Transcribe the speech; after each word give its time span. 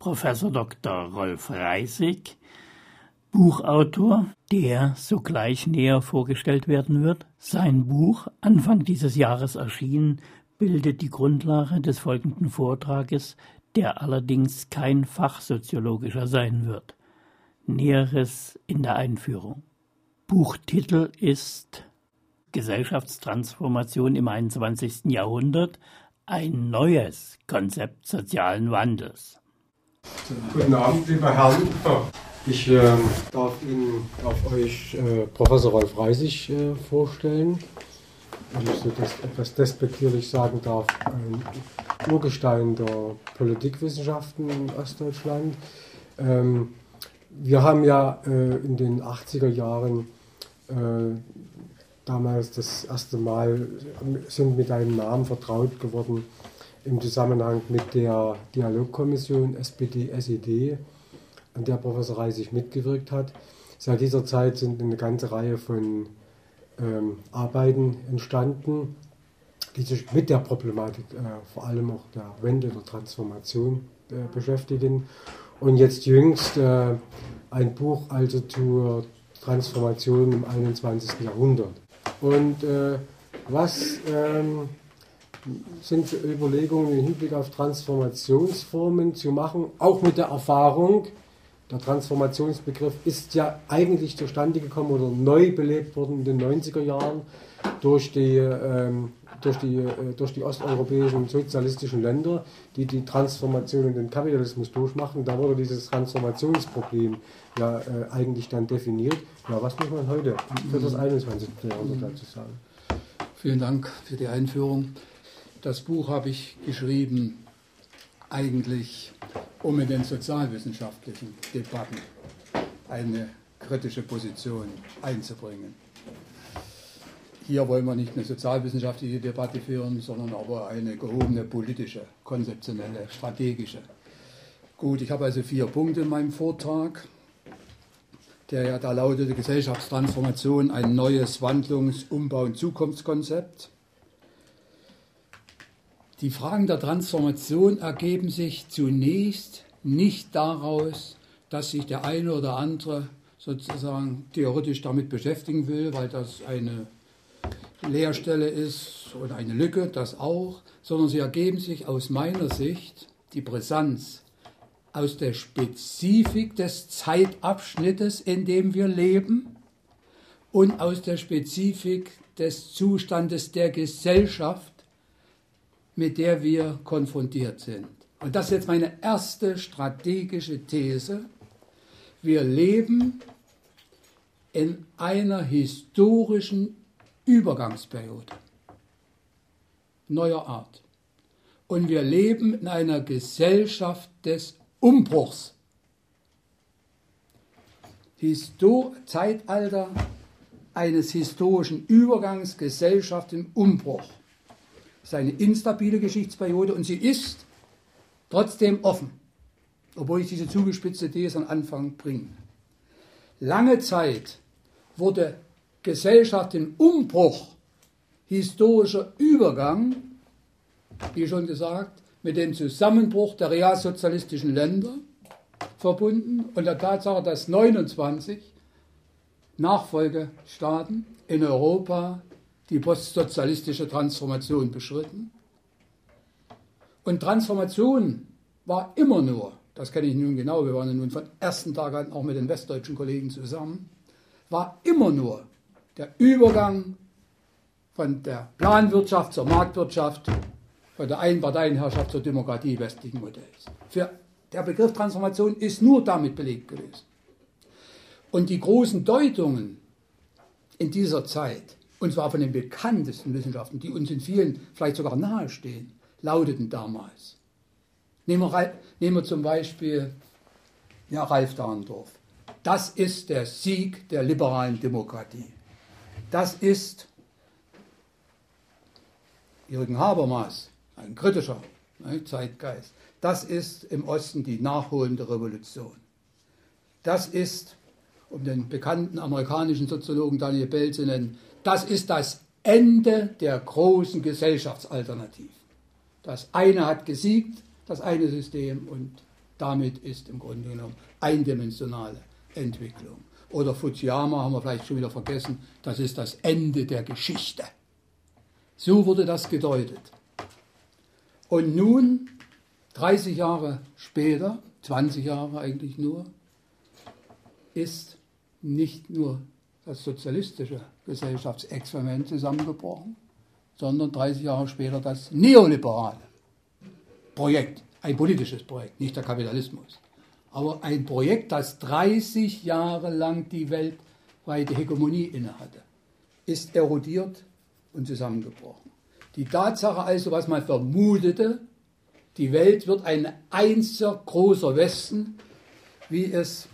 Professor 0.00 0.50
Dr. 0.50 1.12
Rolf 1.12 1.50
Reisig, 1.50 2.38
Buchautor, 3.32 4.34
der 4.50 4.94
sogleich 4.96 5.66
näher 5.66 6.00
vorgestellt 6.00 6.68
werden 6.68 7.02
wird. 7.02 7.26
Sein 7.36 7.86
Buch, 7.86 8.26
Anfang 8.40 8.82
dieses 8.82 9.14
Jahres 9.14 9.56
erschienen, 9.56 10.22
bildet 10.56 11.02
die 11.02 11.10
Grundlage 11.10 11.82
des 11.82 11.98
folgenden 11.98 12.48
Vortrages, 12.48 13.36
der 13.76 14.00
allerdings 14.00 14.70
kein 14.70 15.04
fachsoziologischer 15.04 16.26
sein 16.26 16.64
wird. 16.64 16.96
Näheres 17.66 18.58
in 18.66 18.82
der 18.82 18.96
Einführung. 18.96 19.64
Buchtitel 20.26 21.12
ist 21.18 21.84
Gesellschaftstransformation 22.52 24.16
im 24.16 24.28
21. 24.28 25.12
Jahrhundert, 25.12 25.78
ein 26.24 26.70
neues 26.70 27.38
Konzept 27.46 28.06
sozialen 28.06 28.70
Wandels. 28.70 29.39
Guten 30.52 30.74
Abend, 30.74 31.08
lieber 31.08 31.34
Herren. 31.34 31.68
Ich 32.46 32.70
äh, 32.70 32.80
darf 33.32 33.52
Ihnen 33.62 34.08
auf 34.24 34.52
euch 34.52 34.94
äh, 34.94 35.26
Professor 35.26 35.72
Rolf 35.72 35.98
Reisig 35.98 36.50
äh, 36.50 36.76
vorstellen. 36.88 37.58
Wenn 38.52 38.62
ich 38.62 38.80
so 38.80 38.92
das 38.96 39.12
etwas 39.24 39.54
despektierlich 39.54 40.30
sagen 40.30 40.60
darf, 40.62 40.86
ein 41.04 41.42
Urgestein 42.12 42.76
der 42.76 43.16
Politikwissenschaften 43.36 44.50
in 44.50 44.70
Ostdeutschland. 44.70 45.56
Ähm, 46.18 46.74
wir 47.30 47.62
haben 47.62 47.82
ja 47.82 48.20
äh, 48.24 48.56
in 48.56 48.76
den 48.76 49.02
80er 49.02 49.48
Jahren 49.48 50.06
äh, 50.68 51.18
damals 52.04 52.52
das 52.52 52.84
erste 52.84 53.16
Mal 53.16 53.66
sind 54.28 54.56
mit 54.56 54.70
einem 54.70 54.94
Namen 54.94 55.24
vertraut 55.24 55.80
geworden 55.80 56.24
im 56.84 57.00
Zusammenhang 57.00 57.62
mit 57.68 57.94
der 57.94 58.36
Dialogkommission 58.54 59.56
SPD-SED, 59.56 60.78
an 61.54 61.64
der 61.64 61.76
Professor 61.76 62.18
Reisig 62.18 62.52
mitgewirkt 62.52 63.12
hat. 63.12 63.32
Seit 63.78 64.00
dieser 64.00 64.24
Zeit 64.24 64.56
sind 64.56 64.80
eine 64.82 64.96
ganze 64.96 65.32
Reihe 65.32 65.58
von 65.58 66.06
ähm, 66.78 67.18
Arbeiten 67.32 67.96
entstanden, 68.08 68.96
die 69.76 69.82
sich 69.82 70.12
mit 70.12 70.30
der 70.30 70.38
Problematik, 70.38 71.04
äh, 71.14 71.22
vor 71.54 71.66
allem 71.66 71.90
auch 71.90 72.04
der 72.14 72.30
Wende, 72.42 72.68
der 72.68 72.84
Transformation 72.84 73.88
äh, 74.10 74.14
beschäftigen. 74.34 75.06
Und 75.60 75.76
jetzt 75.76 76.06
jüngst 76.06 76.56
äh, 76.56 76.94
ein 77.50 77.74
Buch 77.74 78.02
also 78.08 78.40
zur 78.40 79.04
Transformation 79.42 80.32
im 80.32 80.44
21. 80.44 81.20
Jahrhundert. 81.20 81.72
Und 82.20 82.62
äh, 82.62 82.98
was 83.48 83.98
ähm, 84.06 84.68
sind 85.82 86.12
Überlegungen 86.12 86.98
im 86.98 87.04
Hinblick 87.04 87.32
auf 87.32 87.50
Transformationsformen 87.50 89.14
zu 89.14 89.32
machen, 89.32 89.66
auch 89.78 90.02
mit 90.02 90.18
der 90.18 90.26
Erfahrung, 90.26 91.06
der 91.70 91.78
Transformationsbegriff 91.78 92.94
ist 93.04 93.34
ja 93.34 93.60
eigentlich 93.68 94.16
zustande 94.16 94.58
gekommen 94.58 94.90
oder 94.90 95.08
neu 95.08 95.54
belebt 95.54 95.94
worden 95.94 96.18
in 96.18 96.24
den 96.24 96.40
90er 96.40 96.80
Jahren 96.80 97.22
durch 97.80 98.10
die, 98.10 98.38
ähm, 98.38 99.12
durch 99.40 99.56
die, 99.58 99.76
äh, 99.76 100.12
durch 100.16 100.32
die 100.32 100.42
osteuropäischen 100.42 101.28
sozialistischen 101.28 102.02
Länder, 102.02 102.44
die 102.74 102.86
die 102.86 103.04
Transformation 103.04 103.86
in 103.86 103.94
den 103.94 104.10
Kapitalismus 104.10 104.72
durchmachen. 104.72 105.24
Da 105.24 105.38
wurde 105.38 105.54
dieses 105.54 105.88
Transformationsproblem 105.88 107.18
ja 107.56 107.78
äh, 107.78 107.82
eigentlich 108.10 108.48
dann 108.48 108.66
definiert. 108.66 109.16
Ja, 109.48 109.62
was 109.62 109.78
muss 109.78 109.90
man 109.90 110.08
heute 110.08 110.36
für 110.72 110.80
das 110.80 110.96
21. 110.96 111.48
Jahrhundert 111.62 112.10
dazu 112.10 112.24
sagen? 112.24 112.58
Vielen 113.36 113.60
Dank 113.60 113.88
für 114.04 114.16
die 114.16 114.26
Einführung. 114.26 114.90
Das 115.62 115.82
Buch 115.82 116.08
habe 116.08 116.30
ich 116.30 116.56
geschrieben 116.64 117.44
eigentlich, 118.30 119.12
um 119.62 119.78
in 119.78 119.88
den 119.88 120.04
sozialwissenschaftlichen 120.04 121.34
Debatten 121.52 121.96
eine 122.88 123.28
kritische 123.58 124.00
Position 124.00 124.68
einzubringen. 125.02 125.74
Hier 127.46 127.68
wollen 127.68 127.84
wir 127.84 127.94
nicht 127.94 128.14
eine 128.14 128.24
sozialwissenschaftliche 128.24 129.20
Debatte 129.20 129.60
führen, 129.60 130.00
sondern 130.00 130.32
aber 130.32 130.68
eine 130.68 130.96
gehobene 130.96 131.44
politische, 131.44 132.06
konzeptionelle, 132.24 133.06
strategische. 133.10 133.82
Gut, 134.78 135.02
ich 135.02 135.10
habe 135.10 135.26
also 135.26 135.42
vier 135.42 135.66
Punkte 135.66 136.00
in 136.00 136.08
meinem 136.08 136.32
Vortrag, 136.32 137.06
der 138.50 138.62
ja 138.62 138.78
da 138.78 138.92
lautete 138.92 139.34
Gesellschaftstransformation, 139.34 140.70
ein 140.70 140.94
neues 140.94 141.42
Wandlungs-, 141.42 142.06
Umbau- 142.08 142.44
und 142.44 142.56
Zukunftskonzept. 142.56 143.68
Die 146.20 146.30
Fragen 146.30 146.66
der 146.66 146.78
Transformation 146.78 147.78
ergeben 147.78 148.28
sich 148.28 148.68
zunächst 148.68 149.64
nicht 149.82 150.34
daraus, 150.34 151.16
dass 151.48 151.70
sich 151.70 151.86
der 151.86 152.04
eine 152.04 152.34
oder 152.34 152.56
andere 152.58 153.08
sozusagen 153.38 154.26
theoretisch 154.34 154.82
damit 154.82 155.08
beschäftigen 155.08 155.66
will, 155.66 155.94
weil 155.94 156.08
das 156.08 156.42
eine 156.46 156.86
Leerstelle 157.88 158.48
ist 158.48 159.14
oder 159.18 159.36
eine 159.36 159.54
Lücke, 159.54 159.86
das 159.86 160.20
auch, 160.20 160.60
sondern 160.82 161.08
sie 161.08 161.20
ergeben 161.20 161.58
sich 161.58 161.88
aus 161.88 162.10
meiner 162.10 162.52
Sicht 162.54 163.06
die 163.32 163.40
Brisanz 163.40 164.22
aus 164.92 165.16
der 165.16 165.32
Spezifik 165.32 166.54
des 166.54 166.88
Zeitabschnittes, 166.88 168.20
in 168.20 168.44
dem 168.44 168.74
wir 168.74 168.88
leben 168.88 169.56
und 170.52 170.80
aus 170.80 171.00
der 171.00 171.16
Spezifik 171.16 172.10
des 172.36 172.74
Zustandes 172.74 173.52
der 173.52 173.70
Gesellschaft, 173.70 174.79
mit 176.00 176.16
der 176.16 176.42
wir 176.42 176.80
konfrontiert 176.82 177.60
sind. 177.60 177.86
Und 178.20 178.34
das 178.34 178.46
ist 178.46 178.52
jetzt 178.52 178.68
meine 178.68 178.90
erste 179.02 179.58
strategische 179.58 180.64
These. 180.64 181.26
Wir 182.22 182.42
leben 182.42 183.20
in 184.54 184.86
einer 184.96 185.42
historischen 185.42 186.74
Übergangsperiode 187.26 188.32
neuer 190.08 190.46
Art. 190.48 190.82
Und 191.66 191.90
wir 191.90 192.00
leben 192.00 192.54
in 192.54 192.66
einer 192.66 193.02
Gesellschaft 193.02 194.08
des 194.24 194.56
Umbruchs. 194.80 195.54
Histor 198.16 198.96
Zeitalter 199.04 199.90
eines 200.72 201.12
historischen 201.12 201.84
Übergangs, 201.88 202.56
Gesellschaft 202.56 203.34
im 203.34 203.50
Umbruch 203.52 204.08
ist 205.10 205.14
eine 205.16 205.30
instabile 205.30 205.98
Geschichtsperiode 205.98 206.72
und 206.72 206.84
sie 206.84 206.94
ist 206.94 207.44
trotzdem 208.28 208.78
offen, 208.82 209.10
obwohl 209.96 210.20
ich 210.20 210.28
diese 210.28 210.46
zugespitzte 210.46 211.10
These 211.10 211.38
am 211.38 211.48
Anfang 211.48 211.96
bringe. 211.96 212.28
Lange 213.40 213.80
Zeit 213.80 214.38
wurde 214.96 215.34
Gesellschaft 215.82 216.54
im 216.54 216.74
Umbruch, 216.78 217.48
historischer 218.28 219.12
Übergang, 219.18 219.96
wie 221.14 221.26
schon 221.26 221.48
gesagt, 221.48 222.00
mit 222.22 222.36
dem 222.36 222.54
Zusammenbruch 222.54 223.34
der 223.34 223.50
realsozialistischen 223.50 224.54
Länder 224.54 224.94
verbunden 225.78 226.50
und 226.54 226.66
der 226.66 226.78
Tatsache, 226.78 227.24
dass 227.24 227.48
29 227.48 228.38
Nachfolgestaaten 229.56 231.04
in 231.26 231.42
Europa 231.42 232.22
die 232.70 232.78
postsozialistische 232.78 233.88
Transformation 233.88 234.70
beschritten. 234.70 235.30
Und 237.02 237.20
Transformation 237.20 238.28
war 238.64 238.92
immer 238.94 239.20
nur, 239.20 239.52
das 239.74 239.90
kenne 239.90 240.06
ich 240.06 240.14
nun 240.14 240.36
genau, 240.36 240.64
wir 240.64 240.74
waren 240.74 240.88
ja 240.88 240.94
nun 240.94 241.10
von 241.10 241.24
ersten 241.40 241.74
Tag 241.74 241.94
an 241.94 242.12
auch 242.12 242.22
mit 242.22 242.36
den 242.36 242.48
westdeutschen 242.48 242.94
Kollegen 242.94 243.30
zusammen, 243.30 243.90
war 244.48 244.80
immer 244.84 245.10
nur 245.10 245.44
der 245.96 246.14
Übergang 246.18 246.96
von 247.94 248.22
der 248.22 248.50
Planwirtschaft 248.56 249.32
zur 249.32 249.46
Marktwirtschaft, 249.46 250.30
von 250.96 251.08
der 251.08 251.18
Einparteienherrschaft 251.18 252.12
zur 252.12 252.20
Demokratie 252.20 252.78
westlichen 252.78 253.20
Modells. 253.20 253.64
Für 253.88 254.10
der 254.52 254.62
Begriff 254.62 254.92
Transformation 254.92 255.56
ist 255.56 255.82
nur 255.82 256.04
damit 256.04 256.36
belegt 256.36 256.68
gewesen. 256.68 257.04
Und 258.30 258.48
die 258.48 258.60
großen 258.60 259.04
Deutungen 259.04 259.80
in 260.78 260.90
dieser 260.90 261.24
Zeit 261.24 261.76
und 262.00 262.12
zwar 262.12 262.30
von 262.30 262.40
den 262.40 262.50
bekanntesten 262.50 263.32
Wissenschaften, 263.32 263.78
die 263.78 263.90
uns 263.90 264.10
in 264.10 264.20
vielen 264.20 264.60
vielleicht 264.74 264.96
sogar 264.96 265.14
nahestehen, 265.14 265.92
lauteten 266.22 266.68
damals. 266.68 267.36
Nehmen 268.26 268.42
wir, 268.42 268.72
nehmen 268.98 269.16
wir 269.16 269.24
zum 269.24 269.42
Beispiel 269.42 270.12
ja, 271.10 271.22
Ralf 271.24 271.54
Dahndorf. 271.54 272.10
Das 272.62 272.90
ist 272.90 273.28
der 273.28 273.46
Sieg 273.46 274.08
der 274.08 274.22
liberalen 274.22 274.80
Demokratie. 274.80 275.46
Das 276.30 276.54
ist 276.54 277.06
Jürgen 279.68 279.98
Habermas, 279.98 280.70
ein 280.96 281.14
kritischer 281.14 281.62
ne, 281.98 282.24
Zeitgeist. 282.24 282.92
Das 283.20 283.44
ist 283.44 283.84
im 283.84 284.08
Osten 284.08 284.42
die 284.42 284.60
nachholende 284.60 285.28
Revolution. 285.28 285.96
Das 287.02 287.28
ist, 287.28 287.76
um 288.30 288.42
den 288.42 288.68
bekannten 288.68 289.18
amerikanischen 289.18 289.86
Soziologen 289.86 290.38
Daniel 290.38 290.66
Bell 290.66 290.92
zu 290.92 291.04
nennen, 291.04 291.38
das 291.62 291.84
ist 291.84 292.10
das 292.10 292.40
Ende 292.62 293.34
der 293.40 293.58
großen 293.58 294.22
Gesellschaftsalternativ. 294.22 295.50
Das 296.22 296.48
eine 296.52 296.86
hat 296.86 297.06
gesiegt, 297.06 297.62
das 297.86 298.00
eine 298.00 298.28
System, 298.28 298.88
und 298.88 299.22
Damit 299.60 299.98
ist 299.98 300.30
im 300.30 300.38
Grunde 300.38 300.70
genommen 300.70 300.94
eindimensionale 301.20 302.16
Entwicklung. 302.54 303.18
Oder 303.50 303.74
Fujiyama 303.74 304.42
haben 304.42 304.52
wir 304.52 304.62
vielleicht 304.62 304.86
schon 304.86 304.96
wieder 304.96 305.10
vergessen, 305.10 305.58
das 305.82 305.98
ist 305.98 306.16
das 306.16 306.36
Ende 306.36 306.86
der 306.86 307.02
Geschichte. 307.02 307.64
So 308.78 309.04
wurde 309.04 309.26
das 309.26 309.50
gedeutet. 309.50 310.00
Und 311.50 311.76
nun, 311.76 312.30
30 312.94 313.36
Jahre 313.36 313.82
später, 313.96 314.62
20 314.80 315.26
Jahre 315.26 315.60
eigentlich 315.60 315.98
nur, 315.98 316.24
ist 317.74 318.16
nicht 318.62 319.10
nur 319.10 319.42
das 319.90 320.04
sozialistische 320.04 320.80
Gesellschaftsexperiment 321.04 322.28
zusammengebrochen, 322.28 323.16
sondern 323.76 324.12
30 324.12 324.44
Jahre 324.44 324.68
später 324.68 325.00
das 325.00 325.32
neoliberale 325.32 326.20
Projekt, 327.34 327.82
ein 328.00 328.16
politisches 328.16 328.62
Projekt, 328.62 329.00
nicht 329.00 329.16
der 329.16 329.24
Kapitalismus, 329.24 329.98
aber 330.52 330.84
ein 330.84 331.04
Projekt, 331.04 331.50
das 331.50 331.80
30 331.80 332.62
Jahre 332.62 333.10
lang 333.10 333.48
die 333.48 333.68
weltweite 333.68 334.76
Hegemonie 334.76 335.24
innehatte, 335.24 335.82
ist 336.46 336.76
erodiert 336.76 337.42
und 337.92 338.06
zusammengebrochen. 338.06 338.92
Die 339.34 339.44
Tatsache 339.44 340.04
also, 340.04 340.30
was 340.30 340.46
man 340.46 340.64
vermutete, 340.64 341.62
die 342.36 342.52
Welt 342.52 342.86
wird 342.86 343.04
ein 343.04 343.32
einziger 343.50 344.22
großer 344.24 344.76
Westen, 344.76 345.36
wie 346.08 346.32
es 346.32 346.68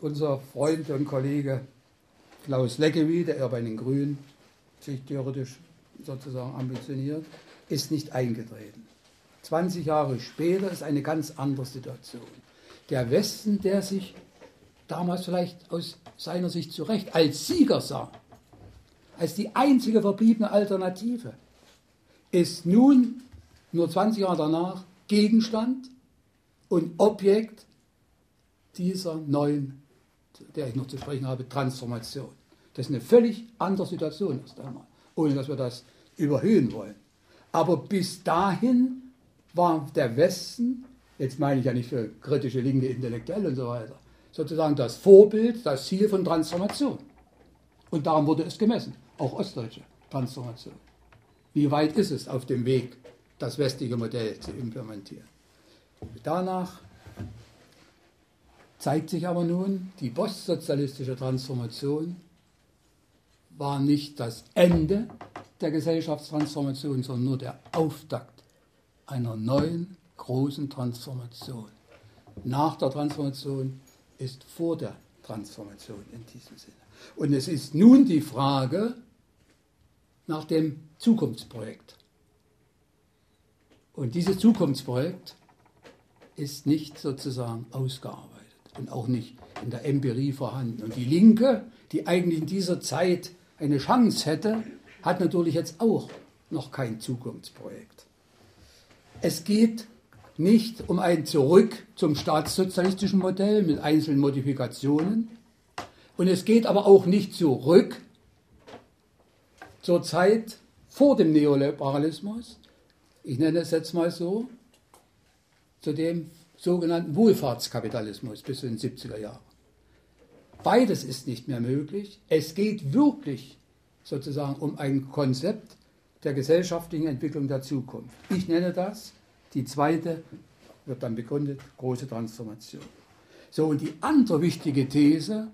unser 0.00 0.38
Freund 0.38 0.88
und 0.90 1.04
Kollege 1.04 1.62
Klaus 2.50 2.78
Leckewy, 2.78 3.24
der 3.24 3.36
er 3.36 3.48
bei 3.48 3.60
den 3.60 3.76
Grünen 3.76 4.18
sich 4.80 5.00
theoretisch 5.02 5.60
sozusagen 6.04 6.52
ambitioniert, 6.58 7.24
ist 7.68 7.92
nicht 7.92 8.10
eingetreten. 8.10 8.88
20 9.42 9.86
Jahre 9.86 10.18
später 10.18 10.68
ist 10.68 10.82
eine 10.82 11.00
ganz 11.00 11.30
andere 11.36 11.64
Situation. 11.64 12.26
Der 12.88 13.08
Westen, 13.08 13.60
der 13.60 13.82
sich 13.82 14.16
damals 14.88 15.26
vielleicht 15.26 15.70
aus 15.70 15.96
seiner 16.16 16.50
Sicht 16.50 16.72
zu 16.72 16.82
Recht 16.82 17.14
als 17.14 17.46
Sieger 17.46 17.80
sah, 17.80 18.10
als 19.16 19.36
die 19.36 19.54
einzige 19.54 20.02
verbliebene 20.02 20.50
Alternative, 20.50 21.34
ist 22.32 22.66
nun, 22.66 23.22
nur 23.70 23.88
20 23.88 24.22
Jahre 24.22 24.38
danach, 24.38 24.82
Gegenstand 25.06 25.88
und 26.68 26.94
Objekt 26.98 27.64
dieser 28.76 29.14
neuen, 29.14 29.80
der 30.56 30.66
ich 30.66 30.74
noch 30.74 30.88
zu 30.88 30.98
sprechen 30.98 31.28
habe, 31.28 31.48
Transformation. 31.48 32.39
Das 32.80 32.88
ist 32.88 32.94
eine 32.94 33.02
völlig 33.02 33.44
andere 33.58 33.86
Situation 33.86 34.40
erst 34.40 34.58
einmal, 34.58 34.84
ohne 35.14 35.34
dass 35.34 35.48
wir 35.48 35.54
das 35.54 35.84
überhöhen 36.16 36.72
wollen. 36.72 36.94
Aber 37.52 37.76
bis 37.76 38.22
dahin 38.22 39.02
war 39.52 39.86
der 39.94 40.16
Westen, 40.16 40.86
jetzt 41.18 41.38
meine 41.38 41.60
ich 41.60 41.66
ja 41.66 41.74
nicht 41.74 41.90
für 41.90 42.08
kritische 42.22 42.62
linke 42.62 42.86
Intellektuelle 42.86 43.48
und 43.48 43.56
so 43.56 43.68
weiter, 43.68 43.96
sozusagen 44.32 44.76
das 44.76 44.96
Vorbild, 44.96 45.66
das 45.66 45.88
Ziel 45.88 46.08
von 46.08 46.24
Transformation. 46.24 46.96
Und 47.90 48.06
darum 48.06 48.26
wurde 48.26 48.44
es 48.44 48.56
gemessen, 48.56 48.94
auch 49.18 49.34
ostdeutsche 49.34 49.82
Transformation. 50.08 50.76
Wie 51.52 51.70
weit 51.70 51.98
ist 51.98 52.12
es 52.12 52.28
auf 52.28 52.46
dem 52.46 52.64
Weg, 52.64 52.96
das 53.38 53.58
westliche 53.58 53.98
Modell 53.98 54.40
zu 54.40 54.52
implementieren? 54.52 55.28
Danach 56.22 56.80
zeigt 58.78 59.10
sich 59.10 59.28
aber 59.28 59.44
nun, 59.44 59.92
die 60.00 60.08
postsozialistische 60.08 61.14
Transformation 61.14 62.16
war 63.60 63.78
nicht 63.78 64.18
das 64.18 64.44
Ende 64.54 65.06
der 65.60 65.70
Gesellschaftstransformation, 65.70 67.02
sondern 67.02 67.24
nur 67.24 67.38
der 67.38 67.60
Auftakt 67.72 68.42
einer 69.06 69.36
neuen 69.36 69.98
großen 70.16 70.70
Transformation. 70.70 71.68
Nach 72.42 72.76
der 72.76 72.90
Transformation 72.90 73.78
ist 74.16 74.44
vor 74.44 74.78
der 74.78 74.96
Transformation 75.22 76.02
in 76.10 76.24
diesem 76.24 76.56
Sinne. 76.56 76.76
Und 77.16 77.34
es 77.34 77.48
ist 77.48 77.74
nun 77.74 78.06
die 78.06 78.22
Frage 78.22 78.94
nach 80.26 80.44
dem 80.44 80.80
Zukunftsprojekt. 80.96 81.96
Und 83.92 84.14
dieses 84.14 84.38
Zukunftsprojekt 84.38 85.36
ist 86.34 86.66
nicht 86.66 86.98
sozusagen 86.98 87.66
ausgearbeitet 87.72 88.30
und 88.78 88.90
auch 88.90 89.06
nicht 89.06 89.36
in 89.62 89.68
der 89.68 89.84
Empirie 89.84 90.32
vorhanden. 90.32 90.82
Und 90.82 90.96
die 90.96 91.04
Linke, 91.04 91.64
die 91.92 92.06
eigentlich 92.06 92.40
in 92.40 92.46
dieser 92.46 92.80
Zeit 92.80 93.32
eine 93.60 93.78
Chance 93.78 94.26
hätte, 94.26 94.62
hat 95.02 95.20
natürlich 95.20 95.54
jetzt 95.54 95.80
auch 95.80 96.10
noch 96.50 96.72
kein 96.72 97.00
Zukunftsprojekt. 97.00 98.06
Es 99.22 99.44
geht 99.44 99.86
nicht 100.36 100.88
um 100.88 100.98
ein 100.98 101.26
Zurück 101.26 101.86
zum 101.94 102.16
staatssozialistischen 102.16 103.18
Modell 103.18 103.62
mit 103.62 103.78
einzelnen 103.78 104.20
Modifikationen. 104.20 105.28
Und 106.16 106.28
es 106.28 106.44
geht 106.44 106.66
aber 106.66 106.86
auch 106.86 107.06
nicht 107.06 107.34
zurück 107.34 108.00
zur 109.82 110.02
Zeit 110.02 110.58
vor 110.88 111.16
dem 111.16 111.32
Neoliberalismus. 111.32 112.58
Ich 113.22 113.38
nenne 113.38 113.60
es 113.60 113.70
jetzt 113.70 113.92
mal 113.92 114.10
so, 114.10 114.48
zu 115.82 115.92
dem 115.92 116.30
sogenannten 116.56 117.14
Wohlfahrtskapitalismus 117.14 118.42
bis 118.42 118.62
in 118.62 118.76
den 118.76 118.78
70er 118.78 119.18
Jahren. 119.18 119.49
Beides 120.62 121.04
ist 121.04 121.26
nicht 121.26 121.48
mehr 121.48 121.60
möglich. 121.60 122.20
Es 122.28 122.54
geht 122.54 122.92
wirklich 122.92 123.58
sozusagen 124.04 124.56
um 124.56 124.78
ein 124.78 125.10
Konzept 125.10 125.76
der 126.24 126.34
gesellschaftlichen 126.34 127.06
Entwicklung 127.06 127.48
der 127.48 127.62
Zukunft. 127.62 128.14
Ich 128.28 128.48
nenne 128.48 128.72
das, 128.72 129.12
die 129.54 129.64
zweite 129.64 130.22
wird 130.86 131.02
dann 131.02 131.14
begründet, 131.14 131.60
große 131.78 132.08
Transformation. 132.08 132.82
So, 133.50 133.66
und 133.66 133.80
die 133.80 133.94
andere 134.00 134.42
wichtige 134.42 134.88
These 134.88 135.48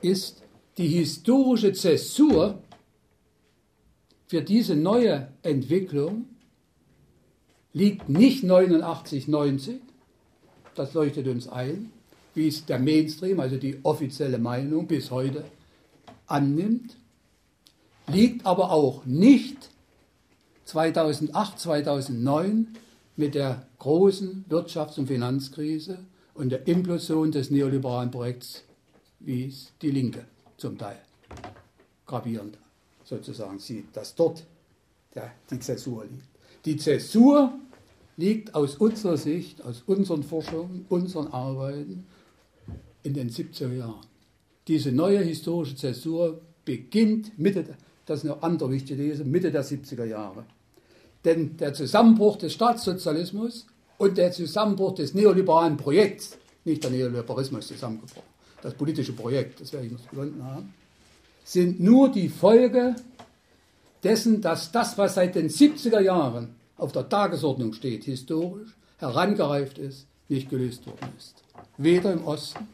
ist 0.00 0.42
die 0.78 0.88
historische 0.88 1.72
Zäsur 1.72 2.58
für 4.32 4.40
diese 4.40 4.74
neue 4.74 5.28
Entwicklung 5.42 6.24
liegt 7.74 8.08
nicht 8.08 8.44
89, 8.44 9.28
90, 9.28 9.80
das 10.74 10.94
leuchtet 10.94 11.28
uns 11.28 11.48
ein, 11.48 11.92
wie 12.34 12.48
es 12.48 12.64
der 12.64 12.78
Mainstream, 12.78 13.40
also 13.40 13.56
die 13.56 13.78
offizielle 13.82 14.38
Meinung 14.38 14.86
bis 14.86 15.10
heute 15.10 15.44
annimmt, 16.26 16.96
liegt 18.06 18.46
aber 18.46 18.70
auch 18.70 19.04
nicht 19.04 19.70
2008, 20.64 21.58
2009 21.58 22.68
mit 23.16 23.34
der 23.34 23.66
großen 23.78 24.44
Wirtschafts- 24.48 24.98
und 24.98 25.06
Finanzkrise 25.06 25.98
und 26.34 26.50
der 26.50 26.66
Implosion 26.66 27.30
des 27.30 27.50
neoliberalen 27.50 28.10
Projekts, 28.10 28.64
wie 29.20 29.46
es 29.46 29.72
die 29.82 29.90
Linke 29.90 30.24
zum 30.56 30.78
Teil 30.78 30.98
gravierend 32.06 32.58
sozusagen 33.04 33.58
sieht, 33.58 33.94
dass 33.94 34.14
dort 34.14 34.44
der, 35.14 35.32
die 35.50 35.60
Zäsur 35.60 36.04
liegt. 36.04 36.26
Die 36.64 36.76
Zäsur 36.76 37.52
liegt 38.16 38.54
aus 38.54 38.76
unserer 38.76 39.16
Sicht, 39.16 39.62
aus 39.62 39.82
unseren 39.86 40.22
Forschungen, 40.22 40.86
unseren 40.88 41.28
Arbeiten 41.28 42.06
in 43.02 43.14
den 43.14 43.30
70er 43.30 43.72
Jahren. 43.72 44.06
Diese 44.68 44.92
neue 44.92 45.20
historische 45.20 45.76
Zäsur 45.76 46.40
beginnt 46.64 47.38
Mitte, 47.38 47.64
das 48.06 48.22
ist 48.22 48.30
eine 48.30 48.42
andere 48.42 48.70
wichtige 48.70 49.02
These, 49.02 49.24
Mitte 49.24 49.50
der 49.50 49.64
70er 49.64 50.04
Jahre. 50.04 50.44
Denn 51.24 51.56
der 51.56 51.74
Zusammenbruch 51.74 52.36
des 52.36 52.52
Staatssozialismus 52.52 53.66
und 53.98 54.18
der 54.18 54.32
Zusammenbruch 54.32 54.94
des 54.94 55.14
neoliberalen 55.14 55.76
Projekts, 55.76 56.36
nicht 56.64 56.82
der 56.82 56.90
Neoliberalismus 56.90 57.68
zusammengebrochen, 57.68 58.28
das 58.62 58.74
politische 58.74 59.12
Projekt, 59.12 59.60
das 59.60 59.72
werde 59.72 59.86
ich 59.86 59.92
noch 59.92 60.00
begründen 60.00 60.44
haben, 60.44 60.72
sind 61.44 61.80
nur 61.80 62.10
die 62.10 62.28
Folge 62.28 62.94
dessen, 64.02 64.40
dass 64.40 64.70
das, 64.70 64.96
was 64.98 65.14
seit 65.14 65.34
den 65.34 65.48
70er 65.48 66.00
Jahren 66.00 66.54
auf 66.76 66.92
der 66.92 67.08
Tagesordnung 67.08 67.72
steht, 67.72 68.04
historisch 68.04 68.74
herangereift 68.98 69.78
ist, 69.78 70.06
nicht 70.28 70.50
gelöst 70.50 70.86
worden 70.86 71.08
ist. 71.18 71.34
Weder 71.76 72.12
im 72.12 72.24
Osten 72.24 72.66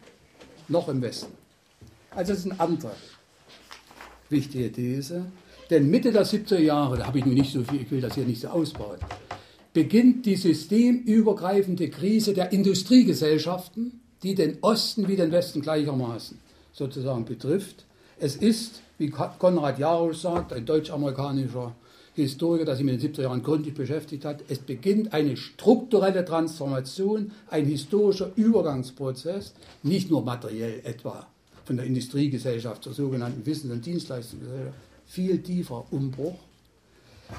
noch 0.68 0.88
im 0.88 1.02
Westen. 1.02 1.32
Also 2.14 2.32
das 2.32 2.44
ist 2.44 2.50
eine 2.50 2.60
andere 2.60 2.92
wichtige 4.28 4.70
These. 4.72 5.26
Denn 5.70 5.90
Mitte 5.90 6.12
der 6.12 6.24
70er 6.24 6.58
Jahre, 6.58 6.98
da 6.98 7.06
habe 7.06 7.18
ich 7.18 7.26
nur 7.26 7.34
nicht 7.34 7.52
so 7.52 7.62
viel, 7.62 7.82
ich 7.82 7.90
will 7.90 8.00
das 8.00 8.14
hier 8.14 8.24
nicht 8.24 8.40
so 8.40 8.48
ausbauen, 8.48 8.98
beginnt 9.72 10.24
die 10.24 10.36
systemübergreifende 10.36 11.90
Krise 11.90 12.32
der 12.32 12.52
Industriegesellschaften, 12.52 14.00
die 14.22 14.34
den 14.34 14.58
Osten 14.62 15.08
wie 15.08 15.16
den 15.16 15.30
Westen 15.30 15.60
gleichermaßen 15.60 16.38
sozusagen 16.72 17.24
betrifft. 17.24 17.84
Es 18.18 18.36
ist, 18.36 18.80
wie 18.96 19.10
Konrad 19.10 19.78
Jarosch 19.78 20.18
sagt, 20.18 20.52
ein 20.52 20.64
deutsch-amerikanischer 20.64 21.74
Historiker, 22.22 22.64
der 22.64 22.76
sich 22.76 22.84
mit 22.84 23.02
den 23.02 23.12
70er 23.12 23.22
Jahren 23.22 23.42
gründlich 23.42 23.74
beschäftigt 23.74 24.24
hat, 24.24 24.42
es 24.48 24.58
beginnt 24.58 25.12
eine 25.12 25.36
strukturelle 25.36 26.24
Transformation, 26.24 27.32
ein 27.50 27.66
historischer 27.66 28.30
Übergangsprozess, 28.36 29.54
nicht 29.82 30.10
nur 30.10 30.22
materiell 30.22 30.80
etwa 30.84 31.26
von 31.64 31.76
der 31.76 31.86
Industriegesellschaft 31.86 32.84
zur 32.84 32.94
sogenannten 32.94 33.44
Wissens- 33.44 33.72
und 33.72 33.84
Dienstleistungsgesellschaft, 33.84 34.76
viel 35.06 35.42
tiefer 35.42 35.84
Umbruch. 35.90 36.38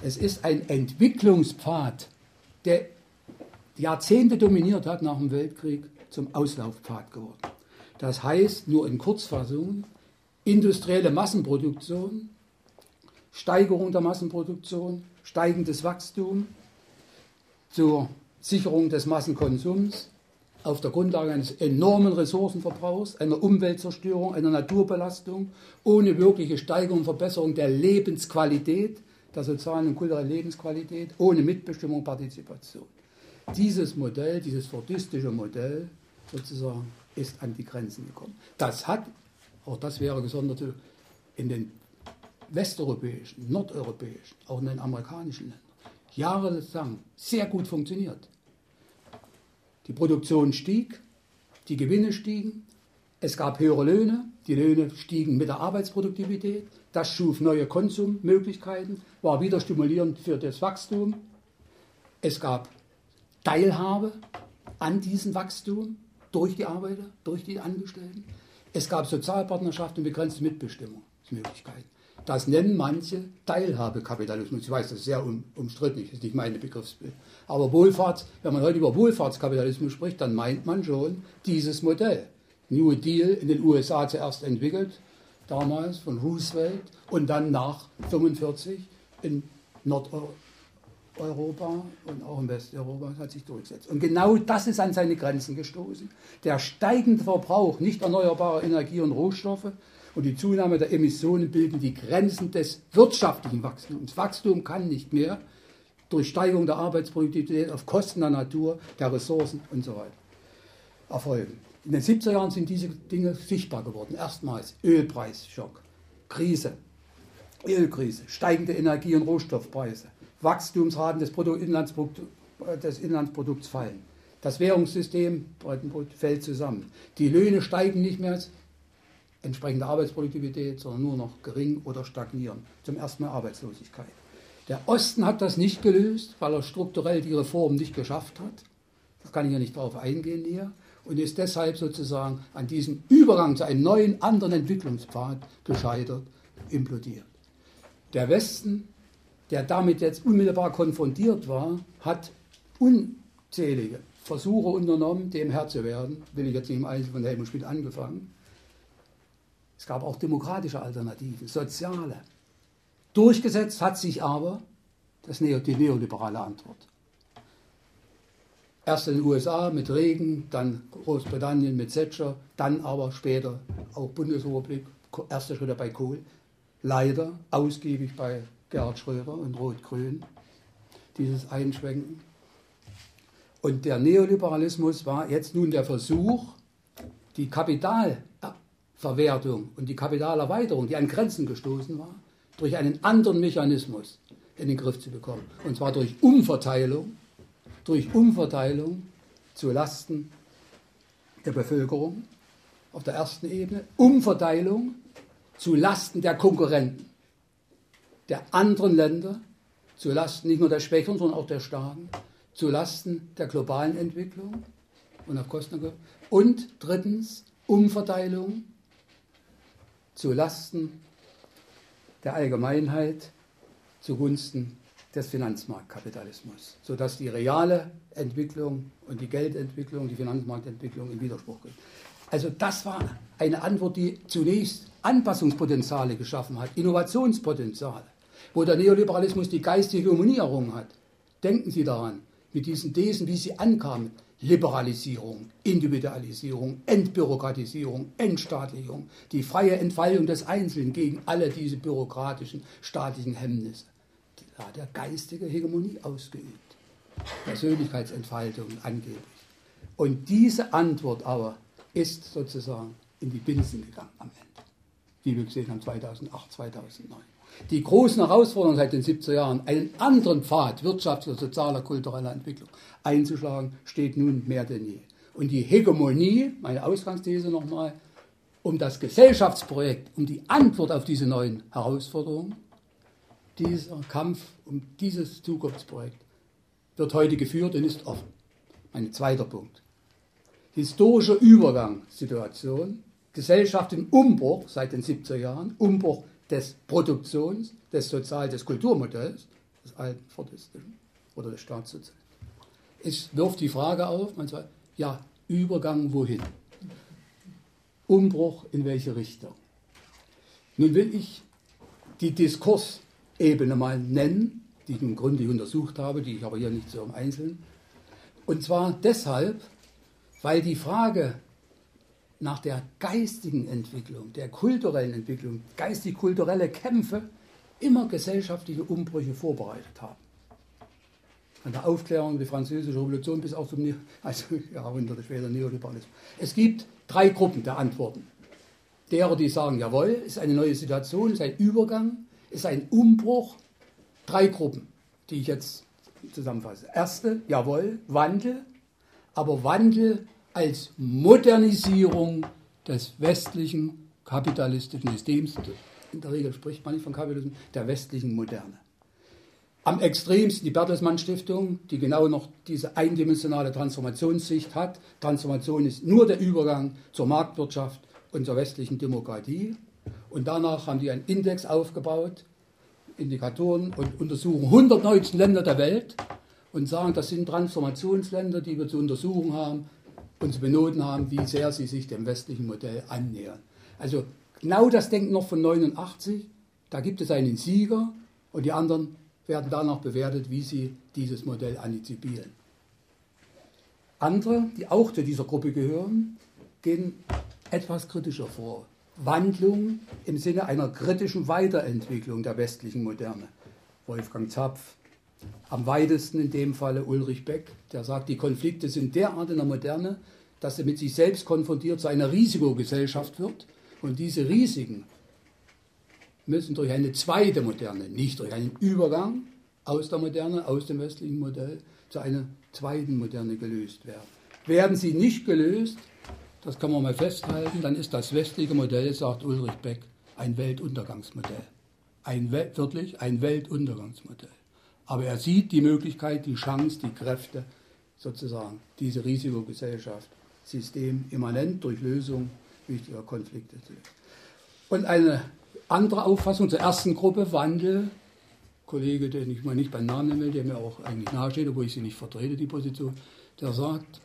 Es 0.02 0.18
ist 0.18 0.46
ein 0.46 0.68
Entwicklungspfad, 0.70 2.08
der 2.66 2.86
Jahrzehnte 3.78 4.38
dominiert 4.38 4.86
hat 4.86 5.02
nach 5.02 5.18
dem 5.18 5.32
Weltkrieg, 5.32 5.84
zum 6.10 6.34
Auslaufpfad 6.34 7.12
geworden. 7.12 7.38
Das 8.00 8.24
heißt, 8.24 8.68
nur 8.68 8.88
in 8.88 8.98
Kurzfassung, 8.98 9.84
industrielle 10.44 11.12
Massenproduktion, 11.12 12.30
Steigerung 13.32 13.92
der 13.92 14.02
Massenproduktion, 14.02 15.04
steigendes 15.24 15.84
Wachstum 15.84 16.48
zur 17.70 18.10
Sicherung 18.42 18.90
des 18.90 19.06
Massenkonsums 19.06 20.10
auf 20.64 20.82
der 20.82 20.92
Grundlage 20.92 21.32
eines 21.32 21.52
enormen 21.52 22.14
Ressourcenverbrauchs, 22.14 23.16
einer 23.18 23.42
Umweltzerstörung, 23.42 24.36
einer 24.36 24.50
Naturbelastung, 24.50 25.52
ohne 25.84 26.18
wirkliche 26.18 26.58
Steigerung 26.58 27.00
und 27.00 27.06
Verbesserung 27.06 27.56
der 27.56 27.70
Lebensqualität, 27.70 29.00
der 29.34 29.44
sozialen 29.44 29.88
und 29.88 29.96
kulturellen 29.96 30.28
Lebensqualität, 30.28 31.12
ohne 31.18 31.42
Mitbestimmung 31.42 32.00
und 32.00 32.04
Partizipation. 32.04 32.84
Dieses 33.56 33.96
Modell, 33.96 34.42
dieses 34.42 34.68
fordistische 34.68 35.32
Modell 35.32 35.88
sozusagen, 36.32 36.92
ist 37.16 37.42
an 37.42 37.54
die 37.56 37.66
Grenzen 37.66 38.06
gekommen. 38.08 38.36
Das 38.58 38.88
hat, 38.88 39.06
auch 39.66 39.78
das 39.78 40.00
wäre 40.00 40.22
gesondert 40.22 40.64
in 41.36 41.50
den 41.50 41.72
westeuropäischen, 42.52 43.52
nordeuropäischen, 43.52 44.38
auch 44.48 44.60
in 44.60 44.68
den 44.68 44.80
amerikanischen 44.80 45.50
Ländern, 45.50 45.70
jahrelang 46.16 47.00
sehr 47.16 47.46
gut 47.46 47.68
funktioniert. 47.68 48.28
Die 49.88 49.94
Produktion 49.94 50.54
stieg, 50.54 51.00
die 51.68 51.78
Gewinne 51.78 52.14
stiegen, 52.14 52.66
es 53.22 53.36
gab 53.36 53.60
höhere 53.60 53.84
Löhne, 53.84 54.26
die 54.48 54.56
Löhne 54.56 54.90
stiegen 54.92 55.38
mit 55.38 55.50
der 55.50 55.60
Arbeitsproduktivität, 55.60 56.68
das 56.92 57.14
schuf 57.14 57.42
neue 57.42 57.68
Konsummöglichkeiten, 57.68 59.02
war 59.22 59.42
wieder 59.42 59.60
stimulierend 59.60 60.18
für 60.20 60.38
das 60.38 60.62
Wachstum. 60.62 61.16
Es 62.22 62.40
gab 62.40 62.70
Teilhabe 63.44 64.14
an 64.80 65.02
diesem 65.02 65.36
Wachstum 65.36 65.98
durch 66.32 66.56
die 66.56 66.66
Arbeiter, 66.66 67.06
durch 67.24 67.44
die 67.44 67.60
Angestellten. 67.60 68.24
Es 68.74 68.88
gab 68.88 69.06
Sozialpartnerschaft 69.06 69.98
und 69.98 70.04
begrenzte 70.04 70.44
Mitbestimmungsmöglichkeiten. 70.44 71.99
Das 72.26 72.48
nennen 72.48 72.78
manche 72.78 73.26
Teilhabekapitalismus. 73.46 74.62
Ich 74.62 74.70
weiß, 74.70 74.90
das 74.90 75.00
ist 75.00 75.06
sehr 75.06 75.24
um, 75.24 75.44
umstritten, 75.56 76.02
das 76.04 76.14
ist 76.14 76.24
nicht 76.24 76.36
meine 76.36 76.60
Begriffsbild. 76.60 77.14
Aber 77.48 77.72
Wohlfahrts, 77.72 78.28
wenn 78.44 78.54
man 78.54 78.62
heute 78.62 78.78
über 78.78 78.96
Wohlfahrtskapitalismus 78.96 79.94
spricht, 79.94 80.22
dann 80.22 80.36
meint 80.36 80.66
man 80.66 80.84
schon 80.84 81.24
dieses 81.46 81.82
Modell. 81.82 82.28
New 82.70 82.94
Deal 82.94 83.30
in 83.30 83.48
den 83.48 83.64
USA 83.64 84.08
zuerst 84.08 84.44
entwickelt, 84.44 85.00
damals 85.48 85.98
von 85.98 86.20
Roosevelt 86.20 86.84
und 87.10 87.28
dann 87.28 87.52
nach 87.52 87.86
1945 88.04 88.80
in 89.24 89.44
Nordeuropa 89.84 90.34
Europa 91.20 91.84
und 92.06 92.24
auch 92.24 92.40
in 92.40 92.48
Westeuropa 92.48 93.12
hat 93.20 93.32
sich 93.32 93.44
durchgesetzt. 93.44 93.90
Und 93.90 94.00
genau 94.00 94.38
das 94.38 94.68
ist 94.68 94.80
an 94.80 94.94
seine 94.94 95.16
Grenzen 95.16 95.56
gestoßen. 95.56 96.10
Der 96.44 96.60
steigende 96.60 97.24
Verbrauch 97.24 97.80
nicht 97.80 98.02
erneuerbarer 98.02 98.64
Energie 98.64 99.02
und 99.02 99.12
Rohstoffe 99.12 99.72
und 100.16 100.24
die 100.24 100.36
Zunahme 100.36 100.78
der 100.78 100.92
Emissionen 100.92 101.52
bilden 101.52 101.80
die 101.80 101.94
Grenzen 101.94 102.52
des 102.52 102.82
wirtschaftlichen 102.92 103.64
Wachstums. 103.64 104.18
Wachstum 104.18 104.64
kann 104.64 104.88
nicht 104.88 105.14
mehr 105.14 105.40
durch 106.10 106.30
Steigerung 106.30 106.66
der 106.66 106.76
Arbeitsproduktivität 106.76 107.72
auf 107.72 107.86
Kosten 107.86 108.22
der 108.22 108.32
Natur, 108.32 108.80
der 109.00 109.14
Ressourcen 109.14 109.62
und 109.72 109.84
so 109.86 109.96
weiter 109.96 110.12
erfolgen. 111.10 111.60
In 111.86 111.92
den 111.92 112.02
70er 112.02 112.32
Jahren 112.32 112.52
sind 112.52 112.70
diese 112.70 112.90
Dinge 112.90 113.34
sichtbar 113.34 113.84
geworden. 113.84 114.16
Erstmals 114.16 114.76
Ölpreisschock, 114.84 115.82
Krise, 116.28 116.74
Ölkrise, 117.68 118.24
steigende 118.28 118.74
Energie- 118.74 119.16
und 119.16 119.24
Rohstoffpreise, 119.24 120.08
Wachstumsraten 120.42 121.20
des, 121.20 121.32
Bruttoinlandsprodukt, 121.32 122.22
des 122.84 123.00
Inlandsprodukts 123.00 123.68
fallen. 123.68 124.04
Das 124.42 124.60
Währungssystem 124.60 125.46
fällt 126.16 126.44
zusammen. 126.44 126.92
Die 127.18 127.28
Löhne 127.28 127.62
steigen 127.62 128.02
nicht 128.02 128.20
mehr 128.20 128.40
entsprechende 129.42 129.86
Arbeitsproduktivität, 129.86 130.80
sondern 130.80 131.02
nur 131.02 131.18
noch 131.18 131.42
gering 131.44 131.82
oder 131.86 132.04
stagnieren. 132.04 132.66
Zum 132.84 132.98
ersten 132.98 133.24
Mal 133.24 133.30
Arbeitslosigkeit. 133.30 134.08
Der 134.68 134.82
Osten 134.86 135.26
hat 135.26 135.42
das 135.42 135.58
nicht 135.58 135.82
gelöst, 135.82 136.36
weil 136.40 136.54
er 136.54 136.62
strukturell 136.62 137.22
die 137.22 137.34
Reform 137.34 137.76
nicht 137.76 137.96
geschafft 137.96 138.40
hat. 138.40 138.64
Das 139.22 139.32
kann 139.32 139.48
ich 139.48 139.54
ja 139.54 139.60
nicht 139.60 139.76
darauf 139.76 139.96
eingehen 139.96 140.46
hier. 140.46 140.72
Und 141.06 141.20
ist 141.20 141.38
deshalb 141.38 141.78
sozusagen 141.78 142.46
an 142.54 142.68
diesem 142.68 143.04
Übergang 143.10 143.56
zu 143.56 143.64
einem 143.64 143.82
neuen, 143.82 144.22
anderen 144.22 144.54
Entwicklungspfad 144.54 145.40
gescheitert, 145.64 146.24
implodiert. 146.70 147.26
Der 148.14 148.30
Westen 148.30 148.88
der 149.50 149.64
damit 149.64 150.02
jetzt 150.02 150.26
unmittelbar 150.26 150.72
konfrontiert 150.72 151.48
war, 151.48 151.80
hat 152.02 152.32
unzählige 152.78 154.00
Versuche 154.24 154.70
unternommen, 154.70 155.32
dem 155.32 155.50
Herr 155.50 155.68
zu 155.68 155.84
werden. 155.84 156.24
Will 156.34 156.48
ich 156.48 156.54
jetzt 156.54 156.70
nicht 156.70 156.78
im 156.78 156.86
Einzelnen 156.86 157.14
von 157.14 157.24
Helmut 157.24 157.48
Schmidt 157.48 157.64
angefangen. 157.64 158.34
Es 159.80 159.86
gab 159.86 160.04
auch 160.04 160.18
demokratische 160.18 160.82
Alternativen, 160.82 161.48
soziale. 161.48 162.18
Durchgesetzt 163.14 163.82
hat 163.82 163.98
sich 163.98 164.22
aber 164.22 164.62
das 165.24 165.40
Neo, 165.40 165.60
die 165.60 165.74
neoliberale 165.74 166.38
Antwort. 166.38 166.86
Erst 168.86 169.08
in 169.08 169.16
den 169.16 169.24
USA 169.24 169.70
mit 169.70 169.90
Regen, 169.90 170.48
dann 170.52 170.84
Großbritannien 170.92 171.78
mit 171.78 171.94
Thatcher, 171.94 172.36
dann 172.58 172.82
aber 172.82 173.14
später 173.14 173.60
auch 173.94 174.10
Bundesrepublik, 174.10 174.86
erste 175.30 175.56
Schritte 175.56 175.76
bei 175.76 175.90
Kohl, 175.90 176.20
leider 176.82 177.40
ausgiebig 177.50 178.16
bei 178.18 178.44
Gerhard 178.70 179.00
Schröder 179.00 179.34
und 179.34 179.58
Rot-Grün, 179.58 180.26
dieses 181.18 181.50
Einschwenken. 181.52 182.20
Und 183.62 183.86
der 183.86 183.98
Neoliberalismus 183.98 185.06
war 185.06 185.30
jetzt 185.30 185.56
nun 185.56 185.72
der 185.72 185.86
Versuch, 185.86 186.48
die 187.38 187.50
Kapitalverwertung 189.00 189.70
und 189.78 189.88
die 189.88 189.96
Kapitalerweiterung, 189.96 190.88
die 190.88 190.96
an 190.96 191.08
Grenzen 191.08 191.46
gestoßen 191.46 191.98
war, 191.98 192.14
durch 192.58 192.76
einen 192.76 193.04
anderen 193.04 193.40
Mechanismus 193.40 194.20
in 194.58 194.68
den 194.68 194.78
Griff 194.78 195.00
zu 195.00 195.10
bekommen. 195.10 195.44
Und 195.64 195.78
zwar 195.78 195.92
durch 195.92 196.16
Umverteilung, 196.22 197.16
durch 197.86 198.14
Umverteilung 198.14 199.04
zu 199.56 199.72
Lasten 199.72 200.32
der 201.46 201.54
Bevölkerung 201.54 202.24
auf 202.92 203.04
der 203.04 203.14
ersten 203.14 203.50
Ebene, 203.50 203.86
Umverteilung 203.96 204.96
zu 205.58 205.76
Lasten 205.76 206.22
der 206.22 206.36
Konkurrenten 206.36 207.06
der 208.28 208.44
anderen 208.52 208.96
Länder, 208.96 209.40
zu 209.98 210.12
Lasten 210.12 210.50
nicht 210.50 210.60
nur 210.60 210.70
der 210.70 210.80
Schwächeren, 210.80 211.18
sondern 211.18 211.38
auch 211.38 211.48
der 211.48 211.60
Starken, 211.60 212.10
zu 212.54 212.70
Lasten 212.70 213.30
der 213.38 213.48
globalen 213.48 213.98
Entwicklung 213.98 214.64
und 215.26 215.38
auf 215.38 215.48
Kosten 215.48 215.94
und 216.30 216.68
drittens 216.80 217.46
Umverteilung 217.66 218.64
zu 220.20 220.34
Lasten 220.34 221.00
der 222.24 222.34
Allgemeinheit 222.34 223.32
zugunsten 224.02 224.78
des 225.16 225.28
Finanzmarktkapitalismus, 225.28 226.76
sodass 226.84 227.18
die 227.18 227.30
reale 227.30 227.90
Entwicklung 228.16 228.92
und 229.08 229.22
die 229.22 229.28
Geldentwicklung, 229.28 230.08
die 230.08 230.16
Finanzmarktentwicklung 230.16 231.12
in 231.12 231.22
Widerspruch 231.22 231.62
geht. 231.62 231.74
Also 232.30 232.50
das 232.50 232.86
war 232.86 233.00
eine 233.38 233.62
Antwort, 233.64 233.96
die 233.98 234.20
zunächst 234.28 234.88
Anpassungspotenziale 235.02 236.16
geschaffen 236.16 236.60
hat, 236.60 236.70
Innovationspotenziale 236.76 238.04
wo 238.54 238.64
der 238.64 238.76
Neoliberalismus 238.76 239.50
die 239.50 239.62
geistige 239.62 240.12
Hegemonie 240.12 240.40
hat. 240.74 240.88
Denken 241.44 241.72
Sie 241.72 241.84
daran, 241.84 242.22
mit 242.54 242.66
diesen 242.66 242.94
Thesen, 242.94 243.28
wie 243.28 243.38
sie 243.38 243.58
ankamen. 243.58 244.12
Liberalisierung, 244.42 245.50
Individualisierung, 245.64 246.82
Entbürokratisierung, 246.86 248.14
Entstaatlichung, 248.18 249.10
die 249.34 249.44
freie 249.44 249.78
Entfaltung 249.78 250.26
des 250.26 250.48
Einzelnen 250.48 250.94
gegen 250.94 251.22
alle 251.26 251.50
diese 251.50 251.76
bürokratischen 251.76 252.64
staatlichen 252.82 253.34
Hemmnisse. 253.34 253.86
Da 254.58 254.68
hat 254.68 254.78
er 254.78 254.88
geistige 254.94 255.46
Hegemonie 255.46 255.98
ausgeübt. 256.04 256.76
Persönlichkeitsentfaltung 257.44 258.68
angeblich. 258.84 259.18
Und 259.98 260.30
diese 260.30 260.74
Antwort 260.74 261.24
aber 261.24 261.58
ist 261.94 262.24
sozusagen 262.24 262.96
in 263.20 263.32
die 263.32 263.40
Binsen 263.40 263.86
gegangen 263.86 264.10
am 264.20 264.30
Ende. 264.30 264.70
Wie 265.24 265.36
wir 265.36 265.44
gesehen 265.44 265.70
haben 265.70 265.82
2008, 265.82 266.52
2009 266.54 267.29
die 267.70 267.84
großen 267.84 268.26
Herausforderungen 268.26 268.78
seit 268.78 268.94
den 268.94 269.04
70er 269.04 269.34
Jahren, 269.34 269.62
einen 269.66 269.94
anderen 269.98 270.44
Pfad 270.44 270.84
wirtschaftlicher, 270.84 271.38
sozialer, 271.40 271.82
kultureller 271.82 272.32
Entwicklung 272.32 272.70
einzuschlagen, 273.04 273.74
steht 273.86 274.18
nun 274.18 274.44
mehr 274.48 274.66
denn 274.66 274.86
je. 274.86 275.00
Und 275.34 275.50
die 275.52 275.62
Hegemonie, 275.62 276.52
meine 276.62 276.86
Ausgangsthese 276.86 277.50
nochmal, 277.50 277.94
um 278.62 278.78
das 278.78 279.00
Gesellschaftsprojekt, 279.00 280.12
um 280.18 280.26
die 280.26 280.42
Antwort 280.48 280.92
auf 280.92 281.06
diese 281.06 281.26
neuen 281.26 281.64
Herausforderungen, 281.72 282.56
dieser 283.58 284.00
Kampf 284.10 284.40
um 284.66 284.82
dieses 285.00 285.42
Zukunftsprojekt 285.42 286.26
wird 286.96 287.14
heute 287.14 287.38
geführt 287.38 287.76
und 287.76 287.84
ist 287.84 288.06
offen. 288.06 288.28
Mein 288.94 289.14
zweiter 289.14 289.46
Punkt. 289.46 289.82
Historische 290.72 291.34
Übergangssituation, 291.34 293.04
Gesellschaft 293.34 293.94
im 293.94 294.08
Umbruch 294.10 294.68
seit 294.68 294.92
den 294.92 295.04
70er 295.04 295.36
Jahren, 295.36 295.76
Umbruch 295.78 296.24
des 296.50 296.76
Produktions, 296.88 297.74
des 297.92 298.10
Sozial-, 298.10 298.50
des 298.50 298.66
Kulturmodells, 298.66 299.48
des 299.84 299.96
alten 299.98 300.24
Fordistischen 300.30 300.98
oder 301.36 301.52
des 301.52 301.62
Staatssozialismus. 301.62 302.16
es 303.04 303.30
wirft 303.34 303.60
die 303.60 303.70
Frage 303.70 304.08
auf, 304.08 304.36
man 304.36 304.48
sagt, 304.48 304.70
ja, 304.98 305.24
Übergang 305.48 306.14
wohin? 306.14 306.42
Umbruch 308.08 308.66
in 308.72 308.86
welche 308.86 309.16
Richtung? 309.16 309.54
Nun 310.78 310.94
will 310.94 311.14
ich 311.14 311.42
die 312.22 312.32
Diskursebene 312.32 313.76
mal 313.76 313.98
nennen, 313.98 314.66
die 314.88 314.94
ich 314.94 315.02
nun 315.02 315.16
gründlich 315.16 315.48
untersucht 315.48 316.00
habe, 316.00 316.22
die 316.22 316.38
ich 316.38 316.44
aber 316.44 316.58
hier 316.58 316.70
nicht 316.70 316.90
so 316.90 317.04
im 317.04 317.14
Einzelnen. 317.14 317.60
Und 318.46 318.64
zwar 318.64 318.92
deshalb, 318.92 319.62
weil 320.42 320.62
die 320.62 320.76
Frage 320.76 321.36
nach 322.40 322.60
der 322.60 322.84
geistigen 323.00 323.68
Entwicklung, 323.68 324.32
der 324.34 324.50
kulturellen 324.50 325.14
Entwicklung, 325.14 325.62
geistig-kulturelle 325.76 326.70
Kämpfe 326.70 327.24
immer 327.80 328.08
gesellschaftliche 328.08 328.84
Umbrüche 328.84 329.34
vorbereitet 329.34 330.02
haben. 330.02 330.16
An 331.66 331.74
der 331.74 331.86
Aufklärung, 331.86 332.40
die 332.40 332.46
französische 332.46 332.98
Revolution 332.98 333.42
bis 333.42 333.54
auch 333.54 333.68
zum 333.68 333.94
also 334.24 334.46
Jahrhunderte 334.74 335.24
später 335.24 335.50
Neoliberalismus. 335.50 336.12
Es 336.38 336.54
gibt 336.54 336.86
drei 337.08 337.30
Gruppen 337.30 337.64
der 337.64 337.78
Antworten. 337.78 338.26
Derer, 339.12 339.36
die 339.36 339.50
sagen, 339.50 339.80
jawohl, 339.80 340.10
ist 340.10 340.40
eine 340.40 340.54
neue 340.54 340.76
Situation, 340.76 341.32
ist 341.32 341.42
ein 341.42 341.58
Übergang, 341.58 342.26
ist 342.50 342.66
ein 342.66 342.88
Umbruch. 342.90 343.56
Drei 344.26 344.48
Gruppen, 344.48 344.88
die 345.30 345.42
ich 345.42 345.48
jetzt 345.48 345.84
zusammenfasse. 346.34 346.88
Erste, 346.94 347.42
jawohl, 347.48 348.00
Wandel, 348.08 348.64
aber 349.34 349.64
Wandel 349.64 350.28
als 350.54 350.92
Modernisierung 350.98 352.46
des 352.88 353.14
westlichen 353.18 354.10
kapitalistischen 354.26 355.12
Systems. 355.12 355.56
In 356.12 356.22
der 356.22 356.32
Regel 356.32 356.54
spricht 356.54 356.84
man 356.86 356.96
nicht 356.96 357.04
von 357.04 357.14
Kapitalismus, 357.14 357.54
der 357.74 357.88
westlichen 357.88 358.36
Moderne. 358.36 358.80
Am 359.84 360.02
extremsten 360.02 360.66
die 360.66 360.72
Bertelsmann 360.72 361.18
Stiftung, 361.18 361.80
die 361.90 362.00
genau 362.00 362.28
noch 362.28 362.50
diese 362.68 362.98
eindimensionale 362.98 363.72
Transformationssicht 363.72 364.76
hat. 364.76 365.00
Transformation 365.20 365.86
ist 365.86 366.04
nur 366.04 366.28
der 366.28 366.40
Übergang 366.40 366.96
zur 367.12 367.26
Marktwirtschaft 367.28 368.02
und 368.32 368.46
zur 368.46 368.56
westlichen 368.56 368.98
Demokratie. 368.98 369.76
Und 370.30 370.48
danach 370.48 370.88
haben 370.88 371.00
die 371.00 371.10
einen 371.10 371.24
Index 371.26 371.66
aufgebaut, 371.66 372.44
Indikatoren 373.18 373.94
und 373.96 374.20
untersuchen 374.20 374.66
119 374.66 375.40
Länder 375.40 375.64
der 375.64 375.78
Welt 375.78 376.16
und 376.72 376.88
sagen, 376.88 377.14
das 377.14 377.30
sind 377.30 377.48
Transformationsländer, 377.48 378.62
die 378.62 378.78
wir 378.78 378.88
zu 378.88 378.98
untersuchen 378.98 379.54
haben 379.54 379.90
und 380.40 380.54
zu 380.54 380.60
benoten 380.60 381.04
haben, 381.04 381.30
wie 381.32 381.46
sehr 381.46 381.72
sie 381.72 381.88
sich 381.88 382.08
dem 382.08 382.26
westlichen 382.26 382.68
Modell 382.68 383.04
annähern. 383.08 383.60
Also 383.98 384.24
genau 384.62 384.90
das 384.90 385.10
Denken 385.10 385.32
noch 385.32 385.48
von 385.48 385.62
89, 385.62 386.48
da 386.90 387.02
gibt 387.02 387.22
es 387.22 387.32
einen 387.32 387.58
Sieger 387.58 388.14
und 388.52 388.66
die 388.66 388.72
anderen 388.72 389.16
werden 389.48 389.68
danach 389.70 390.00
bewertet, 390.00 390.50
wie 390.50 390.62
sie 390.62 390.96
dieses 391.16 391.46
Modell 391.46 391.78
antizipieren. 391.78 392.52
Andere, 394.20 394.66
die 394.78 394.88
auch 394.88 395.12
zu 395.12 395.24
dieser 395.24 395.46
Gruppe 395.46 395.72
gehören, 395.72 396.38
gehen 396.82 397.14
etwas 397.72 398.08
kritischer 398.08 398.48
vor. 398.48 398.86
Wandlung 399.18 400.00
im 400.26 400.38
Sinne 400.38 400.66
einer 400.66 400.90
kritischen 400.90 401.48
Weiterentwicklung 401.48 402.44
der 402.44 402.58
westlichen 402.58 403.04
Moderne. 403.04 403.50
Wolfgang 404.08 404.50
Zapf, 404.50 404.96
am 405.70 405.86
weitesten 405.86 406.40
in 406.40 406.52
dem 406.52 406.74
Falle 406.74 407.04
Ulrich 407.04 407.46
Beck, 407.46 407.72
der 407.92 408.04
sagt, 408.04 408.30
die 408.30 408.38
Konflikte 408.38 408.90
sind 408.90 409.16
derart 409.16 409.50
in 409.50 409.58
der 409.58 409.66
Moderne, 409.66 410.18
dass 410.60 410.76
sie 410.76 410.84
mit 410.84 410.98
sich 410.98 411.14
selbst 411.14 411.46
konfrontiert 411.46 412.00
zu 412.00 412.08
einer 412.08 412.32
Risikogesellschaft 412.32 413.40
wird. 413.40 413.66
Und 414.02 414.20
diese 414.20 414.48
Risiken 414.50 415.04
müssen 416.46 416.76
durch 416.76 416.92
eine 416.92 417.12
zweite 417.12 417.62
Moderne, 417.62 418.10
nicht 418.10 418.40
durch 418.40 418.52
einen 418.52 418.72
Übergang 418.80 419.44
aus 419.86 420.10
der 420.10 420.20
Moderne, 420.20 420.68
aus 420.68 420.88
dem 420.88 421.00
westlichen 421.00 421.40
Modell, 421.40 421.80
zu 422.10 422.20
einer 422.20 422.46
zweiten 422.72 423.18
Moderne 423.18 423.56
gelöst 423.56 424.06
werden. 424.06 424.28
Werden 424.66 424.96
sie 424.96 425.14
nicht 425.14 425.46
gelöst, 425.46 425.98
das 426.62 426.78
kann 426.78 426.92
man 426.92 427.04
mal 427.04 427.14
festhalten, 427.14 427.82
dann 427.82 427.96
ist 427.96 428.14
das 428.14 428.34
westliche 428.34 428.74
Modell, 428.74 429.14
sagt 429.14 429.44
Ulrich 429.44 429.76
Beck, 429.82 430.00
ein 430.36 430.58
Weltuntergangsmodell. 430.58 431.64
Ein, 432.24 432.52
wirklich 432.52 433.22
ein 433.22 433.42
Weltuntergangsmodell. 433.42 434.50
Aber 435.10 435.26
er 435.26 435.38
sieht 435.38 435.72
die 435.72 435.82
Möglichkeit, 435.82 436.46
die 436.46 436.54
Chance, 436.54 437.00
die 437.04 437.10
Kräfte, 437.10 437.64
sozusagen, 438.20 438.80
diese 439.00 439.26
Risikogesellschaft 439.26 440.30
systemimmanent 440.64 441.84
durch 441.84 442.00
Lösung 442.00 442.52
wichtiger 442.88 443.24
Konflikte 443.24 443.78
zu 443.82 443.94
lösen. 443.94 444.04
Und 444.90 445.06
eine 445.06 445.42
andere 445.88 446.26
Auffassung 446.26 446.70
zur 446.70 446.80
ersten 446.80 447.16
Gruppe, 447.16 447.52
Wandel, 447.52 448.12
Kollege, 448.86 449.32
den 449.32 449.50
ich 449.50 449.64
mal 449.64 449.74
nicht 449.74 449.90
beim 449.90 450.06
Namen 450.06 450.30
nennen 450.30 450.42
will, 450.42 450.52
der 450.52 450.64
mir 450.64 450.78
auch 450.78 451.04
eigentlich 451.04 451.32
nahesteht, 451.32 451.68
obwohl 451.68 451.86
ich 451.86 451.94
sie 451.94 452.02
nicht 452.02 452.16
vertrete, 452.16 452.56
die 452.56 452.68
Position, 452.68 453.16
der 453.60 453.74
sagt, 453.74 454.22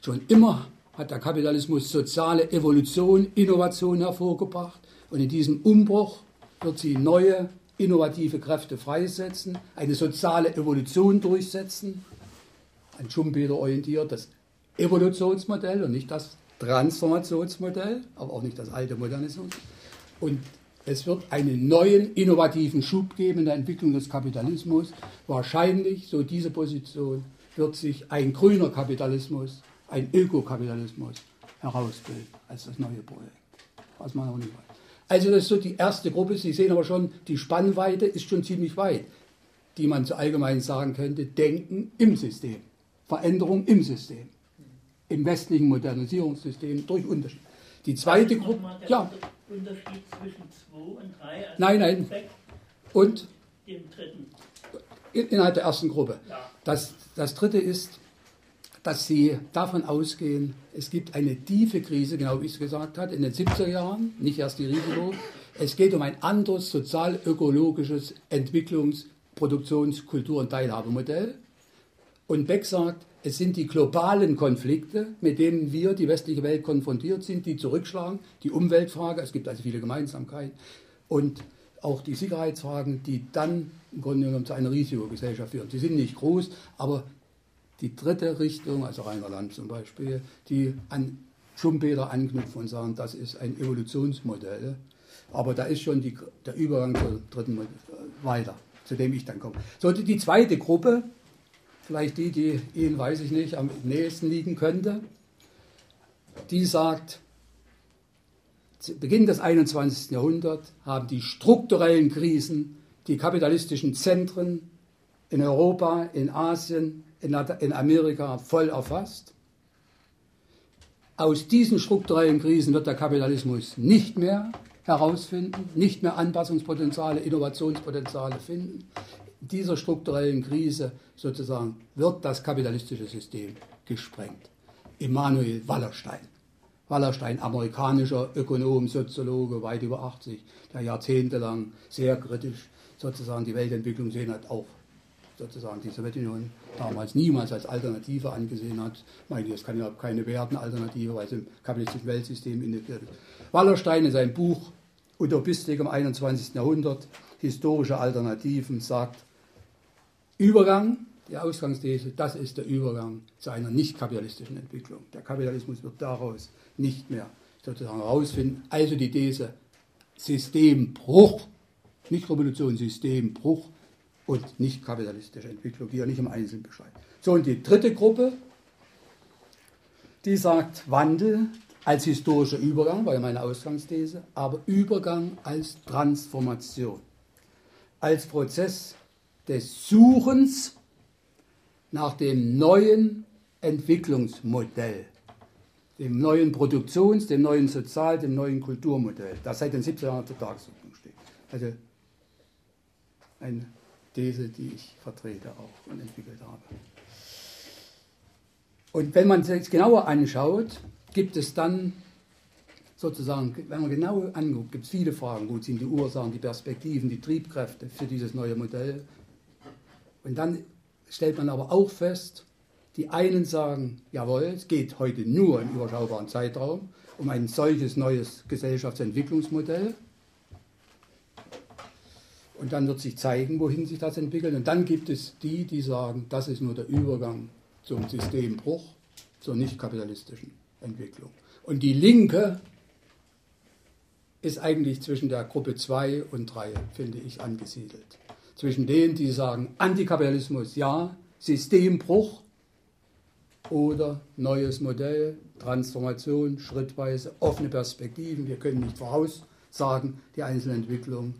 schon 0.00 0.20
immer 0.26 0.66
hat 0.94 1.12
der 1.12 1.20
Kapitalismus 1.20 1.90
soziale 1.90 2.50
Evolution, 2.50 3.28
Innovation 3.36 3.98
hervorgebracht 3.98 4.80
und 5.10 5.20
in 5.20 5.28
diesem 5.28 5.60
Umbruch 5.62 6.22
wird 6.60 6.80
sie 6.80 6.96
neue, 6.96 7.48
innovative 7.78 8.38
Kräfte 8.38 8.76
freisetzen, 8.76 9.58
eine 9.76 9.94
soziale 9.94 10.54
Evolution 10.54 11.20
durchsetzen, 11.20 12.04
an 12.98 13.10
Schumpeter 13.10 13.54
orientiert 13.54 14.12
das 14.12 14.28
Evolutionsmodell 14.76 15.82
und 15.82 15.92
nicht 15.92 16.10
das 16.10 16.36
Transformationsmodell, 16.58 18.02
aber 18.16 18.32
auch 18.32 18.42
nicht 18.42 18.58
das 18.58 18.72
alte 18.72 18.96
Modernismus. 18.96 19.50
Und 20.20 20.40
es 20.86 21.06
wird 21.06 21.24
einen 21.30 21.66
neuen, 21.66 22.14
innovativen 22.14 22.82
Schub 22.82 23.16
geben 23.16 23.40
in 23.40 23.44
der 23.46 23.54
Entwicklung 23.54 23.92
des 23.92 24.08
Kapitalismus. 24.08 24.92
Wahrscheinlich, 25.26 26.08
so 26.08 26.22
diese 26.22 26.50
Position, 26.50 27.24
wird 27.56 27.76
sich 27.76 28.10
ein 28.10 28.32
grüner 28.32 28.68
Kapitalismus, 28.68 29.62
ein 29.88 30.08
Ökokapitalismus 30.12 31.16
herausbilden 31.60 32.26
als 32.48 32.64
das 32.64 32.78
neue 32.78 33.02
Projekt. 33.06 33.36
Was 33.98 34.14
man 34.14 34.28
auch 34.28 34.36
nicht 34.36 34.50
weiß. 34.50 34.73
Also 35.08 35.30
das 35.30 35.44
ist 35.44 35.48
so 35.48 35.56
die 35.56 35.76
erste 35.76 36.10
Gruppe. 36.10 36.36
Sie 36.36 36.52
sehen 36.52 36.72
aber 36.72 36.84
schon, 36.84 37.12
die 37.28 37.36
Spannweite 37.36 38.06
ist 38.06 38.28
schon 38.28 38.42
ziemlich 38.42 38.76
weit, 38.76 39.04
die 39.76 39.86
man 39.86 40.04
so 40.04 40.14
allgemein 40.14 40.60
sagen 40.60 40.94
könnte, 40.94 41.26
Denken 41.26 41.92
im 41.98 42.16
System, 42.16 42.56
Veränderung 43.06 43.66
im 43.66 43.82
System, 43.82 44.28
im 45.08 45.24
westlichen 45.24 45.68
Modernisierungssystem 45.68 46.86
durch 46.86 47.04
Unterschied. 47.04 47.40
Die 47.86 47.94
zweite 47.94 48.38
Gruppe, 48.38 48.78
ja. 48.88 49.10
Unterschied 49.48 50.02
zwischen 50.20 50.42
2 50.72 50.78
und 50.78 51.14
3? 51.20 51.36
Also 51.36 51.54
nein, 51.58 51.80
nein. 51.80 52.10
Und? 52.94 53.26
Dem 53.66 53.90
dritten. 53.90 54.26
Innerhalb 55.12 55.54
der 55.54 55.64
ersten 55.64 55.88
Gruppe. 55.88 56.18
Ja. 56.28 56.50
Das, 56.64 56.94
das 57.14 57.34
dritte 57.34 57.58
ist, 57.58 57.98
dass 58.84 59.06
sie 59.06 59.38
davon 59.52 59.82
ausgehen, 59.84 60.54
es 60.74 60.90
gibt 60.90 61.14
eine 61.14 61.34
tiefe 61.36 61.80
Krise, 61.80 62.18
genau 62.18 62.40
wie 62.40 62.46
ich 62.46 62.52
es 62.52 62.58
gesagt 62.58 62.98
habe, 62.98 63.14
in 63.14 63.22
den 63.22 63.32
70er 63.32 63.66
Jahren, 63.66 64.12
nicht 64.20 64.38
erst 64.38 64.58
die 64.58 64.66
Risiko. 64.66 65.12
Es 65.58 65.74
geht 65.74 65.94
um 65.94 66.02
ein 66.02 66.22
anderes 66.22 66.70
sozial-ökologisches 66.70 68.14
Entwicklungs-, 68.30 69.06
Produktions-, 69.34 70.04
Kultur- 70.04 70.40
und 70.40 70.50
Teilhabemodell. 70.50 71.34
Und 72.26 72.46
Beck 72.46 72.66
sagt, 72.66 73.06
es 73.22 73.38
sind 73.38 73.56
die 73.56 73.66
globalen 73.66 74.36
Konflikte, 74.36 75.06
mit 75.22 75.38
denen 75.38 75.72
wir, 75.72 75.94
die 75.94 76.06
westliche 76.06 76.42
Welt, 76.42 76.62
konfrontiert 76.62 77.22
sind, 77.22 77.46
die 77.46 77.56
zurückschlagen. 77.56 78.18
Die 78.42 78.50
Umweltfrage, 78.50 79.22
es 79.22 79.32
gibt 79.32 79.48
also 79.48 79.62
viele 79.62 79.80
Gemeinsamkeiten. 79.80 80.52
Und 81.08 81.42
auch 81.80 82.02
die 82.02 82.14
Sicherheitsfragen, 82.14 83.02
die 83.02 83.24
dann 83.32 83.70
im 83.92 84.02
Grunde 84.02 84.26
genommen 84.26 84.44
zu 84.44 84.52
einer 84.52 84.70
Risikogesellschaft 84.70 85.52
führen. 85.52 85.70
Sie 85.70 85.78
sind 85.78 85.96
nicht 85.96 86.16
groß, 86.16 86.50
aber 86.76 87.04
die 87.80 87.94
dritte 87.94 88.38
Richtung, 88.38 88.84
also 88.84 89.02
Rainer 89.02 89.28
Land 89.28 89.54
zum 89.54 89.68
Beispiel, 89.68 90.20
die 90.48 90.74
an 90.88 91.18
Schumpeter 91.56 92.10
anknüpfen 92.10 92.62
und 92.62 92.68
sagen, 92.68 92.94
das 92.94 93.14
ist 93.14 93.36
ein 93.36 93.58
Evolutionsmodell. 93.58 94.76
Aber 95.32 95.54
da 95.54 95.64
ist 95.64 95.82
schon 95.82 96.00
die, 96.00 96.16
der 96.46 96.54
Übergang 96.54 96.94
zur 96.94 97.20
dritten 97.30 97.56
Modell 97.56 97.68
weiter, 98.22 98.54
zu 98.84 98.94
dem 98.94 99.12
ich 99.12 99.24
dann 99.24 99.40
komme. 99.40 99.56
So, 99.78 99.92
die 99.92 100.16
zweite 100.18 100.58
Gruppe, 100.58 101.04
vielleicht 101.82 102.18
die, 102.18 102.30
die 102.30 102.60
Ihnen, 102.74 102.98
weiß 102.98 103.20
ich 103.20 103.30
nicht, 103.30 103.56
am 103.56 103.70
nächsten 103.82 104.28
liegen 104.28 104.56
könnte, 104.56 105.00
die 106.50 106.64
sagt, 106.64 107.20
zu 108.78 108.94
Beginn 108.98 109.26
des 109.26 109.40
21. 109.40 110.10
Jahrhunderts 110.10 110.72
haben 110.84 111.08
die 111.08 111.22
strukturellen 111.22 112.10
Krisen 112.10 112.76
die 113.06 113.16
kapitalistischen 113.16 113.94
Zentren 113.94 114.70
in 115.30 115.42
Europa, 115.42 116.04
in 116.12 116.30
Asien, 116.30 117.04
in 117.24 117.72
Amerika 117.72 118.38
voll 118.38 118.68
erfasst. 118.68 119.32
Aus 121.16 121.48
diesen 121.48 121.78
strukturellen 121.78 122.40
Krisen 122.40 122.74
wird 122.74 122.86
der 122.86 122.94
Kapitalismus 122.94 123.78
nicht 123.78 124.18
mehr 124.18 124.52
herausfinden, 124.82 125.70
nicht 125.74 126.02
mehr 126.02 126.16
Anpassungspotenziale, 126.16 127.20
Innovationspotenziale 127.20 128.38
finden 128.38 128.84
dieser 129.50 129.76
strukturellen 129.76 130.42
Krise 130.42 130.92
sozusagen 131.16 131.76
wird 131.94 132.24
das 132.24 132.42
kapitalistische 132.42 133.06
System 133.06 133.56
gesprengt. 133.84 134.50
Immanuel 134.98 135.62
Wallerstein. 135.66 136.20
Wallerstein, 136.88 137.40
amerikanischer 137.40 138.30
Ökonom, 138.34 138.88
Soziologe, 138.88 139.62
weit 139.62 139.82
über 139.82 140.02
80, 140.02 140.42
der 140.72 140.82
jahrzehntelang 140.82 141.72
sehr 141.88 142.16
kritisch 142.16 142.68
sozusagen 142.98 143.44
die 143.44 143.54
Weltentwicklung 143.54 144.10
sehen 144.10 144.30
hat, 144.30 144.50
auch 144.50 144.66
sozusagen 145.38 145.80
die 145.80 145.90
Sowjetunion 145.90 146.50
damals 146.78 147.14
niemals 147.14 147.52
als 147.52 147.66
Alternative 147.66 148.32
angesehen 148.32 148.80
hat. 148.82 148.92
Ich 148.96 149.30
meine, 149.30 149.48
das 149.48 149.64
kann 149.64 149.78
ja 149.78 149.90
keine 149.90 150.26
Wertenalternative, 150.26 151.14
weil 151.14 151.26
es 151.26 151.32
im 151.32 151.46
kapitalistischen 151.62 152.06
Weltsystem 152.06 152.62
integriert 152.62 153.02
ist. 153.02 153.12
Wallerstein 153.52 154.04
in 154.04 154.12
seinem 154.12 154.34
Buch 154.34 154.72
Utopistik 155.18 155.80
im 155.80 155.88
21. 155.88 156.54
Jahrhundert, 156.54 157.06
historische 157.38 157.98
Alternativen, 157.98 158.80
sagt, 158.80 159.24
Übergang, 160.38 160.98
die 161.28 161.36
Ausgangsthese, 161.36 162.12
das 162.16 162.34
ist 162.34 162.58
der 162.58 162.66
Übergang 162.66 163.22
zu 163.38 163.50
einer 163.50 163.70
nicht 163.70 163.98
kapitalistischen 163.98 164.56
Entwicklung. 164.56 165.00
Der 165.12 165.22
Kapitalismus 165.22 165.82
wird 165.82 165.94
daraus 165.98 166.50
nicht 166.76 167.10
mehr 167.10 167.30
sozusagen 167.64 167.98
herausfinden. 167.98 168.64
Also 168.68 168.96
die 168.96 169.10
These 169.10 169.54
Systembruch, 170.16 171.46
nicht 172.10 172.28
Revolution, 172.28 172.76
Systembruch 172.76 173.68
und 174.26 174.58
nicht 174.58 174.84
kapitalistische 174.84 175.48
Entwicklung, 175.48 175.90
die 175.90 175.98
ja 175.98 176.06
nicht 176.06 176.18
im 176.18 176.28
Einzelnen 176.28 176.62
beschreibt. 176.62 176.96
So, 177.20 177.32
und 177.32 177.46
die 177.46 177.62
dritte 177.62 177.94
Gruppe, 177.94 178.32
die 180.24 180.36
sagt 180.36 180.88
Wandel 180.90 181.48
als 181.84 182.04
historischer 182.04 182.58
Übergang, 182.58 183.04
war 183.04 183.14
ja 183.14 183.20
meine 183.20 183.42
Ausgangsthese, 183.42 184.22
aber 184.34 184.60
Übergang 184.66 185.36
als 185.42 185.76
Transformation, 185.84 187.00
als 188.00 188.26
Prozess 188.26 188.94
des 189.46 189.88
Suchens 189.88 190.76
nach 191.92 192.14
dem 192.14 192.56
neuen 192.56 193.24
Entwicklungsmodell, 193.60 195.04
dem 195.98 196.18
neuen 196.18 196.50
Produktions-, 196.50 197.26
dem 197.26 197.42
neuen 197.42 197.68
Sozial-, 197.68 198.18
dem 198.18 198.34
neuen 198.34 198.60
Kulturmodell, 198.60 199.36
das 199.44 199.58
seit 199.58 199.74
den 199.74 199.82
70er 199.82 200.06
Jahren 200.06 200.26
zur 200.26 200.38
Tagesordnung 200.38 200.94
steht. 200.94 201.12
Also 201.52 201.72
eine 203.40 203.66
These, 204.14 204.48
die 204.48 204.72
ich 204.74 204.94
vertrete 205.02 205.50
auch 205.50 205.90
und 205.90 206.00
entwickelt 206.00 206.40
habe. 206.40 206.62
Und 208.92 209.14
wenn 209.14 209.26
man 209.26 209.42
sich 209.42 209.70
genauer 209.70 210.06
anschaut, 210.06 210.80
gibt 211.12 211.36
es 211.36 211.52
dann 211.52 211.92
sozusagen, 212.96 213.54
wenn 213.68 213.80
man 213.80 213.90
genau 213.90 214.30
anguckt, 214.32 214.72
gibt 214.72 214.84
es 214.84 214.90
viele 214.90 215.12
Fragen. 215.12 215.48
Wo 215.48 215.58
sind 215.58 215.80
die 215.80 215.84
Ursachen, 215.84 216.32
die 216.32 216.38
Perspektiven, 216.38 217.08
die 217.08 217.20
Triebkräfte 217.20 217.88
für 217.88 218.06
dieses 218.06 218.34
neue 218.34 218.54
Modell? 218.54 219.04
Und 220.22 220.38
dann 220.38 220.64
stellt 221.10 221.36
man 221.36 221.48
aber 221.48 221.72
auch 221.72 221.90
fest, 221.90 222.46
die 222.96 223.10
einen 223.10 223.44
sagen, 223.44 224.00
jawohl, 224.12 224.44
es 224.44 224.68
geht 224.68 224.98
heute 224.98 225.22
nur 225.22 225.60
im 225.60 225.70
überschaubaren 225.74 226.28
Zeitraum 226.28 226.88
um 227.18 227.30
ein 227.30 227.48
solches 227.48 227.96
neues 227.96 228.44
Gesellschaftsentwicklungsmodell. 228.48 229.94
Und 232.54 232.72
dann 232.72 232.86
wird 232.86 233.00
sich 233.00 233.16
zeigen, 233.16 233.58
wohin 233.58 233.86
sich 233.86 233.98
das 233.98 234.16
entwickelt. 234.16 234.54
Und 234.54 234.66
dann 234.68 234.84
gibt 234.84 235.08
es 235.08 235.36
die, 235.42 235.64
die 235.64 235.80
sagen, 235.80 236.26
das 236.28 236.48
ist 236.48 236.60
nur 236.60 236.74
der 236.74 236.88
Übergang 236.88 237.48
zum 237.82 238.08
Systembruch, 238.08 238.84
zur 239.40 239.56
nicht 239.56 239.78
kapitalistischen 239.78 240.52
Entwicklung. 240.80 241.30
Und 241.64 241.82
die 241.82 241.92
Linke 241.92 242.60
ist 244.42 244.58
eigentlich 244.58 245.00
zwischen 245.00 245.28
der 245.28 245.44
Gruppe 245.44 245.74
2 245.74 246.24
und 246.30 246.46
3, 246.46 246.74
finde 246.92 247.18
ich, 247.18 247.40
angesiedelt. 247.40 248.18
Zwischen 248.54 248.86
denen, 248.86 249.14
die 249.14 249.30
sagen, 249.30 249.74
Antikapitalismus 249.78 250.76
ja, 250.76 251.16
Systembruch 251.38 252.42
oder 253.70 254.20
neues 254.36 254.80
Modell, 254.80 255.38
Transformation, 255.58 256.58
schrittweise, 256.58 257.34
offene 257.40 257.68
Perspektiven. 257.68 258.46
Wir 258.46 258.56
können 258.56 258.80
nicht 258.80 258.98
voraussagen 258.98 260.20
die 260.36 260.42
einzelnen 260.42 260.82
Entwicklungen, 260.82 261.34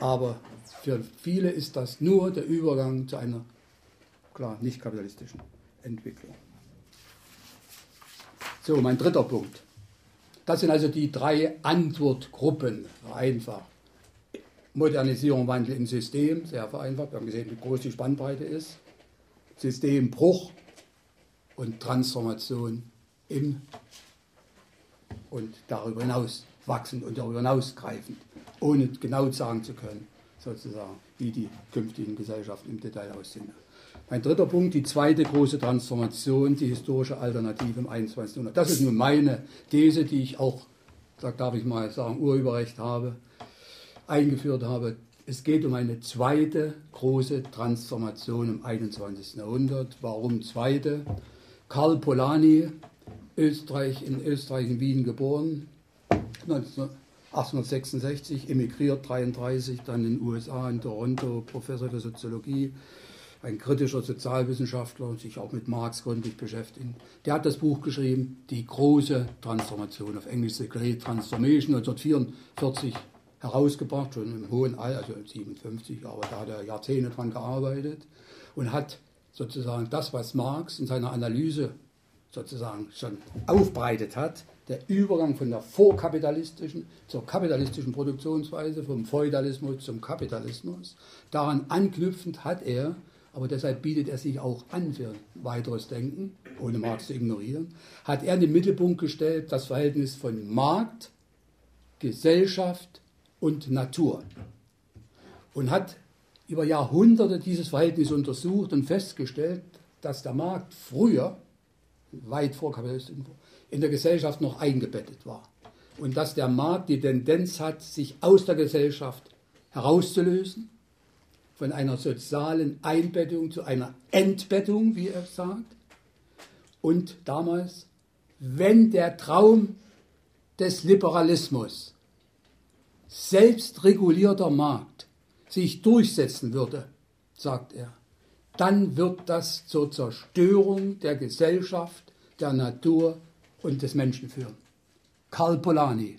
aber 0.00 0.40
für 0.82 1.02
viele 1.20 1.50
ist 1.50 1.76
das 1.76 2.00
nur 2.00 2.30
der 2.30 2.44
Übergang 2.44 3.08
zu 3.08 3.16
einer 3.16 3.44
klar 4.34 4.58
nicht 4.60 4.80
kapitalistischen 4.80 5.40
Entwicklung. 5.82 6.34
So, 8.62 8.80
mein 8.80 8.98
dritter 8.98 9.22
Punkt. 9.22 9.62
Das 10.46 10.60
sind 10.60 10.70
also 10.70 10.88
die 10.88 11.10
drei 11.10 11.56
Antwortgruppen, 11.62 12.86
einfach. 13.14 13.62
Modernisierung, 14.74 15.46
Wandel 15.46 15.76
im 15.76 15.86
System, 15.86 16.44
sehr 16.46 16.68
vereinfacht. 16.68 17.12
Wir 17.12 17.18
haben 17.18 17.26
gesehen, 17.26 17.50
wie 17.50 17.56
groß 17.56 17.80
die 17.80 17.92
Spannbreite 17.92 18.44
ist. 18.44 18.76
Systembruch 19.56 20.50
und 21.56 21.78
Transformation 21.80 22.82
im 23.28 23.62
und 25.30 25.54
darüber 25.68 26.02
hinaus 26.02 26.44
wachsend 26.66 27.04
und 27.04 27.18
darüber 27.18 27.38
hinaus 27.38 27.74
greifend, 27.74 28.18
ohne 28.60 28.88
genau 28.88 29.30
sagen 29.30 29.62
zu 29.62 29.74
können, 29.74 30.06
sozusagen, 30.38 30.96
wie 31.18 31.30
die 31.30 31.48
künftigen 31.72 32.16
Gesellschaften 32.16 32.70
im 32.70 32.80
Detail 32.80 33.12
aussehen. 33.12 33.50
Mein 34.10 34.20
dritter 34.20 34.46
Punkt, 34.46 34.74
die 34.74 34.82
zweite 34.82 35.22
große 35.22 35.58
Transformation, 35.58 36.56
die 36.56 36.66
historische 36.66 37.16
Alternative 37.16 37.80
im 37.80 37.88
21. 37.88 38.36
Jahrhundert. 38.36 38.56
Das 38.56 38.70
ist 38.70 38.82
nun 38.82 38.94
meine 38.94 39.42
These, 39.70 40.04
die 40.04 40.22
ich 40.22 40.38
auch, 40.38 40.60
darf 41.38 41.54
ich 41.54 41.64
mal 41.64 41.90
sagen, 41.90 42.20
Urheberrecht 42.20 42.78
habe, 42.78 43.16
eingeführt 44.06 44.62
habe. 44.62 44.96
Es 45.26 45.42
geht 45.42 45.64
um 45.64 45.72
eine 45.72 46.00
zweite 46.00 46.74
große 46.92 47.44
Transformation 47.44 48.48
im 48.50 48.64
21. 48.64 49.36
Jahrhundert. 49.36 49.96
Warum 50.02 50.42
zweite? 50.42 51.06
Karl 51.70 51.96
Polanyi, 51.98 52.68
Österreich, 53.38 54.06
in 54.06 54.22
Österreich 54.22 54.68
in 54.68 54.80
Wien 54.80 55.02
geboren, 55.02 55.66
1866, 56.50 58.48
emigriert 58.48 59.08
33, 59.08 59.80
dann 59.82 60.04
in 60.04 60.18
den 60.18 60.26
USA, 60.26 60.70
in 60.70 60.80
Toronto, 60.80 61.42
Professor 61.46 61.90
für 61.90 62.00
Soziologie, 62.00 62.72
ein 63.42 63.58
kritischer 63.58 64.00
Sozialwissenschaftler 64.02 65.06
und 65.06 65.20
sich 65.20 65.38
auch 65.38 65.52
mit 65.52 65.68
Marx 65.68 66.04
gründlich 66.04 66.36
beschäftigt. 66.36 66.86
Der 67.26 67.34
hat 67.34 67.44
das 67.44 67.58
Buch 67.58 67.82
geschrieben, 67.82 68.44
Die 68.50 68.64
große 68.64 69.26
Transformation, 69.42 70.16
auf 70.16 70.26
Englisch 70.26 70.54
The 70.54 70.68
Great 70.68 71.02
Transformation, 71.02 71.74
1944 71.76 72.94
herausgebracht, 73.40 74.14
schon 74.14 74.34
im 74.34 74.50
hohen 74.50 74.78
Alter, 74.78 74.98
also 74.98 75.14
57, 75.26 76.06
aber 76.06 76.22
da 76.22 76.40
hat 76.40 76.48
er 76.48 76.64
Jahrzehnte 76.64 77.10
dran 77.10 77.30
gearbeitet 77.30 78.06
und 78.54 78.72
hat 78.72 78.98
sozusagen 79.32 79.90
das, 79.90 80.14
was 80.14 80.32
Marx 80.32 80.78
in 80.78 80.86
seiner 80.86 81.12
Analyse 81.12 81.74
sozusagen 82.30 82.88
schon 82.94 83.18
aufbreitet 83.46 84.16
hat, 84.16 84.44
der 84.68 84.80
Übergang 84.88 85.36
von 85.36 85.50
der 85.50 85.60
vorkapitalistischen 85.60 86.86
zur 87.06 87.26
kapitalistischen 87.26 87.92
Produktionsweise, 87.92 88.82
vom 88.82 89.04
Feudalismus 89.04 89.84
zum 89.84 90.00
Kapitalismus. 90.00 90.96
Daran 91.30 91.66
anknüpfend 91.68 92.44
hat 92.44 92.62
er 92.62 92.96
aber 93.34 93.48
deshalb 93.48 93.82
bietet 93.82 94.08
er 94.08 94.16
sich 94.16 94.38
auch 94.38 94.64
an 94.70 94.92
für 94.92 95.12
weiteres 95.34 95.88
Denken, 95.88 96.36
ohne 96.60 96.78
Marx 96.78 97.08
zu 97.08 97.14
ignorieren, 97.14 97.74
hat 98.04 98.22
er 98.22 98.34
in 98.34 98.40
den 98.40 98.52
Mittelpunkt 98.52 99.00
gestellt 99.00 99.50
das 99.50 99.66
Verhältnis 99.66 100.14
von 100.14 100.48
Markt, 100.48 101.10
Gesellschaft 101.98 103.00
und 103.40 103.70
Natur 103.70 104.22
und 105.52 105.70
hat 105.70 105.96
über 106.46 106.64
Jahrhunderte 106.64 107.40
dieses 107.40 107.68
Verhältnis 107.68 108.12
untersucht 108.12 108.72
und 108.72 108.84
festgestellt, 108.84 109.62
dass 110.00 110.22
der 110.22 110.34
Markt 110.34 110.72
früher, 110.72 111.36
weit 112.12 112.54
vor 112.54 112.70
Kapitalismus, 112.70 113.26
in 113.70 113.80
der 113.80 113.90
Gesellschaft 113.90 114.40
noch 114.40 114.60
eingebettet 114.60 115.24
war. 115.24 115.42
Und 115.98 116.16
dass 116.16 116.34
der 116.34 116.48
Markt 116.48 116.88
die 116.88 117.00
Tendenz 117.00 117.60
hat, 117.60 117.82
sich 117.82 118.16
aus 118.20 118.44
der 118.44 118.56
Gesellschaft 118.56 119.22
herauszulösen 119.70 120.70
von 121.54 121.72
einer 121.72 121.96
sozialen 121.96 122.78
Einbettung 122.82 123.50
zu 123.50 123.62
einer 123.62 123.94
Entbettung, 124.10 124.96
wie 124.96 125.08
er 125.08 125.24
sagt. 125.24 125.64
Und 126.80 127.16
damals, 127.24 127.86
wenn 128.38 128.90
der 128.90 129.16
Traum 129.16 129.76
des 130.58 130.84
Liberalismus, 130.84 131.94
selbstregulierter 133.08 134.50
Markt, 134.50 135.06
sich 135.48 135.82
durchsetzen 135.82 136.52
würde, 136.52 136.88
sagt 137.36 137.72
er, 137.72 137.92
dann 138.56 138.96
wird 138.96 139.20
das 139.26 139.66
zur 139.66 139.90
Zerstörung 139.90 140.98
der 141.00 141.16
Gesellschaft, 141.16 142.12
der 142.40 142.52
Natur 142.52 143.18
und 143.64 143.82
des 143.82 143.94
Menschen 143.94 144.28
führen. 144.28 144.54
Karl 145.30 145.58
Polanyi, 145.58 146.18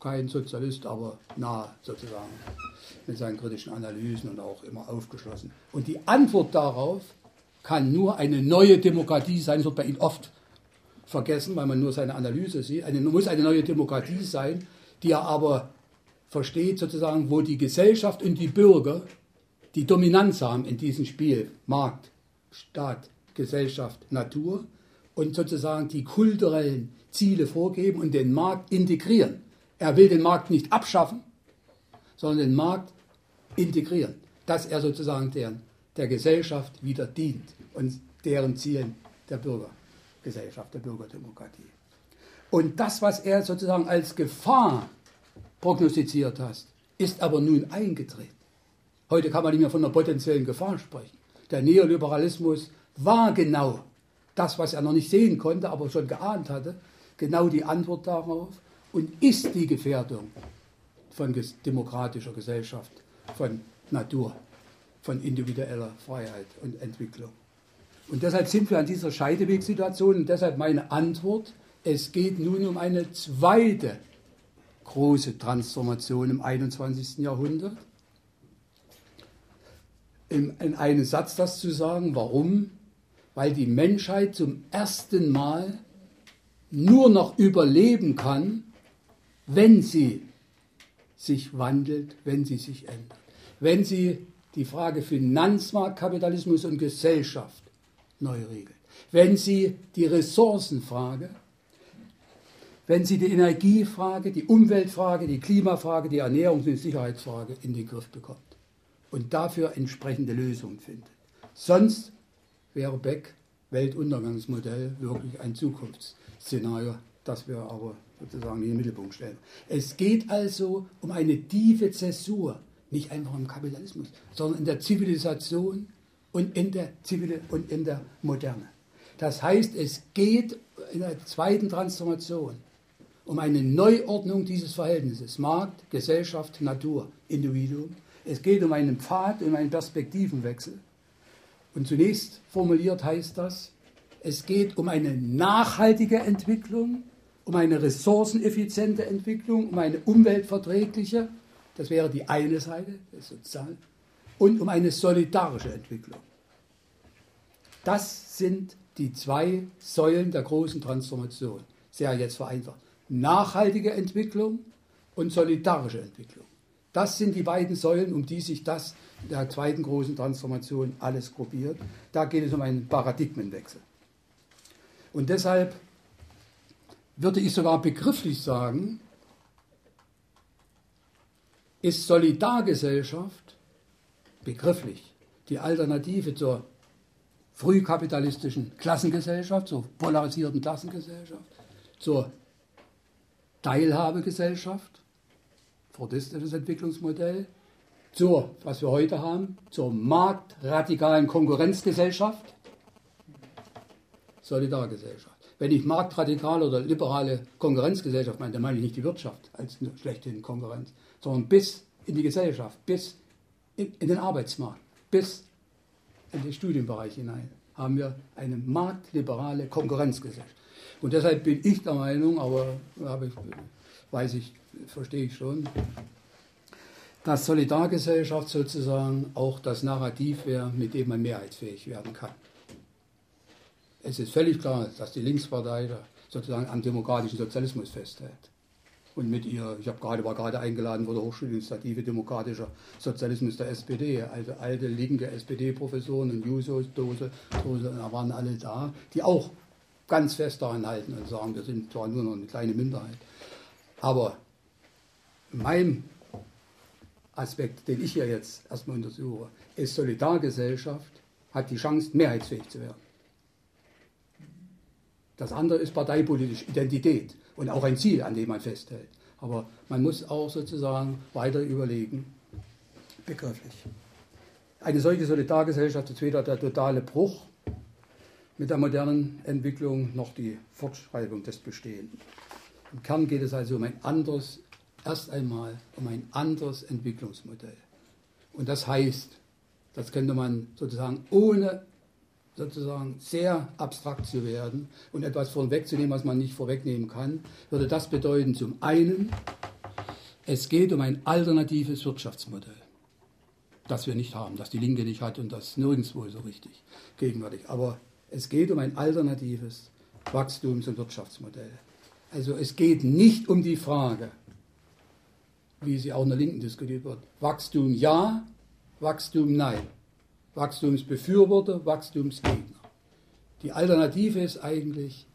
kein 0.00 0.28
Sozialist, 0.28 0.86
aber 0.86 1.18
nah 1.36 1.74
sozusagen 1.82 2.30
mit 3.06 3.18
seinen 3.18 3.36
kritischen 3.36 3.72
Analysen 3.72 4.30
und 4.30 4.40
auch 4.40 4.62
immer 4.62 4.88
aufgeschlossen. 4.88 5.50
Und 5.72 5.86
die 5.88 5.98
Antwort 6.06 6.54
darauf 6.54 7.02
kann 7.62 7.92
nur 7.92 8.16
eine 8.16 8.40
neue 8.40 8.78
Demokratie 8.78 9.40
sein. 9.40 9.58
Das 9.58 9.64
wird 9.64 9.74
bei 9.74 9.84
ihm 9.84 9.96
oft 9.98 10.30
vergessen, 11.04 11.56
weil 11.56 11.66
man 11.66 11.80
nur 11.80 11.92
seine 11.92 12.14
Analyse 12.14 12.62
sieht. 12.62 12.84
Eine, 12.84 13.00
muss 13.00 13.26
eine 13.26 13.42
neue 13.42 13.64
Demokratie 13.64 14.22
sein, 14.22 14.66
die 15.02 15.10
er 15.10 15.22
aber 15.22 15.70
versteht, 16.28 16.78
sozusagen, 16.78 17.28
wo 17.30 17.40
die 17.40 17.58
Gesellschaft 17.58 18.22
und 18.22 18.36
die 18.36 18.48
Bürger 18.48 19.02
die 19.74 19.84
Dominanz 19.84 20.42
haben 20.42 20.64
in 20.64 20.76
diesem 20.76 21.04
Spiel. 21.04 21.50
Markt, 21.66 22.10
Staat, 22.50 23.10
Gesellschaft, 23.34 24.00
Natur 24.12 24.64
und 25.18 25.34
sozusagen 25.34 25.88
die 25.88 26.04
kulturellen 26.04 26.94
Ziele 27.10 27.48
vorgeben 27.48 28.00
und 28.00 28.14
den 28.14 28.32
Markt 28.32 28.72
integrieren. 28.72 29.42
Er 29.76 29.96
will 29.96 30.08
den 30.08 30.22
Markt 30.22 30.48
nicht 30.48 30.72
abschaffen, 30.72 31.24
sondern 32.16 32.38
den 32.38 32.54
Markt 32.54 32.92
integrieren. 33.56 34.14
dass 34.46 34.64
er 34.64 34.80
sozusagen 34.80 35.30
deren, 35.30 35.60
der 35.96 36.08
Gesellschaft 36.08 36.82
wieder 36.82 37.06
dient 37.06 37.50
und 37.74 38.00
deren 38.24 38.56
Zielen 38.56 38.94
der 39.28 39.36
Bürgergesellschaft, 39.36 40.72
der 40.72 40.78
Bürgerdemokratie. 40.78 41.68
Und 42.50 42.80
das, 42.80 43.02
was 43.02 43.20
er 43.20 43.42
sozusagen 43.42 43.86
als 43.88 44.16
Gefahr 44.16 44.88
prognostiziert 45.60 46.38
hat, 46.38 46.64
ist 46.96 47.20
aber 47.20 47.42
nun 47.42 47.70
eingetreten. 47.70 48.38
Heute 49.10 49.28
kann 49.30 49.42
man 49.42 49.52
nicht 49.52 49.60
mehr 49.60 49.70
von 49.70 49.84
einer 49.84 49.92
potenziellen 49.92 50.46
Gefahr 50.46 50.78
sprechen. 50.78 51.18
Der 51.50 51.60
Neoliberalismus 51.60 52.70
war 52.96 53.34
genau 53.34 53.84
das, 54.38 54.58
was 54.58 54.74
er 54.74 54.82
noch 54.82 54.92
nicht 54.92 55.10
sehen 55.10 55.38
konnte, 55.38 55.70
aber 55.70 55.90
schon 55.90 56.06
geahnt 56.06 56.50
hatte, 56.50 56.74
genau 57.16 57.48
die 57.48 57.64
Antwort 57.64 58.06
darauf 58.06 58.48
und 58.92 59.22
ist 59.22 59.54
die 59.54 59.66
Gefährdung 59.66 60.30
von 61.10 61.34
demokratischer 61.66 62.32
Gesellschaft, 62.32 62.92
von 63.36 63.60
Natur, 63.90 64.34
von 65.02 65.22
individueller 65.22 65.90
Freiheit 66.06 66.46
und 66.62 66.80
Entwicklung. 66.80 67.30
Und 68.08 68.22
deshalb 68.22 68.48
sind 68.48 68.70
wir 68.70 68.78
an 68.78 68.86
dieser 68.86 69.10
Scheidewegsituation 69.10 70.16
und 70.16 70.28
deshalb 70.28 70.56
meine 70.56 70.90
Antwort, 70.90 71.52
es 71.84 72.12
geht 72.12 72.38
nun 72.38 72.66
um 72.66 72.78
eine 72.78 73.12
zweite 73.12 73.98
große 74.84 75.38
Transformation 75.38 76.30
im 76.30 76.40
21. 76.40 77.18
Jahrhundert. 77.18 77.76
In, 80.30 80.54
in 80.60 80.74
einem 80.74 81.04
Satz 81.04 81.36
das 81.36 81.58
zu 81.58 81.70
sagen, 81.70 82.14
warum? 82.14 82.70
Weil 83.38 83.52
die 83.52 83.66
Menschheit 83.66 84.34
zum 84.34 84.64
ersten 84.72 85.30
Mal 85.30 85.78
nur 86.72 87.08
noch 87.08 87.38
überleben 87.38 88.16
kann, 88.16 88.64
wenn 89.46 89.80
sie 89.80 90.22
sich 91.16 91.56
wandelt, 91.56 92.16
wenn 92.24 92.44
sie 92.44 92.56
sich 92.56 92.88
ändert. 92.88 93.20
Wenn 93.60 93.84
sie 93.84 94.26
die 94.56 94.64
Frage 94.64 95.02
Finanzmarkt, 95.02 96.00
Kapitalismus 96.00 96.64
und 96.64 96.78
Gesellschaft 96.78 97.62
neu 98.18 98.38
regelt. 98.50 98.74
Wenn 99.12 99.36
sie 99.36 99.76
die 99.94 100.06
Ressourcenfrage 100.06 101.30
wenn 102.88 103.04
sie 103.04 103.18
die 103.18 103.30
Energiefrage, 103.30 104.32
die 104.32 104.46
Umweltfrage, 104.46 105.28
die 105.28 105.38
Klimafrage, 105.38 106.08
die 106.08 106.22
Ernährungs- 106.22 106.66
und 106.66 106.76
Sicherheitsfrage 106.76 107.54
in 107.62 107.72
den 107.74 107.86
Griff 107.86 108.08
bekommt 108.08 108.56
und 109.12 109.32
dafür 109.32 109.76
entsprechende 109.76 110.32
Lösungen 110.32 110.80
findet. 110.80 111.10
Sonst 111.54 112.12
wäre 112.78 112.96
Beck 112.96 113.34
Weltuntergangsmodell 113.70 114.96
wirklich 115.00 115.40
ein 115.40 115.54
Zukunftsszenario, 115.54 116.94
das 117.24 117.48
wir 117.48 117.58
aber 117.58 117.96
sozusagen 118.20 118.62
in 118.62 118.68
den 118.68 118.76
Mittelpunkt 118.76 119.14
stellen. 119.14 119.36
Es 119.68 119.96
geht 119.96 120.30
also 120.30 120.86
um 121.00 121.10
eine 121.10 121.42
tiefe 121.42 121.90
Zäsur, 121.90 122.60
nicht 122.90 123.10
einfach 123.10 123.34
im 123.34 123.48
Kapitalismus, 123.48 124.08
sondern 124.32 124.60
in 124.60 124.64
der 124.64 124.78
Zivilisation 124.78 125.88
und 126.32 126.56
in 126.56 126.70
der 126.70 126.92
Zivil 127.02 127.40
und 127.50 127.70
in 127.70 127.84
der 127.84 128.00
Moderne. 128.22 128.68
Das 129.18 129.42
heißt, 129.42 129.74
es 129.74 130.02
geht 130.14 130.56
in 130.92 131.00
der 131.00 131.18
zweiten 131.26 131.68
Transformation 131.68 132.54
um 133.26 133.40
eine 133.40 133.62
Neuordnung 133.62 134.44
dieses 134.44 134.72
Verhältnisses 134.72 135.38
Markt, 135.38 135.90
Gesellschaft, 135.90 136.60
Natur, 136.60 137.08
Individuum. 137.26 137.90
Es 138.24 138.40
geht 138.40 138.62
um 138.62 138.72
einen 138.72 138.98
Pfad, 138.98 139.42
um 139.42 139.54
einen 139.56 139.68
Perspektivenwechsel. 139.68 140.78
Und 141.78 141.86
zunächst 141.86 142.40
formuliert 142.48 143.04
heißt 143.04 143.38
das, 143.38 143.70
es 144.20 144.44
geht 144.44 144.76
um 144.78 144.88
eine 144.88 145.16
nachhaltige 145.16 146.18
Entwicklung, 146.18 147.04
um 147.44 147.54
eine 147.54 147.80
ressourceneffiziente 147.80 149.06
Entwicklung, 149.06 149.68
um 149.68 149.78
eine 149.78 150.00
umweltverträgliche, 150.00 151.28
das 151.76 151.88
wäre 151.88 152.10
die 152.10 152.28
eine 152.28 152.58
Seite, 152.58 152.98
das 153.12 153.28
Sozial, 153.28 153.76
und 154.38 154.60
um 154.60 154.68
eine 154.68 154.90
solidarische 154.90 155.72
Entwicklung. 155.72 156.18
Das 157.84 158.36
sind 158.36 158.76
die 158.96 159.12
zwei 159.12 159.62
Säulen 159.78 160.32
der 160.32 160.42
großen 160.42 160.80
Transformation. 160.80 161.60
Sehr 161.92 162.12
jetzt 162.14 162.38
vereinfacht 162.38 162.80
nachhaltige 163.08 163.92
Entwicklung 163.92 164.58
und 165.14 165.30
solidarische 165.30 166.00
Entwicklung. 166.00 166.44
Das 166.92 167.18
sind 167.18 167.36
die 167.36 167.44
beiden 167.44 167.76
Säulen, 167.76 168.12
um 168.12 168.26
die 168.26 168.40
sich 168.40 168.64
das 168.64 168.96
der 169.30 169.48
zweiten 169.48 169.82
großen 169.82 170.16
Transformation 170.16 170.94
alles 171.00 171.34
gruppiert. 171.34 171.78
Da 172.12 172.24
geht 172.24 172.44
es 172.44 172.52
um 172.52 172.62
einen 172.62 172.86
Paradigmenwechsel. 172.88 173.80
Und 175.12 175.28
deshalb 175.28 175.74
würde 177.16 177.40
ich 177.40 177.52
sogar 177.52 177.82
begrifflich 177.82 178.42
sagen, 178.42 179.00
ist 181.82 182.06
Solidargesellschaft 182.06 183.56
begrifflich 184.44 185.14
die 185.48 185.58
Alternative 185.58 186.34
zur 186.34 186.64
frühkapitalistischen 187.54 188.76
Klassengesellschaft, 188.76 189.68
zur 189.68 189.84
polarisierten 189.98 190.60
Klassengesellschaft, 190.60 191.42
zur 191.98 192.30
Teilhabegesellschaft, 193.62 195.00
fordistisches 195.90 196.52
Entwicklungsmodell, 196.52 197.46
zur, 198.12 198.50
was 198.64 198.82
wir 198.82 198.90
heute 198.90 199.20
haben, 199.20 199.58
zur 199.70 199.92
marktradikalen 199.92 201.26
Konkurrenzgesellschaft, 201.26 202.54
Solidargesellschaft. 204.42 205.36
Wenn 205.58 205.72
ich 205.72 205.84
marktradikale 205.84 206.66
oder 206.66 206.80
liberale 206.80 207.40
Konkurrenzgesellschaft 207.58 208.38
meine, 208.38 208.52
dann 208.52 208.62
meine 208.62 208.78
ich 208.78 208.84
nicht 208.84 208.96
die 208.96 209.04
Wirtschaft 209.04 209.50
als 209.54 209.78
eine 209.80 209.90
schlechte 209.98 210.32
Konkurrenz, 210.40 210.92
sondern 211.20 211.48
bis 211.48 211.84
in 212.06 212.14
die 212.14 212.22
Gesellschaft, 212.22 212.84
bis 212.86 213.16
in, 213.76 213.92
in 213.98 214.08
den 214.08 214.18
Arbeitsmarkt, 214.18 214.80
bis 215.10 215.44
in 216.32 216.42
den 216.42 216.52
Studienbereich 216.52 217.14
hinein 217.14 217.50
haben 217.74 217.96
wir 217.96 218.16
eine 218.34 218.56
marktliberale 218.56 219.66
Konkurrenzgesellschaft. 219.68 220.54
Und 221.00 221.12
deshalb 221.12 221.44
bin 221.44 221.60
ich 221.62 221.82
der 221.82 221.94
Meinung, 221.94 222.38
aber 222.40 222.66
ich, 223.22 223.32
weiß 224.10 224.34
ich, 224.34 224.52
verstehe 224.88 225.24
ich 225.24 225.36
schon, 225.36 225.68
dass 227.28 227.44
Solidargesellschaft 227.44 228.48
sozusagen 228.48 229.32
auch 229.34 229.60
das 229.60 229.82
Narrativ 229.82 230.46
wäre, 230.46 230.70
mit 230.70 230.94
dem 230.94 231.08
man 231.08 231.20
mehrheitsfähig 231.20 231.86
werden 231.86 232.14
kann. 232.14 232.30
Es 234.02 234.18
ist 234.18 234.32
völlig 234.32 234.58
klar, 234.58 234.88
dass 234.96 235.12
die 235.12 235.20
Linkspartei 235.20 235.90
sozusagen 236.30 236.64
am 236.70 236.80
demokratischen 236.80 237.36
Sozialismus 237.36 237.90
festhält. 237.90 238.32
Und 239.14 239.28
mit 239.28 239.44
ihr, 239.44 239.76
ich 239.78 239.88
habe 239.88 240.00
gerade, 240.00 240.24
war 240.24 240.34
gerade 240.34 240.58
eingeladen 240.58 241.04
vor 241.04 241.12
der 241.12 241.22
Hochschulinitiative 241.22 242.02
Demokratischer 242.02 242.68
Sozialismus 242.98 243.58
der 243.58 243.68
SPD, 243.68 244.22
also 244.22 244.54
alte 244.54 244.86
linke 244.86 245.30
SPD-Professoren 245.30 246.30
und 246.30 246.46
Jusos, 246.46 246.86
Dose, 246.94 247.30
Dose, 247.62 247.92
da 247.94 248.10
waren 248.10 248.32
alle 248.32 248.52
da, 248.52 248.90
die 249.12 249.22
auch 249.22 249.50
ganz 250.06 250.36
fest 250.36 250.62
daran 250.62 250.86
halten 250.86 251.12
und 251.12 251.28
sagen, 251.28 251.54
wir 251.54 251.62
sind 251.62 251.92
zwar 251.92 252.08
nur 252.08 252.22
noch 252.22 252.32
eine 252.32 252.46
kleine 252.46 252.72
Minderheit. 252.72 253.18
Aber 254.00 254.38
mein 255.52 256.04
Aspekt, 257.38 257.86
den 257.88 258.02
ich 258.02 258.12
hier 258.12 258.26
jetzt 258.26 258.62
erstmal 258.70 258.96
untersuche, 258.96 259.48
ist 259.76 259.94
Solidargesellschaft 259.94 261.12
hat 261.52 261.70
die 261.70 261.76
Chance, 261.76 262.10
mehrheitsfähig 262.12 262.68
zu 262.68 262.80
werden. 262.80 262.96
Das 265.36 265.52
andere 265.52 265.78
ist 265.78 265.94
parteipolitische 265.94 266.64
Identität 266.66 267.34
und 267.56 267.70
auch 267.70 267.84
ein 267.84 267.96
Ziel, 267.96 268.22
an 268.22 268.34
dem 268.34 268.48
man 268.48 268.60
festhält. 268.60 269.08
Aber 269.40 269.68
man 269.88 270.02
muss 270.02 270.28
auch 270.28 270.50
sozusagen 270.50 271.20
weiter 271.32 271.60
überlegen, 271.60 272.26
begrifflich. 273.24 273.84
Eine 274.80 275.00
solche 275.00 275.26
Solidargesellschaft 275.26 276.10
ist 276.10 276.22
weder 276.22 276.42
der 276.42 276.58
totale 276.58 277.00
Bruch 277.00 277.46
mit 278.58 278.70
der 278.70 278.78
modernen 278.78 279.40
Entwicklung 279.44 280.14
noch 280.14 280.34
die 280.34 280.58
Fortschreibung 280.72 281.42
des 281.44 281.58
Bestehenden. 281.58 282.20
Im 282.92 283.02
Kern 283.02 283.28
geht 283.28 283.42
es 283.42 283.54
also 283.54 283.76
um 283.76 283.84
ein 283.84 284.02
anderes, 284.02 284.60
erst 285.08 285.30
einmal 285.30 285.78
um 285.96 286.06
ein 286.06 286.28
anderes 286.32 286.82
Entwicklungsmodell. 286.82 287.76
Und 288.52 288.68
das 288.68 288.86
heißt, 288.86 289.30
das 289.94 290.12
könnte 290.12 290.34
man 290.34 290.68
sozusagen 290.76 291.24
ohne 291.30 291.86
sozusagen 292.56 293.16
sehr 293.20 293.68
abstrakt 293.78 294.26
zu 294.26 294.44
werden 294.44 294.88
und 295.12 295.22
etwas 295.22 295.48
vorwegzunehmen, 295.50 296.10
was 296.10 296.24
man 296.24 296.38
nicht 296.38 296.54
vorwegnehmen 296.54 297.08
kann, 297.08 297.40
würde 297.70 297.86
das 297.86 298.10
bedeuten, 298.10 298.54
zum 298.54 298.76
einen, 298.80 299.30
es 300.44 300.68
geht 300.68 300.92
um 300.92 301.00
ein 301.00 301.22
alternatives 301.24 302.04
Wirtschaftsmodell, 302.04 302.74
das 303.86 304.06
wir 304.08 304.16
nicht 304.16 304.34
haben, 304.34 304.56
das 304.56 304.70
die 304.70 304.78
Linke 304.78 305.04
nicht 305.04 305.22
hat 305.22 305.38
und 305.38 305.52
das 305.52 305.76
nirgendwo 305.76 306.28
so 306.28 306.40
richtig 306.40 306.82
gegenwärtig. 307.16 307.68
Aber 307.68 307.98
es 308.30 308.48
geht 308.48 308.70
um 308.72 308.80
ein 308.80 308.96
alternatives 308.96 309.90
Wachstums- 310.32 310.88
und 310.88 310.98
Wirtschaftsmodell. 310.98 311.78
Also 312.32 312.56
es 312.56 312.74
geht 312.76 313.04
nicht 313.04 313.48
um 313.48 313.62
die 313.62 313.76
Frage, 313.76 314.32
wie 315.80 315.98
sie 315.98 316.12
auch 316.12 316.22
in 316.22 316.30
der 316.30 316.38
Linken 316.38 316.60
diskutiert 316.60 317.04
wird, 317.04 317.18
Wachstum 317.40 317.92
ja, 317.92 318.44
Wachstum 319.00 319.56
nein. 319.56 319.86
Wachstumsbefürworter, 320.54 321.86
Wachstumsgegner. 321.86 322.80
Die 323.62 323.72
Alternative 323.72 324.40
ist 324.40 324.58
eigentlich 324.58 325.26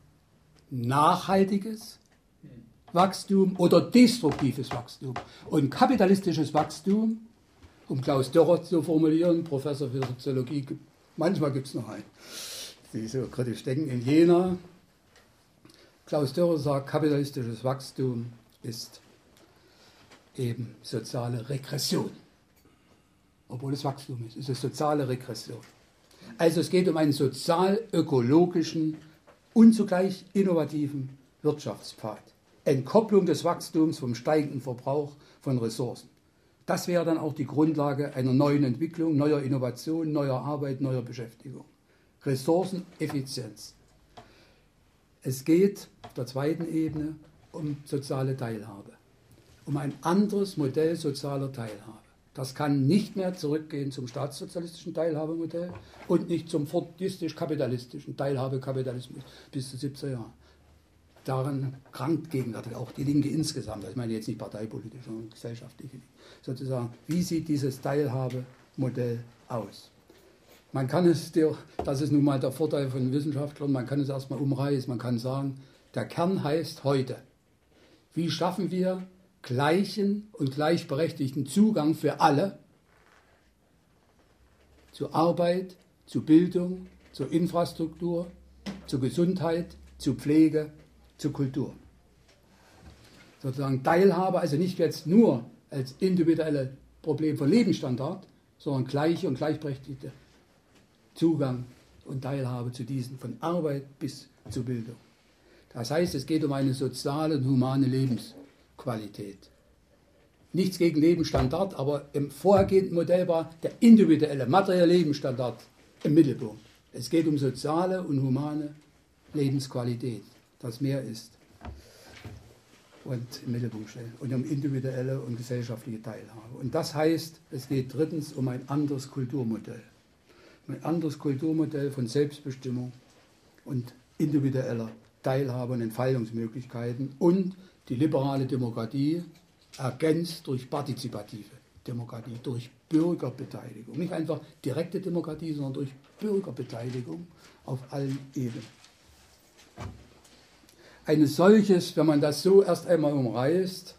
nachhaltiges 0.69 1.99
Wachstum 2.91 3.55
oder 3.57 3.81
destruktives 3.81 4.69
Wachstum. 4.71 5.13
Und 5.49 5.69
kapitalistisches 5.69 6.53
Wachstum 6.53 7.21
Um 7.89 8.01
Klaus 8.01 8.31
Dörrer 8.31 8.63
zu 8.63 8.81
formulieren, 8.81 9.43
Professor 9.43 9.89
für 9.89 9.99
Soziologie, 9.99 10.65
manchmal 11.17 11.51
gibt 11.51 11.67
es 11.67 11.73
noch 11.73 11.89
einen, 11.89 12.03
die 12.93 13.07
so 13.07 13.27
kritisch 13.27 13.63
denken, 13.63 13.89
in 13.89 14.05
Jena. 14.05 14.57
Klaus 16.05 16.33
Dörrer 16.33 16.57
sagt, 16.57 16.87
kapitalistisches 16.87 17.63
Wachstum 17.63 18.27
ist 18.61 19.01
eben 20.37 20.75
soziale 20.81 21.49
Regression. 21.49 22.11
Obwohl 23.49 23.73
es 23.73 23.83
Wachstum 23.83 24.25
ist, 24.27 24.37
ist 24.37 24.49
es 24.49 24.61
soziale 24.61 25.07
Regression. 25.07 25.59
Also 26.37 26.61
es 26.61 26.69
geht 26.69 26.87
um 26.87 26.97
einen 26.97 27.11
sozial-ökologischen 27.11 28.97
und 29.53 29.73
zugleich 29.73 30.25
innovativen 30.33 31.09
Wirtschaftspfad. 31.41 32.21
Entkopplung 32.65 33.25
des 33.25 33.43
Wachstums 33.43 33.99
vom 33.99 34.15
steigenden 34.15 34.61
Verbrauch 34.61 35.11
von 35.41 35.57
Ressourcen. 35.59 36.09
Das 36.65 36.87
wäre 36.87 37.03
dann 37.03 37.17
auch 37.17 37.33
die 37.33 37.45
Grundlage 37.45 38.15
einer 38.15 38.33
neuen 38.33 38.63
Entwicklung, 38.63 39.17
neuer 39.17 39.41
Innovation, 39.41 40.11
neuer 40.11 40.39
Arbeit, 40.39 40.79
neuer 40.79 41.01
Beschäftigung. 41.01 41.65
Ressourceneffizienz. 42.25 43.75
Es 45.21 45.43
geht 45.43 45.89
auf 46.03 46.13
der 46.13 46.25
zweiten 46.25 46.65
Ebene 46.73 47.15
um 47.51 47.77
soziale 47.85 48.35
Teilhabe, 48.37 48.91
um 49.65 49.77
ein 49.77 49.93
anderes 50.01 50.57
Modell 50.57 50.95
sozialer 50.95 51.51
Teilhabe. 51.51 51.99
Das 52.33 52.55
kann 52.55 52.87
nicht 52.87 53.15
mehr 53.15 53.35
zurückgehen 53.35 53.91
zum 53.91 54.07
staatssozialistischen 54.07 54.93
Teilhabemodell 54.93 55.71
und 56.07 56.29
nicht 56.29 56.49
zum 56.49 56.65
fordistisch-kapitalistischen 56.65 58.17
Teilhabekapitalismus 58.17 59.23
bis 59.51 59.69
zu 59.69 59.77
70er 59.77 60.11
Jahren. 60.11 60.33
Daran 61.25 61.75
krankt 61.91 62.31
gegenwärtig 62.31 62.75
auch 62.75 62.91
die 62.91 63.03
Linke 63.03 63.29
insgesamt. 63.29 63.85
Ich 63.89 63.95
meine 63.95 64.13
jetzt 64.13 64.27
nicht 64.27 64.39
parteipolitisch, 64.39 65.05
sondern 65.05 65.29
gesellschaftlich. 65.29 65.91
Sozusagen, 66.41 66.91
wie 67.07 67.21
sieht 67.21 67.47
dieses 67.47 67.79
Teilhabemodell 67.79 69.23
aus? 69.47 69.91
Man 70.73 70.87
kann 70.87 71.05
es, 71.05 71.31
das 71.85 72.01
ist 72.01 72.11
nun 72.11 72.23
mal 72.23 72.39
der 72.39 72.51
Vorteil 72.51 72.89
von 72.89 73.11
Wissenschaftlern, 73.11 73.71
man 73.71 73.85
kann 73.85 73.99
es 73.99 74.09
erstmal 74.09 74.39
umreißen. 74.39 74.89
Man 74.89 74.97
kann 74.97 75.19
sagen, 75.19 75.55
der 75.93 76.05
Kern 76.05 76.43
heißt 76.43 76.83
heute. 76.83 77.17
Wie 78.15 78.29
schaffen 78.31 78.71
wir 78.71 79.03
gleichen 79.43 80.29
und 80.31 80.55
gleichberechtigten 80.55 81.45
Zugang 81.45 81.93
für 81.93 82.19
alle 82.19 82.57
zu 84.91 85.13
Arbeit, 85.13 85.75
zu 86.05 86.21
Bildung, 86.21 86.87
zur 87.11 87.31
Infrastruktur, 87.31 88.27
zur 88.87 88.99
Gesundheit, 89.01 89.75
zu 89.97 90.15
Pflege, 90.15 90.71
zur 91.17 91.33
Kultur. 91.33 91.73
Sozusagen 93.41 93.83
Teilhabe, 93.83 94.39
also 94.39 94.55
nicht 94.55 94.79
jetzt 94.79 95.05
nur 95.05 95.43
als 95.69 95.95
individuelle 95.99 96.77
Problem 97.01 97.37
von 97.37 97.49
Lebensstandard, 97.49 98.25
sondern 98.57 98.85
gleiche 98.85 99.27
und 99.27 99.35
gleichberechtigte 99.35 100.11
Zugang 101.15 101.65
und 102.05 102.21
Teilhabe 102.21 102.71
zu 102.71 102.83
diesen, 102.83 103.17
von 103.17 103.35
Arbeit 103.41 103.99
bis 103.99 104.27
zu 104.49 104.63
Bildung. 104.63 104.95
Das 105.73 105.91
heißt, 105.91 106.15
es 106.15 106.25
geht 106.25 106.43
um 106.43 106.53
eine 106.53 106.73
soziale 106.73 107.37
und 107.37 107.45
humane 107.45 107.87
Lebensweise. 107.87 108.42
Qualität. 108.83 109.37
Nichts 110.51 110.77
gegen 110.77 110.99
Lebensstandard, 111.01 111.73
aber 111.73 112.09
im 112.13 112.29
vorhergehenden 112.29 112.93
Modell 112.93 113.27
war 113.27 113.49
der 113.63 113.71
individuelle, 113.79 114.45
materielle 114.45 114.93
Lebensstandard 114.93 115.63
im 116.03 116.13
Mittelpunkt. 116.13 116.61
Es 116.91 117.09
geht 117.09 117.25
um 117.25 117.37
soziale 117.39 118.03
und 118.03 118.21
humane 118.21 118.75
Lebensqualität, 119.33 120.23
das 120.59 120.79
mehr 120.79 121.01
ist. 121.01 121.31
Und 123.03 123.25
im 123.45 123.51
Mittelpunkt 123.51 123.89
stellen. 123.89 124.13
Und 124.19 124.33
um 124.33 124.45
individuelle 124.45 125.19
und 125.19 125.37
gesellschaftliche 125.37 126.01
Teilhabe. 126.01 126.57
Und 126.61 126.73
das 126.75 126.93
heißt, 126.93 127.39
es 127.51 127.67
geht 127.67 127.93
drittens 127.93 128.31
um 128.31 128.47
ein 128.47 128.61
anderes 128.69 129.09
Kulturmodell. 129.09 129.81
Um 130.67 130.75
ein 130.75 130.83
anderes 130.83 131.17
Kulturmodell 131.19 131.91
von 131.91 132.07
Selbstbestimmung 132.07 132.93
und 133.65 133.93
individueller 134.17 134.89
Teilhabe 135.23 135.73
und 135.73 135.81
Entfaltungsmöglichkeiten 135.81 137.15
und 137.17 137.55
die 137.89 137.95
liberale 137.95 138.45
Demokratie 138.45 139.23
ergänzt 139.77 140.45
durch 140.47 140.69
partizipative 140.69 141.51
Demokratie, 141.85 142.37
durch 142.41 142.69
Bürgerbeteiligung. 142.87 143.97
Nicht 143.97 144.13
einfach 144.13 144.39
direkte 144.63 144.99
Demokratie, 144.99 145.53
sondern 145.53 145.73
durch 145.73 145.89
Bürgerbeteiligung 146.19 147.27
auf 147.65 147.79
allen 147.89 148.17
Ebenen. 148.35 148.65
Eine 151.05 151.27
solches, 151.27 151.97
wenn 151.97 152.05
man 152.05 152.21
das 152.21 152.41
so 152.43 152.63
erst 152.63 152.87
einmal 152.87 153.11
umreißt, 153.11 153.95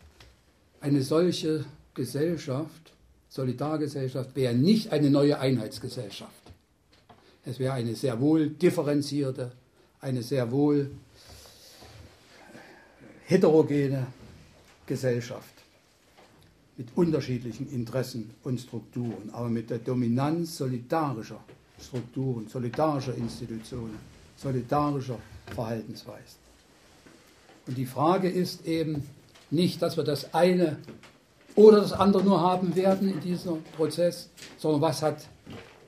eine 0.80 1.02
solche 1.02 1.64
Gesellschaft, 1.92 2.92
Solidargesellschaft, 3.28 4.34
wäre 4.36 4.54
nicht 4.54 4.92
eine 4.92 5.10
neue 5.10 5.38
Einheitsgesellschaft. 5.38 6.32
Es 7.44 7.58
wäre 7.58 7.74
eine 7.74 7.94
sehr 7.94 8.20
wohl 8.20 8.48
differenzierte, 8.48 9.52
eine 10.00 10.22
sehr 10.22 10.50
wohl 10.50 10.90
heterogene 13.26 14.06
Gesellschaft 14.86 15.54
mit 16.76 16.88
unterschiedlichen 16.96 17.70
Interessen 17.72 18.30
und 18.42 18.60
Strukturen, 18.60 19.30
aber 19.32 19.48
mit 19.48 19.70
der 19.70 19.78
Dominanz 19.78 20.56
solidarischer 20.56 21.40
Strukturen, 21.80 22.48
solidarischer 22.48 23.14
Institutionen, 23.14 23.98
solidarischer 24.36 25.18
Verhaltensweisen. 25.54 26.44
Und 27.66 27.78
die 27.78 27.86
Frage 27.86 28.28
ist 28.28 28.66
eben 28.66 29.08
nicht, 29.50 29.80
dass 29.80 29.96
wir 29.96 30.04
das 30.04 30.34
eine 30.34 30.78
oder 31.54 31.80
das 31.80 31.92
andere 31.92 32.24
nur 32.24 32.40
haben 32.40 32.74
werden 32.74 33.08
in 33.08 33.20
diesem 33.20 33.62
Prozess, 33.76 34.28
sondern 34.58 34.80
was 34.80 35.02
hat 35.02 35.24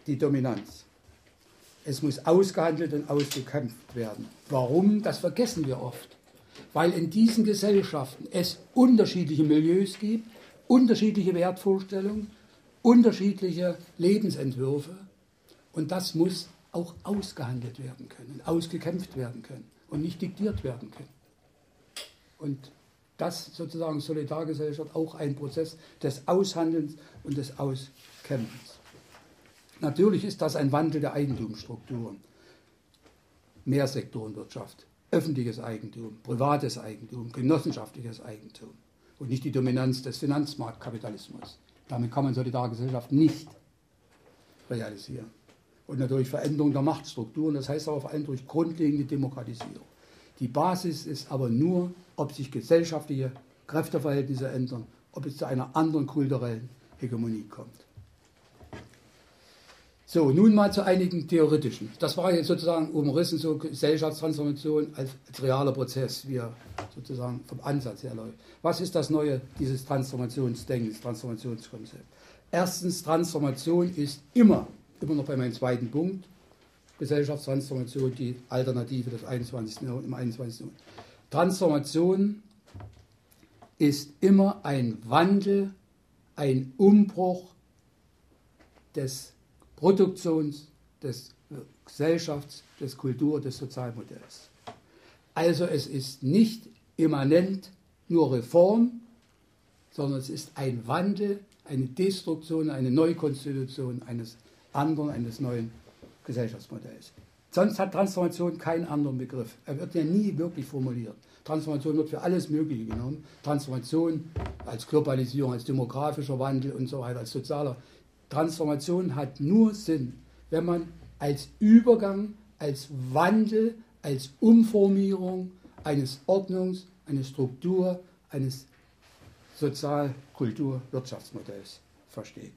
die 0.07 0.17
Dominanz. 0.17 0.85
Es 1.85 2.03
muss 2.03 2.25
ausgehandelt 2.25 2.93
und 2.93 3.11
ausgekämpft 3.11 3.95
werden. 3.95 4.27
Warum? 4.49 5.03
Das 5.03 5.19
vergessen 5.19 5.67
wir 5.67 5.81
oft 5.81 6.16
weil 6.73 6.93
in 6.93 7.11
diesen 7.11 7.45
Gesellschaften 7.45 8.27
es 8.31 8.59
unterschiedliche 8.75 9.45
Milieus 9.45 9.99
gibt, 9.99 10.29
unterschiedliche 10.69 11.35
Wertvorstellungen, 11.35 12.31
unterschiedliche 12.83 13.79
Lebensentwürfe 13.99 14.97
und 15.73 15.91
das 15.91 16.15
muss 16.15 16.49
auch 16.73 16.95
ausgehandelt 17.05 17.83
werden 17.83 18.09
können, 18.09 18.41
ausgekämpft 18.45 19.17
werden 19.17 19.43
können 19.43 19.71
und 19.89 20.03
nicht 20.03 20.21
diktiert 20.21 20.63
werden 20.63 20.91
können. 20.91 21.09
Und 22.39 22.71
das 23.17 23.47
sozusagen 23.47 24.01
Solidargesellschaft 24.01 24.95
auch 24.95 25.15
ein 25.15 25.35
Prozess 25.37 25.77
des 26.03 26.29
Aushandelns 26.29 26.97
und 27.25 27.37
des 27.37 27.59
Auskämpfens. 27.59 28.79
Natürlich 29.81 30.25
ist 30.25 30.43
das 30.43 30.57
ein 30.57 30.73
Wandel 30.73 31.01
der 31.01 31.13
Eigentumsstrukturen, 31.15 32.21
Mehrsektorenwirtschaft, 33.65 34.87
öffentliches 35.11 35.61
Eigentum, 35.61 36.19
privates 36.23 36.79
Eigentum, 36.79 37.33
genossenschaftliches 37.33 38.21
Eigentum 38.25 38.71
und 39.19 39.31
nicht 39.31 39.45
die 39.45 39.53
Dominanz 39.53 40.03
des 40.03 40.19
Finanzmarktkapitalismus. 40.19 41.59
Damit 41.89 42.11
kann 42.11 42.25
man 42.25 42.35
Solidargesellschaft 42.35 43.13
nicht 43.13 43.49
realisieren. 44.69 45.31
Und 45.87 46.01
natürlich 46.01 46.29
Veränderung 46.29 46.73
der 46.73 46.83
Machtstrukturen, 46.83 47.55
das 47.55 47.69
heißt 47.69 47.89
aber 47.89 48.01
vor 48.01 48.11
allem 48.11 48.27
durch 48.27 48.47
grundlegende 48.47 49.05
Demokratisierung. 49.05 49.87
Die 50.41 50.49
Basis 50.49 51.07
ist 51.07 51.31
aber 51.31 51.49
nur, 51.49 51.93
ob 52.17 52.33
sich 52.33 52.51
gesellschaftliche 52.51 53.31
Kräfteverhältnisse 53.67 54.49
ändern, 54.49 54.87
ob 55.13 55.27
es 55.27 55.37
zu 55.37 55.47
einer 55.47 55.75
anderen 55.75 56.07
kulturellen 56.07 56.69
Hegemonie 56.99 57.45
kommt. 57.49 57.86
So, 60.09 60.31
nun 60.31 60.55
mal 60.55 60.73
zu 60.73 60.85
einigen 60.85 61.27
theoretischen. 61.27 61.91
Das 61.99 62.17
war 62.17 62.33
jetzt 62.33 62.47
sozusagen 62.47 62.93
umrissen, 62.93 63.39
so 63.39 63.59
Gesellschaftstransformation 63.59 64.95
als, 64.95 65.11
als 65.27 65.43
realer 65.43 65.73
Prozess, 65.73 66.29
wie 66.29 66.37
er 66.37 66.53
sozusagen 66.95 67.41
vom 67.45 67.59
Ansatz 67.63 68.05
her 68.05 68.15
läuft. 68.15 68.39
Was 68.63 68.81
ist 68.81 68.95
das 68.95 69.11
Neue 69.11 69.41
dieses 69.59 69.85
Transformationsdenken, 69.85 70.91
das 70.93 71.01
Transformationskonzept? 71.01 72.05
Erstens, 72.53 73.03
Transformation 73.03 73.93
ist 73.97 74.23
immer, 74.33 74.69
immer 75.01 75.17
noch 75.17 75.25
bei 75.25 75.37
meinem 75.37 75.53
zweiten 75.53 75.91
Punkt, 75.91 76.25
Gesellschaftstransformation, 77.01 78.15
die 78.15 78.37
Alternative 78.49 79.11
des 79.11 79.25
21. 79.25 79.81
Jahrhunderts, 79.83 80.07
im 80.07 80.15
21. 80.15 80.61
Jahrhundert. 80.61 80.83
Transformation 81.31 82.43
ist 83.79 84.11
immer 84.21 84.61
ein 84.63 84.99
Wandel, 85.05 85.75
ein 86.37 86.73
Umbruch 86.77 87.43
des 88.95 89.33
Produktions, 89.77 90.69
des 91.03 91.31
Gesellschafts-, 91.85 92.63
des 92.81 92.97
Kultur-, 92.97 93.41
des 93.41 93.57
Sozialmodells. 93.57 94.49
Also 95.35 95.67
es 95.67 95.87
ist 95.87 96.23
nicht 96.23 96.69
immanent 96.97 97.71
nur 98.09 98.33
Reform, 98.33 99.01
sondern 99.91 100.19
es 100.19 100.31
ist 100.31 100.53
ein 100.55 100.87
Wandel, 100.87 101.41
eine 101.65 101.87
Destruktion, 101.87 102.71
eine 102.71 102.91
Neukonstitution 102.91 104.03
eines 104.07 104.37
anderen, 104.73 105.11
eines 105.11 105.41
neuen 105.41 105.71
Gesellschaftsmodells. 106.25 107.13
Sonst 107.51 107.79
hat 107.79 107.93
Transformation 107.93 108.59
keinen 108.59 108.87
anderen 108.87 109.19
Begriff. 109.19 109.57
Er 109.65 109.79
wird 109.79 109.95
ja 109.95 110.05
nie 110.05 110.37
wirklich 110.37 110.67
formuliert. 110.67 111.17
Transformation 111.47 111.97
wird 111.97 112.11
für 112.11 112.21
alles 112.21 112.51
Mögliche 112.51 112.87
genommen. 112.87 113.25
Transformation 113.43 114.25
als 114.67 114.87
Globalisierung, 114.87 115.53
als 115.53 115.65
demografischer 115.65 116.39
Wandel 116.39 116.73
und 116.73 116.89
so 116.89 117.01
weiter, 117.01 117.21
als 117.21 117.31
sozialer. 117.31 117.77
Transformation 118.29 119.15
hat 119.15 119.41
nur 119.41 119.75
Sinn, 119.75 120.15
wenn 120.51 120.65
man 120.65 120.89
als 121.19 121.49
Übergang, 121.59 122.35
als 122.59 122.89
Wandel, 123.13 123.75
als 124.03 124.31
Umformierung 124.41 125.53
eines 125.85 126.21
Ordnungs, 126.27 126.87
einer 127.07 127.25
Struktur, 127.25 128.01
eines 128.31 128.67
Sozial-, 129.57 130.15
Kultur-, 130.35 130.83
Wirtschaftsmodells 130.91 131.81
versteht. 132.11 132.53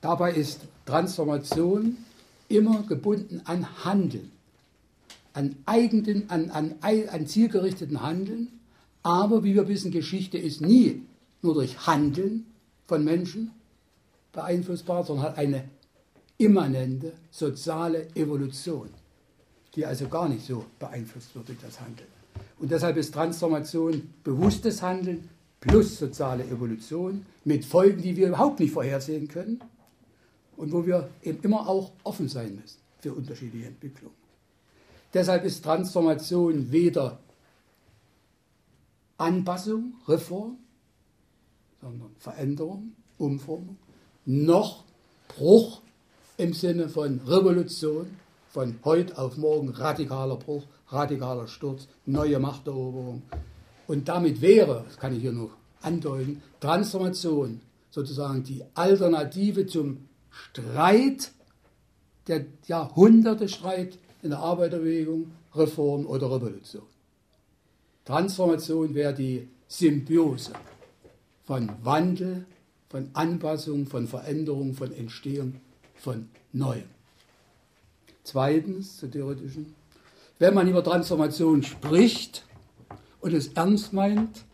Dabei 0.00 0.32
ist 0.32 0.62
Transformation 0.86 1.98
immer 2.48 2.82
gebunden 2.82 3.42
an 3.44 3.84
Handeln, 3.84 4.32
an, 5.34 5.56
eigenen, 5.66 6.28
an, 6.30 6.50
an, 6.50 6.74
an 6.80 7.26
zielgerichteten 7.26 8.02
Handeln. 8.02 8.48
Aber 9.02 9.44
wie 9.44 9.54
wir 9.54 9.68
wissen, 9.68 9.90
Geschichte 9.90 10.36
ist 10.38 10.60
nie 10.60 11.02
nur 11.42 11.54
durch 11.54 11.86
Handeln 11.86 12.46
von 12.86 13.04
Menschen 13.04 13.52
beeinflussbar, 14.32 15.04
sondern 15.04 15.26
hat 15.26 15.38
eine 15.38 15.64
immanente 16.38 17.12
soziale 17.30 18.08
Evolution, 18.14 18.88
die 19.74 19.84
also 19.84 20.08
gar 20.08 20.28
nicht 20.28 20.46
so 20.46 20.64
beeinflusst 20.78 21.34
wird 21.34 21.48
durch 21.48 21.58
das 21.60 21.80
Handeln. 21.80 22.08
Und 22.58 22.70
deshalb 22.70 22.96
ist 22.96 23.12
Transformation 23.12 24.12
bewusstes 24.24 24.82
Handeln 24.82 25.28
plus 25.60 25.98
soziale 25.98 26.44
Evolution 26.44 27.26
mit 27.44 27.64
Folgen, 27.64 28.02
die 28.02 28.16
wir 28.16 28.28
überhaupt 28.28 28.60
nicht 28.60 28.72
vorhersehen 28.72 29.28
können 29.28 29.60
und 30.56 30.72
wo 30.72 30.86
wir 30.86 31.10
eben 31.22 31.42
immer 31.42 31.68
auch 31.68 31.92
offen 32.04 32.28
sein 32.28 32.56
müssen 32.56 32.78
für 32.98 33.12
unterschiedliche 33.12 33.66
Entwicklungen. 33.66 34.14
Deshalb 35.12 35.44
ist 35.44 35.64
Transformation 35.64 36.70
weder 36.70 37.18
Anpassung, 39.18 39.94
Reform, 40.08 40.56
sondern 41.80 42.10
Veränderung, 42.18 42.92
Umformung, 43.18 43.76
noch 44.30 44.84
Bruch 45.28 45.80
im 46.36 46.54
Sinne 46.54 46.88
von 46.88 47.20
Revolution, 47.26 48.06
von 48.48 48.78
heute 48.84 49.18
auf 49.18 49.36
morgen 49.36 49.70
radikaler 49.70 50.36
Bruch, 50.36 50.64
radikaler 50.88 51.48
Sturz, 51.48 51.88
neue 52.06 52.38
Machteroberung. 52.38 53.22
Und 53.88 54.08
damit 54.08 54.40
wäre, 54.40 54.84
das 54.86 54.98
kann 54.98 55.14
ich 55.14 55.20
hier 55.20 55.32
nur 55.32 55.50
andeuten, 55.82 56.42
Transformation 56.60 57.60
sozusagen 57.90 58.44
die 58.44 58.62
Alternative 58.74 59.66
zum 59.66 60.08
Streit, 60.30 61.32
der 62.28 62.46
Jahrhunderte 62.66 63.48
Streit 63.48 63.98
in 64.22 64.30
der 64.30 64.38
Arbeiterbewegung, 64.38 65.32
Reform 65.54 66.06
oder 66.06 66.30
Revolution. 66.30 66.84
Transformation 68.04 68.94
wäre 68.94 69.12
die 69.12 69.48
Symbiose 69.66 70.52
von 71.44 71.68
Wandel, 71.82 72.46
von 72.90 73.08
Anpassung, 73.12 73.86
von 73.86 74.08
Veränderung, 74.08 74.74
von 74.74 74.92
Entstehung, 74.92 75.60
von 75.94 76.28
Neuem. 76.52 76.90
Zweitens, 78.24 78.98
zur 78.98 79.10
theoretischen, 79.10 79.74
wenn 80.40 80.54
man 80.54 80.68
über 80.68 80.82
Transformation 80.82 81.62
spricht 81.62 82.44
und 83.20 83.32
es 83.32 83.48
ernst 83.48 83.92
meint, 83.92 84.44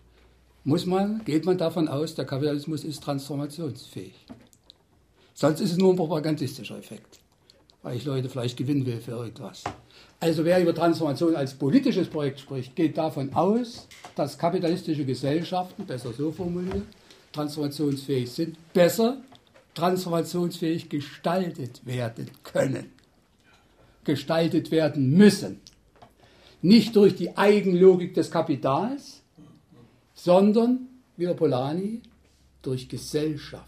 muss 0.64 0.84
man, 0.84 1.24
geht 1.24 1.46
man 1.46 1.56
davon 1.56 1.88
aus, 1.88 2.14
der 2.14 2.26
Kapitalismus 2.26 2.84
ist 2.84 3.02
transformationsfähig. 3.02 4.14
Sonst 5.32 5.60
ist 5.60 5.72
es 5.72 5.78
nur 5.78 5.92
ein 5.92 5.96
propagandistischer 5.96 6.76
Effekt, 6.76 7.20
weil 7.82 7.96
ich 7.96 8.04
Leute 8.04 8.28
vielleicht 8.28 8.56
gewinnen 8.56 8.84
will 8.84 9.00
für 9.00 9.12
irgendwas. 9.12 9.64
Also 10.20 10.44
wer 10.44 10.60
über 10.60 10.74
Transformation 10.74 11.36
als 11.36 11.54
politisches 11.54 12.08
Projekt 12.08 12.40
spricht, 12.40 12.74
geht 12.74 12.98
davon 12.98 13.32
aus, 13.34 13.86
dass 14.14 14.36
kapitalistische 14.36 15.04
Gesellschaften, 15.04 15.86
besser 15.86 16.12
so 16.12 16.32
formuliert, 16.32 16.84
transformationsfähig 17.36 18.30
sind, 18.30 18.72
besser 18.72 19.18
transformationsfähig 19.74 20.88
gestaltet 20.88 21.84
werden 21.84 22.30
können, 22.42 22.90
gestaltet 24.04 24.70
werden 24.70 25.10
müssen. 25.10 25.60
Nicht 26.62 26.96
durch 26.96 27.14
die 27.14 27.36
Eigenlogik 27.36 28.14
des 28.14 28.30
Kapitals, 28.30 29.22
sondern, 30.14 30.88
wie 31.16 31.26
der 31.26 31.34
Polanyi, 31.34 32.00
durch 32.62 32.88
Gesellschaft. 32.88 33.66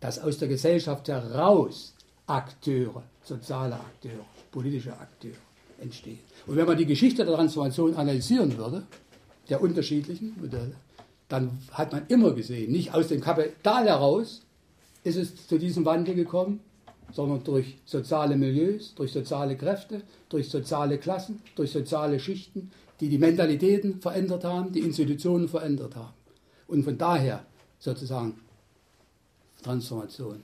Dass 0.00 0.18
aus 0.18 0.38
der 0.38 0.48
Gesellschaft 0.48 1.06
heraus 1.08 1.94
Akteure, 2.26 3.02
soziale 3.22 3.74
Akteure, 3.74 4.24
politische 4.50 4.98
Akteure 4.98 5.34
entstehen. 5.78 6.20
Und 6.46 6.56
wenn 6.56 6.66
man 6.66 6.78
die 6.78 6.86
Geschichte 6.86 7.24
der 7.24 7.34
Transformation 7.34 7.94
analysieren 7.94 8.56
würde, 8.56 8.86
der 9.50 9.60
unterschiedlichen 9.60 10.34
Modelle, 10.40 10.74
dann 11.30 11.58
hat 11.70 11.92
man 11.92 12.06
immer 12.08 12.32
gesehen, 12.32 12.72
nicht 12.72 12.92
aus 12.92 13.08
dem 13.08 13.20
Kapital 13.20 13.86
heraus 13.86 14.42
ist 15.04 15.16
es 15.16 15.46
zu 15.46 15.58
diesem 15.58 15.84
Wandel 15.86 16.14
gekommen, 16.14 16.60
sondern 17.12 17.42
durch 17.44 17.78
soziale 17.86 18.36
Milieus, 18.36 18.94
durch 18.94 19.12
soziale 19.12 19.56
Kräfte, 19.56 20.02
durch 20.28 20.48
soziale 20.50 20.98
Klassen, 20.98 21.40
durch 21.54 21.72
soziale 21.72 22.20
Schichten, 22.20 22.70
die 23.00 23.08
die 23.08 23.18
Mentalitäten 23.18 24.00
verändert 24.00 24.44
haben, 24.44 24.72
die 24.72 24.80
Institutionen 24.80 25.48
verändert 25.48 25.96
haben. 25.96 26.14
Und 26.66 26.84
von 26.84 26.98
daher 26.98 27.44
sozusagen 27.78 28.34
Transformation, 29.62 30.42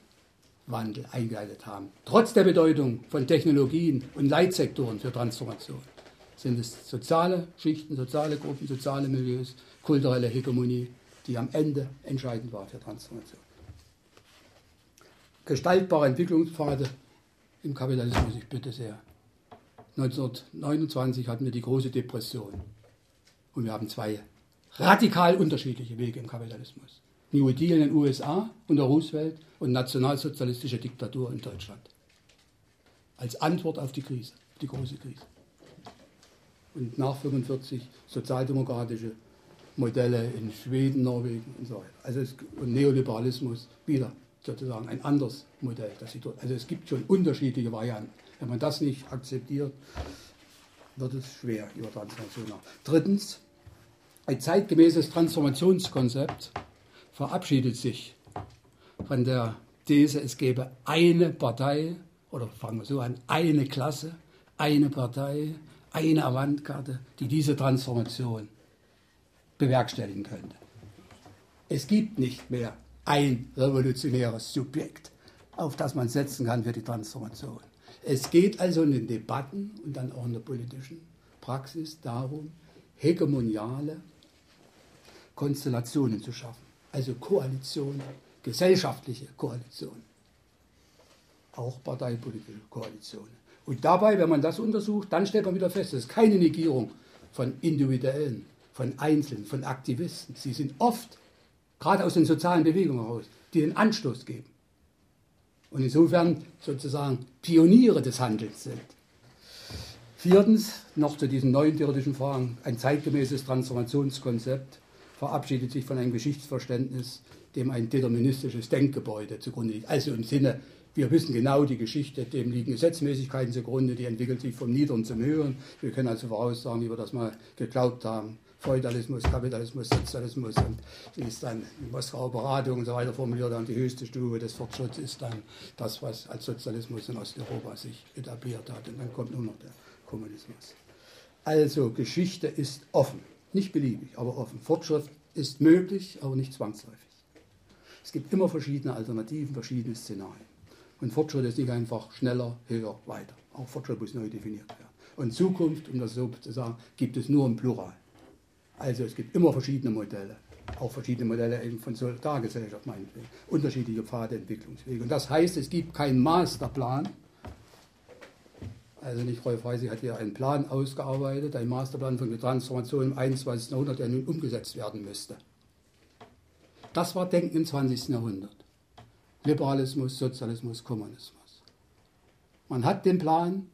Wandel 0.66 1.04
eingeleitet 1.12 1.66
haben. 1.66 1.90
Trotz 2.04 2.32
der 2.32 2.44
Bedeutung 2.44 3.04
von 3.08 3.26
Technologien 3.26 4.04
und 4.14 4.28
Leitsektoren 4.28 4.98
für 4.98 5.12
Transformation 5.12 5.80
sind 6.36 6.58
es 6.58 6.88
soziale 6.88 7.48
Schichten, 7.56 7.96
soziale 7.96 8.36
Gruppen, 8.36 8.66
soziale 8.66 9.08
Milieus, 9.08 9.54
kulturelle 9.86 10.26
Hegemonie, 10.26 10.88
die 11.26 11.38
am 11.38 11.48
Ende 11.52 11.88
entscheidend 12.02 12.52
war 12.52 12.66
für 12.66 12.80
Transformation. 12.80 13.40
Gestaltbare 15.44 16.06
Entwicklungspfade 16.06 16.88
im 17.62 17.72
Kapitalismus, 17.72 18.34
ich 18.36 18.48
bitte 18.48 18.72
sehr. 18.72 18.98
1929 19.96 21.28
hatten 21.28 21.44
wir 21.44 21.52
die 21.52 21.60
große 21.60 21.90
Depression. 21.90 22.52
Und 23.54 23.64
wir 23.64 23.72
haben 23.72 23.88
zwei 23.88 24.20
radikal 24.72 25.36
unterschiedliche 25.36 25.96
Wege 25.96 26.18
im 26.18 26.26
Kapitalismus. 26.26 27.00
New 27.30 27.50
Deal 27.52 27.78
in 27.78 27.88
den 27.88 27.94
USA 27.94 28.50
unter 28.66 28.82
Roosevelt 28.82 29.38
und 29.60 29.70
nationalsozialistische 29.70 30.78
Diktatur 30.78 31.30
in 31.30 31.40
Deutschland. 31.40 31.80
Als 33.18 33.40
Antwort 33.40 33.78
auf 33.78 33.92
die 33.92 34.02
Krise, 34.02 34.32
die 34.60 34.66
große 34.66 34.96
Krise. 34.96 35.22
Und 36.74 36.98
nach 36.98 37.14
1945 37.14 37.88
sozialdemokratische 38.08 39.12
Modelle 39.76 40.30
in 40.36 40.52
Schweden, 40.52 41.02
Norwegen 41.02 41.54
und 41.58 41.66
so 41.68 41.76
weiter. 41.76 41.86
Also 42.02 42.20
es, 42.20 42.34
und 42.60 42.72
Neoliberalismus 42.72 43.68
wieder 43.86 44.12
sozusagen 44.42 44.88
ein 44.88 45.04
anderes 45.04 45.44
Modell. 45.60 45.90
also 46.00 46.54
es 46.54 46.66
gibt 46.66 46.88
schon 46.88 47.02
unterschiedliche 47.04 47.70
Varianten. 47.72 48.10
Wenn 48.38 48.48
man 48.48 48.58
das 48.58 48.80
nicht 48.80 49.10
akzeptiert, 49.12 49.72
wird 50.96 51.14
es 51.14 51.26
schwer 51.40 51.68
über 51.74 51.90
Transformation 51.90 52.48
nach. 52.48 52.58
Drittens, 52.84 53.40
ein 54.26 54.40
zeitgemäßes 54.40 55.10
Transformationskonzept 55.10 56.52
verabschiedet 57.12 57.76
sich 57.76 58.14
von 59.06 59.24
der 59.24 59.56
These, 59.84 60.20
es 60.20 60.36
gäbe 60.36 60.70
eine 60.84 61.30
Partei, 61.30 61.96
oder 62.30 62.48
fangen 62.48 62.78
wir 62.78 62.84
so 62.84 63.00
an, 63.00 63.14
eine 63.26 63.66
Klasse, 63.66 64.16
eine 64.58 64.90
Partei, 64.90 65.54
eine 65.92 66.24
Avantgarde, 66.24 66.98
die 67.20 67.28
diese 67.28 67.56
Transformation 67.56 68.48
bewerkstelligen 69.58 70.22
könnte. 70.22 70.56
Es 71.68 71.86
gibt 71.86 72.18
nicht 72.18 72.50
mehr 72.50 72.76
ein 73.04 73.50
revolutionäres 73.56 74.52
Subjekt, 74.52 75.10
auf 75.56 75.76
das 75.76 75.94
man 75.94 76.08
setzen 76.08 76.46
kann 76.46 76.64
für 76.64 76.72
die 76.72 76.82
Transformation. 76.82 77.60
Es 78.04 78.30
geht 78.30 78.60
also 78.60 78.82
in 78.82 78.92
den 78.92 79.06
Debatten 79.06 79.72
und 79.84 79.96
dann 79.96 80.12
auch 80.12 80.26
in 80.26 80.32
der 80.32 80.40
politischen 80.40 81.00
Praxis 81.40 82.00
darum, 82.00 82.52
hegemoniale 82.96 84.00
Konstellationen 85.34 86.22
zu 86.22 86.32
schaffen, 86.32 86.64
also 86.92 87.14
Koalitionen, 87.14 88.00
gesellschaftliche 88.42 89.26
Koalitionen, 89.36 90.02
auch 91.52 91.82
parteipolitische 91.82 92.60
Koalitionen. 92.70 93.36
Und 93.66 93.84
dabei, 93.84 94.18
wenn 94.18 94.28
man 94.28 94.40
das 94.40 94.60
untersucht, 94.60 95.08
dann 95.10 95.26
stellt 95.26 95.44
man 95.44 95.54
wieder 95.54 95.70
fest, 95.70 95.92
es 95.92 96.04
ist 96.04 96.08
keine 96.08 96.36
Negierung 96.36 96.90
von 97.32 97.54
Individuellen, 97.60 98.46
von 98.76 98.98
Einzelnen, 98.98 99.46
von 99.46 99.64
Aktivisten. 99.64 100.36
Sie 100.36 100.52
sind 100.52 100.74
oft, 100.78 101.16
gerade 101.80 102.04
aus 102.04 102.14
den 102.14 102.26
sozialen 102.26 102.62
Bewegungen 102.62 103.00
heraus, 103.00 103.24
die 103.54 103.60
den 103.60 103.74
Anstoß 103.74 104.26
geben 104.26 104.44
und 105.70 105.82
insofern 105.82 106.44
sozusagen 106.60 107.24
Pioniere 107.40 108.02
des 108.02 108.20
Handelns 108.20 108.64
sind. 108.64 108.80
Viertens, 110.18 110.72
noch 110.94 111.16
zu 111.16 111.26
diesen 111.26 111.52
neuen 111.52 111.76
theoretischen 111.76 112.14
Fragen, 112.14 112.58
ein 112.64 112.78
zeitgemäßes 112.78 113.44
Transformationskonzept 113.46 114.78
verabschiedet 115.18 115.72
sich 115.72 115.86
von 115.86 115.96
einem 115.96 116.12
Geschichtsverständnis, 116.12 117.22
dem 117.54 117.70
ein 117.70 117.88
deterministisches 117.88 118.68
Denkgebäude 118.68 119.38
zugrunde 119.38 119.72
liegt. 119.72 119.88
Also 119.88 120.12
im 120.12 120.24
Sinne 120.24 120.60
Wir 120.96 121.10
wissen 121.10 121.34
genau 121.34 121.66
die 121.66 121.76
Geschichte, 121.76 122.24
dem 122.24 122.50
liegen 122.50 122.72
Gesetzmäßigkeiten 122.72 123.52
zugrunde, 123.52 123.94
die 123.94 124.06
entwickelt 124.06 124.40
sich 124.40 124.54
vom 124.54 124.72
Niederen 124.72 125.04
zum 125.04 125.18
Höheren. 125.18 125.58
Wir 125.82 125.90
können 125.90 126.08
also 126.08 126.28
voraussagen, 126.28 126.80
wie 126.80 126.88
wir 126.88 126.96
das 126.96 127.12
mal 127.12 127.36
geglaubt 127.56 128.06
haben. 128.06 128.38
Feudalismus, 128.58 129.22
Kapitalismus, 129.22 129.88
Sozialismus 129.88 130.56
und 130.56 130.78
wie 131.14 131.22
es 131.28 131.40
dann 131.40 131.62
in 131.80 131.90
Moskauer 131.90 132.32
Beratung 132.32 132.80
und 132.80 132.84
so 132.84 132.94
weiter 132.94 133.12
formuliert 133.12 133.52
haben, 133.52 133.66
die 133.66 133.74
höchste 133.74 134.06
Stufe 134.06 134.38
des 134.38 134.54
Fortschritts 134.54 134.98
ist 134.98 135.22
dann 135.22 135.42
das, 135.76 136.02
was 136.02 136.28
als 136.28 136.44
Sozialismus 136.44 137.08
in 137.08 137.16
Osteuropa 137.16 137.76
sich 137.76 138.04
etabliert 138.16 138.70
hat. 138.70 138.88
Und 138.88 138.98
dann 138.98 139.12
kommt 139.12 139.32
nur 139.32 139.42
noch 139.42 139.58
der 139.58 139.70
Kommunismus. 140.06 140.74
Also 141.44 141.90
Geschichte 141.90 142.48
ist 142.48 142.82
offen, 142.92 143.20
nicht 143.52 143.72
beliebig, 143.72 144.08
aber 144.16 144.36
offen. 144.36 144.58
Fortschritt 144.58 145.04
ist 145.34 145.60
möglich, 145.60 146.18
aber 146.22 146.34
nicht 146.34 146.52
zwangsläufig. 146.52 146.98
Es 148.02 148.12
gibt 148.12 148.32
immer 148.32 148.48
verschiedene 148.48 148.94
Alternativen, 148.94 149.54
verschiedene 149.54 149.94
Szenarien. 149.94 150.46
Und 151.00 151.12
Fortschritt 151.12 151.44
ist 151.44 151.58
nicht 151.58 151.70
einfach 151.70 152.10
schneller, 152.12 152.56
höher, 152.68 152.98
weiter. 153.06 153.34
Auch 153.52 153.68
Fortschritt 153.68 154.00
muss 154.00 154.14
neu 154.14 154.28
definiert 154.28 154.68
werden. 154.70 154.86
Und 155.16 155.32
Zukunft, 155.32 155.88
um 155.88 155.98
das 155.98 156.14
so 156.14 156.30
zu 156.40 156.52
sagen, 156.52 156.76
gibt 156.96 157.16
es 157.16 157.28
nur 157.28 157.46
im 157.46 157.56
Plural. 157.56 157.92
Also 158.78 159.04
es 159.04 159.14
gibt 159.14 159.34
immer 159.34 159.52
verschiedene 159.52 159.90
Modelle, 159.90 160.36
auch 160.78 160.92
verschiedene 160.92 161.26
Modelle 161.26 161.60
von 161.78 161.94
Solidargesellschaft 161.94 162.86
meinetwegen, 162.86 163.26
unterschiedliche 163.48 164.02
Pfade, 164.02 164.36
Entwicklungswege. 164.36 165.02
Und 165.02 165.08
das 165.08 165.30
heißt, 165.30 165.56
es 165.56 165.70
gibt 165.70 165.94
keinen 165.94 166.18
Masterplan. 166.18 167.08
Also 169.00 169.22
nicht 169.22 169.44
Rolf 169.44 169.64
Reisig 169.64 169.90
hat 169.90 170.00
hier 170.00 170.16
einen 170.16 170.34
Plan 170.34 170.68
ausgearbeitet, 170.68 171.54
ein 171.56 171.68
Masterplan 171.68 172.18
von 172.18 172.28
der 172.28 172.40
Transformation 172.40 173.12
im 173.12 173.18
21. 173.18 173.70
Jahrhundert, 173.70 173.98
der 173.98 174.08
nun 174.08 174.24
umgesetzt 174.24 174.76
werden 174.76 175.04
müsste. 175.04 175.36
Das 176.92 177.14
war 177.14 177.28
Denken 177.28 177.58
im 177.58 177.66
20. 177.66 178.08
Jahrhundert. 178.08 178.56
Liberalismus, 179.44 180.18
Sozialismus, 180.18 180.82
Kommunismus. 180.82 181.62
Man 182.68 182.84
hat 182.84 183.06
den 183.06 183.18
Plan, 183.18 183.68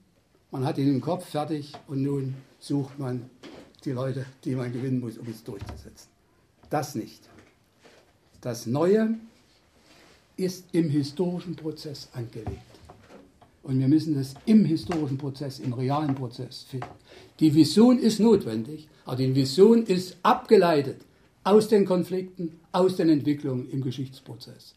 man 0.51 0.67
hat 0.67 0.77
ihn 0.77 0.89
im 0.89 1.01
Kopf 1.01 1.25
fertig 1.25 1.73
und 1.87 2.03
nun 2.03 2.35
sucht 2.61 2.99
man 2.99 3.31
die 3.85 3.93
Leute, 3.93 4.26
die 4.45 4.55
man 4.55 4.72
gewinnen 4.72 5.01
muss, 5.01 5.18
um 5.18 5.26
es 5.28 5.43
durchzusetzen. 5.45 6.09
Das 6.70 6.95
nicht. 6.95 7.28
Das 8.41 8.66
Neue 8.66 9.14
ist 10.37 10.64
im 10.72 10.89
historischen 10.89 11.55
Prozess 11.55 12.09
angelegt. 12.12 12.59
Und 13.62 13.78
wir 13.78 13.89
müssen 13.89 14.18
es 14.18 14.35
im 14.47 14.64
historischen 14.64 15.18
Prozess, 15.18 15.61
im 15.61 15.72
realen 15.72 16.14
Prozess 16.14 16.62
finden. 16.62 16.87
Die 17.39 17.55
Vision 17.55 17.99
ist 17.99 18.18
notwendig, 18.18 18.89
aber 19.05 19.16
die 19.16 19.35
Vision 19.35 19.85
ist 19.85 20.16
abgeleitet 20.22 21.03
aus 21.45 21.68
den 21.68 21.85
Konflikten, 21.85 22.59
aus 22.72 22.97
den 22.97 23.09
Entwicklungen 23.09 23.70
im 23.70 23.83
Geschichtsprozess. 23.83 24.74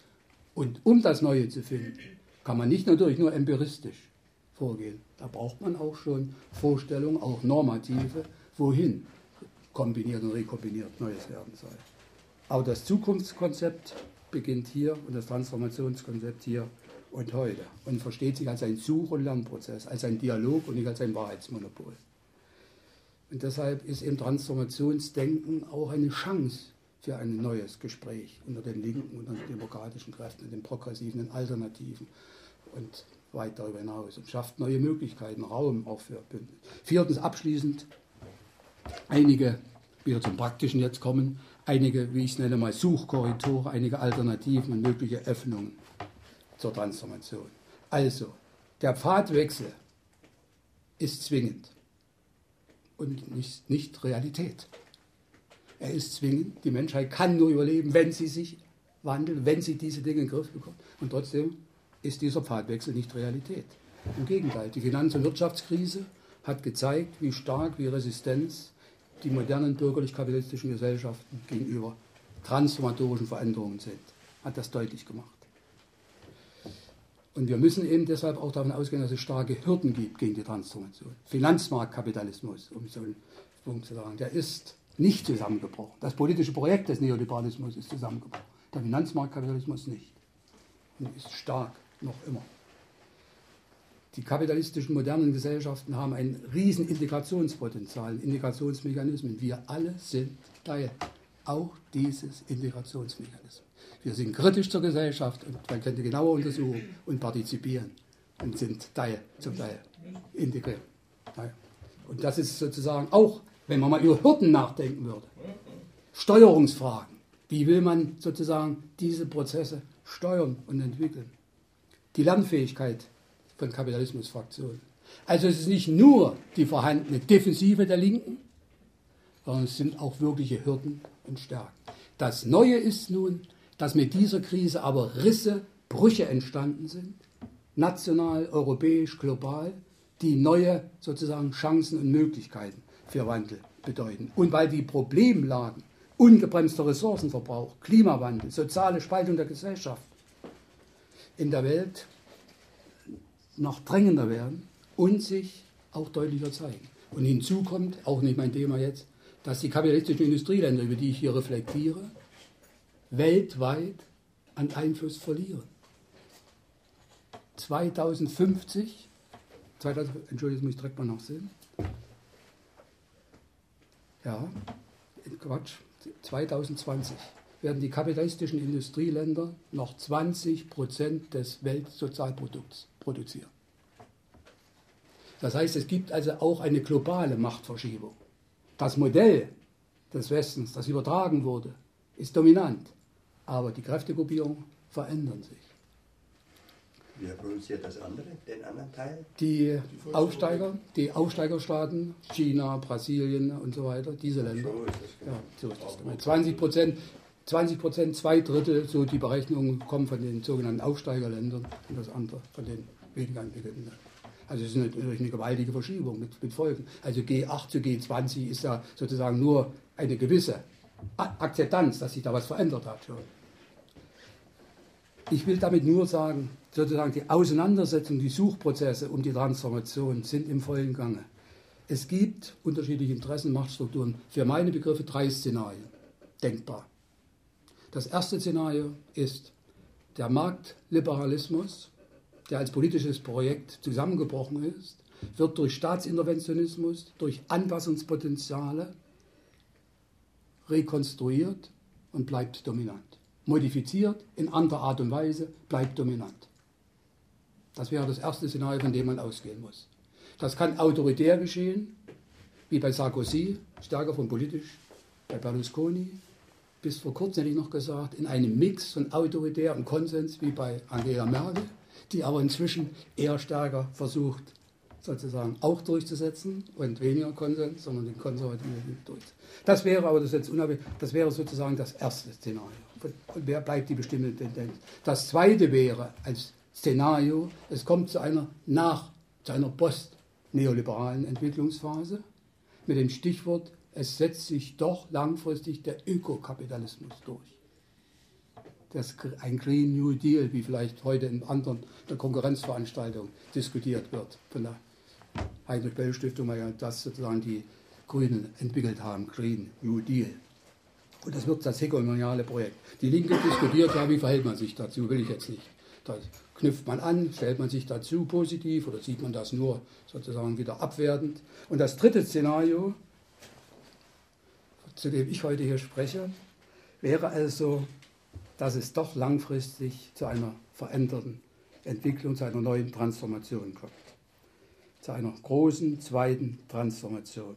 Und 0.53 0.81
um 0.83 1.01
das 1.01 1.21
Neue 1.21 1.49
zu 1.49 1.63
finden, 1.63 1.97
kann 2.43 2.57
man 2.57 2.69
nicht 2.69 2.85
natürlich 2.85 3.17
nur 3.17 3.33
empiristisch 3.33 4.09
vorgehen. 4.53 5.01
Da 5.17 5.27
braucht 5.27 5.61
man 5.61 5.75
auch 5.75 5.95
schon 5.95 6.35
Vorstellungen, 6.51 7.17
auch 7.17 7.43
normative, 7.43 8.23
wohin 8.57 9.05
kombiniert 9.73 10.23
und 10.23 10.31
rekombiniert 10.31 10.99
Neues 10.99 11.29
werden 11.29 11.53
soll. 11.59 11.77
Aber 12.47 12.63
das 12.63 12.85
Zukunftskonzept 12.85 13.95
beginnt 14.31 14.67
hier 14.67 14.97
und 15.07 15.15
das 15.15 15.25
Transformationskonzept 15.25 16.43
hier 16.43 16.67
und 17.11 17.33
heute 17.33 17.61
und 17.85 18.01
versteht 18.01 18.37
sich 18.37 18.47
als 18.47 18.63
ein 18.63 18.77
Such- 18.77 19.11
und 19.11 19.23
Lernprozess, 19.23 19.87
als 19.87 20.03
ein 20.03 20.19
Dialog 20.19 20.67
und 20.67 20.75
nicht 20.75 20.87
als 20.87 21.01
ein 21.01 21.15
Wahrheitsmonopol. 21.15 21.93
Und 23.31 23.43
deshalb 23.43 23.85
ist 23.85 24.01
eben 24.01 24.17
Transformationsdenken 24.17 25.65
auch 25.71 25.89
eine 25.89 26.09
Chance 26.09 26.59
für 27.01 27.17
ein 27.17 27.41
neues 27.41 27.79
Gespräch 27.79 28.39
unter 28.47 28.61
den 28.61 28.81
linken 28.81 29.17
und 29.17 29.29
den 29.29 29.47
demokratischen 29.47 30.13
Kräften, 30.13 30.49
den 30.49 30.63
progressiven, 30.63 31.23
den 31.23 31.31
Alternativen 31.31 32.07
und 32.73 33.05
weit 33.31 33.57
darüber 33.59 33.79
hinaus 33.79 34.17
und 34.17 34.27
schafft 34.27 34.59
neue 34.59 34.79
Möglichkeiten, 34.79 35.43
Raum 35.43 35.87
auch 35.87 35.99
für 35.99 36.15
Bündnis. 36.29 36.57
Viertens 36.83 37.17
abschließend 37.17 37.85
einige, 39.07 39.59
wieder 40.03 40.21
zum 40.21 40.37
Praktischen 40.37 40.79
jetzt 40.79 40.99
kommen, 40.99 41.39
einige, 41.65 42.13
wie 42.13 42.25
ich 42.25 42.33
es 42.33 42.39
nenne 42.39 42.57
mal, 42.57 42.73
Suchkorridore, 42.73 43.69
einige 43.71 43.99
Alternativen 43.99 44.73
und 44.73 44.81
mögliche 44.81 45.17
Öffnungen 45.25 45.73
zur 46.57 46.73
Transformation. 46.73 47.47
Also, 47.89 48.33
der 48.81 48.95
Pfadwechsel 48.95 49.71
ist 50.99 51.23
zwingend 51.23 51.71
und 52.97 53.35
nicht, 53.35 53.69
nicht 53.69 54.03
Realität. 54.03 54.67
Er 55.79 55.91
ist 55.91 56.15
zwingend. 56.15 56.63
Die 56.63 56.71
Menschheit 56.71 57.11
kann 57.11 57.37
nur 57.37 57.49
überleben, 57.49 57.93
wenn 57.93 58.11
sie 58.11 58.27
sich 58.27 58.57
wandelt, 59.03 59.45
wenn 59.45 59.61
sie 59.61 59.75
diese 59.75 60.01
Dinge 60.01 60.21
in 60.21 60.27
den 60.27 60.31
Griff 60.31 60.51
bekommt. 60.51 60.77
Und 61.01 61.09
trotzdem 61.09 61.57
ist 62.01 62.21
dieser 62.21 62.41
Pfadwechsel 62.41 62.93
nicht 62.93 63.13
Realität. 63.13 63.65
Im 64.17 64.25
Gegenteil, 64.25 64.69
die 64.69 64.81
Finanz- 64.81 65.15
und 65.15 65.23
Wirtschaftskrise 65.23 66.05
hat 66.43 66.63
gezeigt, 66.63 67.15
wie 67.21 67.31
stark, 67.31 67.77
wie 67.77 67.87
Resistenz 67.87 68.71
die 69.25 69.31
modernen 69.31 69.75
bürgerlich-kapitalistischen 69.75 70.71
Gesellschaften 70.71 71.41
gegenüber 71.47 71.95
transformatorischen 72.43 73.27
Veränderungen 73.27 73.79
sind. 73.79 73.99
Hat 74.43 74.55
das 74.55 74.69
deutlich 74.69 75.05
gemacht. 75.05 75.27
Und 77.33 77.49
wir 77.49 77.57
müssen 77.57 77.85
eben 77.85 78.05
deshalb 78.05 78.37
auch 78.37 78.51
davon 78.51 78.71
ausgehen, 78.71 79.01
dass 79.01 79.11
es 79.11 79.19
starke 79.19 79.57
Hürden 79.65 79.93
gibt 79.93 80.19
gegen 80.19 80.35
die 80.35 80.43
Transformation. 80.43 81.13
Finanzmarktkapitalismus, 81.25 82.69
um 82.73 82.87
so 82.87 83.01
einen 83.01 83.15
Punkt 83.65 83.85
zu 83.85 83.95
sagen, 83.95 84.15
der 84.15 84.31
ist 84.31 84.75
nicht 84.97 85.25
zusammengebrochen. 85.25 85.91
Das 85.99 86.13
politische 86.13 86.53
Projekt 86.53 86.87
des 86.87 87.01
Neoliberalismus 87.01 87.75
ist 87.75 87.89
zusammengebrochen. 87.89 88.45
Der 88.73 88.81
Finanzmarktkapitalismus 88.83 89.87
nicht. 89.87 90.13
Und 90.99 91.17
ist 91.17 91.31
stark, 91.31 91.73
noch 91.99 92.15
immer. 92.25 92.41
Die 94.15 94.23
kapitalistischen 94.23 94.95
modernen 94.95 95.33
Gesellschaften 95.33 95.95
haben 95.95 96.13
ein 96.13 96.41
riesen 96.53 96.87
Integrationspotenzial, 96.87 98.17
Integrationsmechanismen. 98.19 99.39
Wir 99.41 99.61
alle 99.67 99.95
sind 99.97 100.37
Teil 100.63 100.91
auch 101.43 101.71
dieses 101.93 102.43
Integrationsmechanismus. 102.47 103.61
Wir 104.03 104.13
sind 104.13 104.33
kritisch 104.33 104.69
zur 104.69 104.81
Gesellschaft 104.81 105.43
und 105.45 105.57
man 105.69 105.81
könnte 105.81 106.01
genauer 106.01 106.31
untersuchen 106.33 106.81
und 107.05 107.19
partizipieren 107.19 107.91
und 108.41 108.57
sind 108.57 108.93
Teil, 108.93 109.21
zum 109.39 109.57
Teil 109.57 109.79
integriert. 110.33 110.81
Und 112.07 112.23
das 112.23 112.37
ist 112.37 112.57
sozusagen 112.57 113.07
auch 113.11 113.41
wenn 113.67 113.79
man 113.79 113.89
mal 113.89 114.03
über 114.03 114.21
Hürden 114.23 114.51
nachdenken 114.51 115.05
würde. 115.05 115.27
Steuerungsfragen. 116.13 117.15
Wie 117.49 117.67
will 117.67 117.81
man 117.81 118.15
sozusagen 118.19 118.89
diese 118.99 119.25
Prozesse 119.25 119.81
steuern 120.03 120.57
und 120.67 120.81
entwickeln? 120.81 121.29
Die 122.15 122.23
Lernfähigkeit 122.23 123.07
von 123.57 123.71
Kapitalismusfraktionen. 123.71 124.81
Also 125.25 125.47
es 125.47 125.59
ist 125.59 125.67
nicht 125.67 125.87
nur 125.87 126.35
die 126.55 126.65
vorhandene 126.65 127.19
Defensive 127.19 127.85
der 127.85 127.97
Linken, 127.97 128.37
sondern 129.45 129.65
es 129.65 129.77
sind 129.77 129.99
auch 129.99 130.19
wirkliche 130.19 130.65
Hürden 130.65 131.01
und 131.25 131.39
Stärken. 131.39 131.71
Das 132.17 132.45
Neue 132.45 132.77
ist 132.77 133.09
nun, 133.09 133.41
dass 133.77 133.95
mit 133.95 134.13
dieser 134.13 134.41
Krise 134.41 134.83
aber 134.83 135.15
Risse, 135.23 135.65
Brüche 135.89 136.27
entstanden 136.27 136.87
sind, 136.87 137.13
national, 137.75 138.47
europäisch, 138.49 139.19
global, 139.19 139.73
die 140.21 140.35
neue 140.35 140.89
sozusagen 140.99 141.51
Chancen 141.51 141.99
und 141.99 142.09
Möglichkeiten 142.09 142.81
für 143.07 143.27
Wandel 143.27 143.59
bedeuten. 143.85 144.31
Und 144.35 144.51
weil 144.51 144.69
die 144.69 144.81
Problemlagen, 144.81 145.83
ungebremster 146.17 146.87
Ressourcenverbrauch, 146.87 147.79
Klimawandel, 147.81 148.49
soziale 148.49 149.01
Spaltung 149.01 149.35
der 149.35 149.45
Gesellschaft 149.45 150.01
in 151.37 151.51
der 151.51 151.63
Welt 151.63 152.07
noch 153.57 153.79
drängender 153.81 154.29
werden 154.29 154.67
und 154.95 155.21
sich 155.21 155.63
auch 155.91 156.09
deutlicher 156.09 156.51
zeigen. 156.51 156.87
Und 157.11 157.25
hinzu 157.25 157.63
kommt, 157.63 157.97
auch 158.05 158.21
nicht 158.21 158.37
mein 158.37 158.51
Thema 158.51 158.77
jetzt, 158.77 159.07
dass 159.43 159.61
die 159.61 159.69
kapitalistischen 159.69 160.25
Industrieländer, 160.25 160.83
über 160.83 160.95
die 160.95 161.11
ich 161.11 161.19
hier 161.19 161.35
reflektiere, 161.35 162.01
weltweit 163.11 163.95
an 164.55 164.71
Einfluss 164.73 165.17
verlieren. 165.17 165.63
2050, 167.57 169.07
2000, 169.79 170.31
Entschuldigung, 170.31 170.69
ich 170.69 170.75
direkt 170.75 170.97
mal 170.97 171.05
nachsehen 171.05 171.49
ja, 174.25 174.49
Quatsch, 175.39 175.75
2020 176.23 177.15
werden 177.61 177.79
die 177.79 177.89
kapitalistischen 177.89 178.59
Industrieländer 178.59 179.53
noch 179.71 179.95
20 179.95 180.69
Prozent 180.69 181.33
des 181.33 181.63
Weltsozialprodukts 181.63 182.87
produzieren. 183.05 183.49
Das 185.39 185.55
heißt, 185.55 185.75
es 185.75 185.87
gibt 185.87 186.11
also 186.11 186.33
auch 186.33 186.59
eine 186.59 186.81
globale 186.81 187.37
Machtverschiebung. 187.37 188.15
Das 188.77 188.97
Modell 188.97 189.49
des 190.13 190.29
Westens, 190.31 190.73
das 190.73 190.87
übertragen 190.87 191.45
wurde, 191.45 191.73
ist 192.17 192.35
dominant, 192.35 192.87
aber 193.45 193.71
die 193.71 193.81
Kräftegruppierungen 193.81 194.63
verändern 194.89 195.43
sich. 195.43 195.57
Wer 197.17 197.33
produziert 197.35 197.85
das 197.85 198.01
andere, 198.01 198.27
den 198.45 198.63
anderen 198.65 198.91
Teil? 198.91 199.25
Die 199.39 199.79
Aufsteiger, 200.11 200.77
die 200.97 201.11
Aufsteigerstaaten, 201.13 202.15
China, 202.33 202.75
Brasilien 202.77 203.51
und 203.51 203.73
so 203.73 203.85
weiter, 203.85 204.11
diese 204.11 204.41
Länder. 204.41 204.69
So 204.69 204.83
ist 204.83 204.95
das 205.01 205.27
ja, 205.27 205.39
so 205.61 205.69
ist 205.69 205.81
das 205.81 205.97
gemeint. 205.97 206.21
20 206.21 206.57
Prozent 206.57 206.97
20 207.45 207.77
Prozent, 207.77 208.15
zwei 208.15 208.41
Drittel, 208.41 208.87
so 208.87 209.05
die 209.05 209.19
Berechnungen 209.19 209.79
kommen 209.79 210.07
von 210.07 210.19
den 210.19 210.41
sogenannten 210.41 210.81
Aufsteigerländern 210.81 211.67
und 211.89 211.97
das 211.97 212.09
andere 212.09 212.41
von 212.53 212.65
den 212.65 212.87
weniger 213.13 213.41
entwickelten. 213.41 213.91
Also 214.47 214.63
es 214.63 214.71
ist 214.71 214.77
natürlich 214.77 215.19
eine 215.19 215.29
gewaltige 215.29 215.71
Verschiebung 215.71 216.19
mit, 216.19 216.41
mit 216.41 216.53
Folgen. 216.53 216.85
Also 217.03 217.21
G8 217.21 217.67
zu 217.69 217.77
G20 217.79 218.47
ist 218.47 218.63
da 218.63 218.83
sozusagen 218.95 219.39
nur 219.39 219.71
eine 219.95 220.17
gewisse 220.17 220.63
Akzeptanz, 221.17 221.99
dass 221.99 222.13
sich 222.13 222.23
da 222.23 222.33
was 222.33 222.47
verändert 222.47 222.85
hat. 222.85 222.99
Ich 225.31 225.45
will 225.45 225.57
damit 225.57 225.83
nur 225.83 226.05
sagen, 226.05 226.49
sozusagen 226.71 227.11
die 227.11 227.29
Auseinandersetzung, 227.29 228.19
die 228.19 228.29
Suchprozesse 228.29 229.09
um 229.09 229.21
die 229.21 229.33
Transformation 229.33 230.23
sind 230.23 230.49
im 230.49 230.61
vollen 230.61 230.93
Gange. 230.93 231.25
Es 231.87 232.07
gibt 232.07 232.55
unterschiedliche 232.63 233.13
Interessen, 233.13 233.51
Machtstrukturen. 233.51 234.15
Für 234.29 234.45
meine 234.45 234.71
Begriffe 234.71 235.03
drei 235.03 235.29
Szenarien 235.29 235.83
denkbar. 236.41 236.87
Das 237.95 238.07
erste 238.07 238.41
Szenario 238.41 238.91
ist 239.13 239.53
der 240.17 240.27
Marktliberalismus, 240.27 241.91
der 242.49 242.59
als 242.59 242.69
politisches 242.69 243.19
Projekt 243.19 243.79
zusammengebrochen 243.81 244.65
ist, 244.77 244.97
wird 245.37 245.57
durch 245.57 245.75
Staatsinterventionismus, 245.75 247.13
durch 247.17 247.41
Anpassungspotenziale 247.47 248.93
rekonstruiert 250.67 251.71
und 252.11 252.25
bleibt 252.25 252.67
dominant. 252.67 253.17
Modifiziert 253.45 254.25
in 254.35 254.51
anderer 254.51 254.81
Art 254.81 254.99
und 254.99 255.09
Weise, 255.09 255.47
bleibt 255.69 255.97
dominant. 255.97 256.49
Das 257.75 257.91
wäre 257.91 258.05
das 258.05 258.17
erste 258.17 258.49
Szenario, 258.49 258.81
von 258.81 258.91
dem 258.91 259.05
man 259.05 259.19
ausgehen 259.19 259.61
muss. 259.61 259.87
Das 260.37 260.57
kann 260.57 260.79
autoritär 260.79 261.37
geschehen, 261.37 261.95
wie 262.69 262.79
bei 262.79 262.91
Sarkozy, 262.91 263.57
stärker 263.79 264.13
von 264.13 264.27
politisch, 264.27 264.77
bei 265.29 265.37
Berlusconi, 265.37 266.09
bis 266.85 266.99
vor 266.99 267.15
kurzem 267.15 267.41
hätte 267.41 267.49
ich 267.49 267.55
noch 267.55 267.71
gesagt, 267.71 268.13
in 268.13 268.27
einem 268.27 268.59
Mix 268.59 268.91
von 268.91 269.11
autoritär 269.11 269.75
und 269.75 269.85
Konsens, 269.85 270.39
wie 270.39 270.51
bei 270.51 270.79
Angela 270.89 271.25
Merkel, 271.25 271.63
die 272.11 272.23
aber 272.23 272.39
inzwischen 272.41 272.91
eher 273.17 273.39
stärker 273.39 273.89
versucht, 273.93 274.43
sozusagen 275.01 275.55
auch 275.61 275.81
durchzusetzen 275.81 276.63
und 276.75 277.01
weniger 277.01 277.31
Konsens, 277.31 277.85
sondern 277.85 278.05
den 278.05 278.19
konservativen 278.19 278.99
durch. 279.03 279.23
Das 279.65 279.83
wäre 279.83 280.05
aber 280.07 280.19
das 280.19 280.31
jetzt 280.31 280.47
unabhängig, 280.47 280.83
das 280.99 281.11
wäre 281.11 281.31
sozusagen 281.31 281.75
das 281.75 281.93
erste 281.93 282.31
Szenario. 282.31 282.69
Und 283.01 283.47
wer 283.47 283.61
bleibt 283.61 283.89
die 283.89 283.95
bestimmte 283.95 284.35
Tendenz? 284.35 284.73
Das 285.03 285.29
zweite 285.29 285.71
wäre 285.71 286.13
als 286.21 286.53
Szenario, 286.75 287.49
es 287.71 287.83
kommt 287.83 288.11
zu 288.11 288.19
einer 288.19 288.45
nach, 288.67 289.09
zu 289.43 289.53
einer 289.53 289.69
post-neoliberalen 289.69 291.25
Entwicklungsphase 291.25 292.19
mit 292.85 292.97
dem 292.97 293.09
Stichwort, 293.09 293.71
es 293.95 294.17
setzt 294.17 294.47
sich 294.47 294.77
doch 294.77 295.09
langfristig 295.09 295.81
der 295.81 295.97
Ökokapitalismus 296.05 297.13
durch. 297.25 297.55
Das, 298.91 299.15
ein 299.41 299.57
Green 299.57 299.97
New 299.97 300.13
Deal, 300.13 300.51
wie 300.53 300.61
vielleicht 300.61 301.03
heute 301.03 301.25
in 301.25 301.43
anderen 301.43 301.79
der 302.09 302.17
Konkurrenzveranstaltungen 302.17 303.29
diskutiert 303.53 304.11
wird 304.11 304.37
von 304.49 304.63
der 304.63 304.75
Heinrich 305.67 305.93
Bell 305.93 306.13
Stiftung, 306.13 306.47
weil 306.47 306.59
ja 306.59 306.71
das 306.71 307.03
sozusagen 307.03 307.41
die 307.41 307.63
Grünen 308.07 308.53
entwickelt 308.59 309.01
haben, 309.01 309.27
Green 309.27 309.71
New 309.81 309.99
Deal. 310.01 310.29
Und 311.25 311.33
das 311.33 311.47
wird 311.47 311.65
das 311.65 311.81
hegemoniale 311.81 312.43
Projekt. 312.43 312.75
Die 313.01 313.09
Linke 313.09 313.35
diskutiert 313.43 313.95
ja, 313.95 314.07
wie 314.09 314.19
verhält 314.19 314.45
man 314.45 314.55
sich 314.55 314.75
dazu, 314.75 315.09
will 315.09 315.21
ich 315.21 315.29
jetzt 315.29 315.49
nicht. 315.49 315.63
Da 316.03 316.17
knüpft 316.53 316.85
man 316.85 316.99
an, 316.99 317.33
stellt 317.33 317.59
man 317.59 317.69
sich 317.69 317.85
dazu 317.87 318.25
positiv 318.25 318.87
oder 318.87 318.99
sieht 318.99 319.21
man 319.21 319.33
das 319.33 319.51
nur 319.51 319.81
sozusagen 320.05 320.57
wieder 320.57 320.81
abwertend. 320.81 321.41
Und 321.67 321.79
das 321.79 321.97
dritte 321.97 322.23
Szenario, 322.23 322.93
zu 324.95 325.09
dem 325.09 325.29
ich 325.29 325.43
heute 325.43 325.63
hier 325.63 325.77
spreche, 325.77 326.29
wäre 327.01 327.27
also, 327.27 327.85
dass 328.57 328.75
es 328.75 328.93
doch 328.93 329.15
langfristig 329.15 330.11
zu 330.15 330.25
einer 330.25 330.55
veränderten 330.73 331.41
Entwicklung, 331.83 332.35
zu 332.35 332.45
einer 332.45 332.61
neuen 332.61 332.91
Transformation 332.91 333.75
kommt 333.75 333.91
zu 335.05 335.11
einer 335.11 335.33
großen 335.43 336.01
zweiten 336.01 336.57
Transformation. 336.67 337.55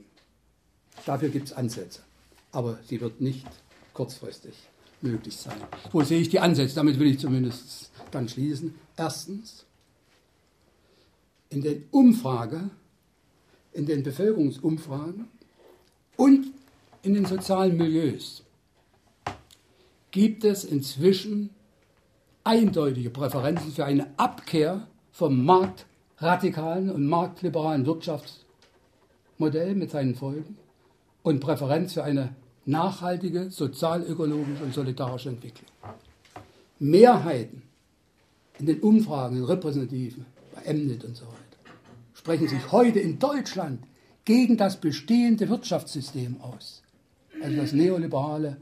Dafür 1.07 1.31
gibt 1.31 1.47
es 1.47 1.55
Ansätze, 1.55 2.03
aber 2.53 2.79
sie 2.87 3.01
wird 3.01 3.23
nicht 3.23 3.47
kurzfristig 3.95 4.53
möglich 5.01 5.35
sein. 5.35 5.57
Wo 5.91 6.03
sehe 6.03 6.21
ich 6.21 6.29
die 6.29 6.41
Ansätze? 6.41 6.75
Damit 6.75 6.99
will 6.99 7.07
ich 7.07 7.19
zumindest 7.19 7.91
dann 8.11 8.29
schließen. 8.29 8.75
Erstens, 8.99 9.65
in 11.49 11.63
den 11.63 11.87
Umfragen, 11.91 12.71
in 13.73 13.87
den 13.87 14.03
Bevölkerungsumfragen 14.03 15.27
und 16.19 16.53
in 17.03 17.15
den 17.15 17.25
sozialen 17.25 17.77
Milieus 17.77 18.43
gibt 20.11 20.45
es 20.45 20.65
inzwischen 20.65 21.51
eindeutige 22.45 23.11
Präferenzen 23.11 23.73
für 23.73 23.85
eine 23.85 24.07
Abkehr 24.17 24.87
vom 25.13 25.45
Markt 25.45 25.87
radikalen 26.19 26.91
und 26.91 27.07
marktliberalen 27.07 27.87
Wirtschaftsmodell 27.87 29.75
mit 29.75 29.91
seinen 29.91 30.15
Folgen 30.15 30.57
und 31.23 31.41
Präferenz 31.41 31.93
für 31.93 32.05
eine 32.05 32.35
nachhaltige, 32.65 33.51
sozialökologische 33.51 34.65
und 34.65 34.75
solidarische 34.75 35.29
Entwicklung. 35.29 35.71
Mehrheiten 36.79 37.63
in 38.59 38.67
den 38.67 38.81
Umfragen, 38.81 39.37
in 39.37 39.45
repräsentativen, 39.45 40.27
bei 40.55 40.73
Mnet 40.73 41.05
und 41.05 41.17
so 41.17 41.27
weiter, 41.27 41.39
sprechen 42.15 42.49
sich 42.49 42.73
heute 42.73 42.99
in 42.99 43.19
Deutschland 43.19 43.81
gegen 44.25 44.57
das 44.57 44.81
bestehende 44.81 45.49
Wirtschaftssystem 45.49 46.41
aus. 46.41 46.83
Also 47.43 47.57
das 47.57 47.73
neoliberale, 47.73 48.57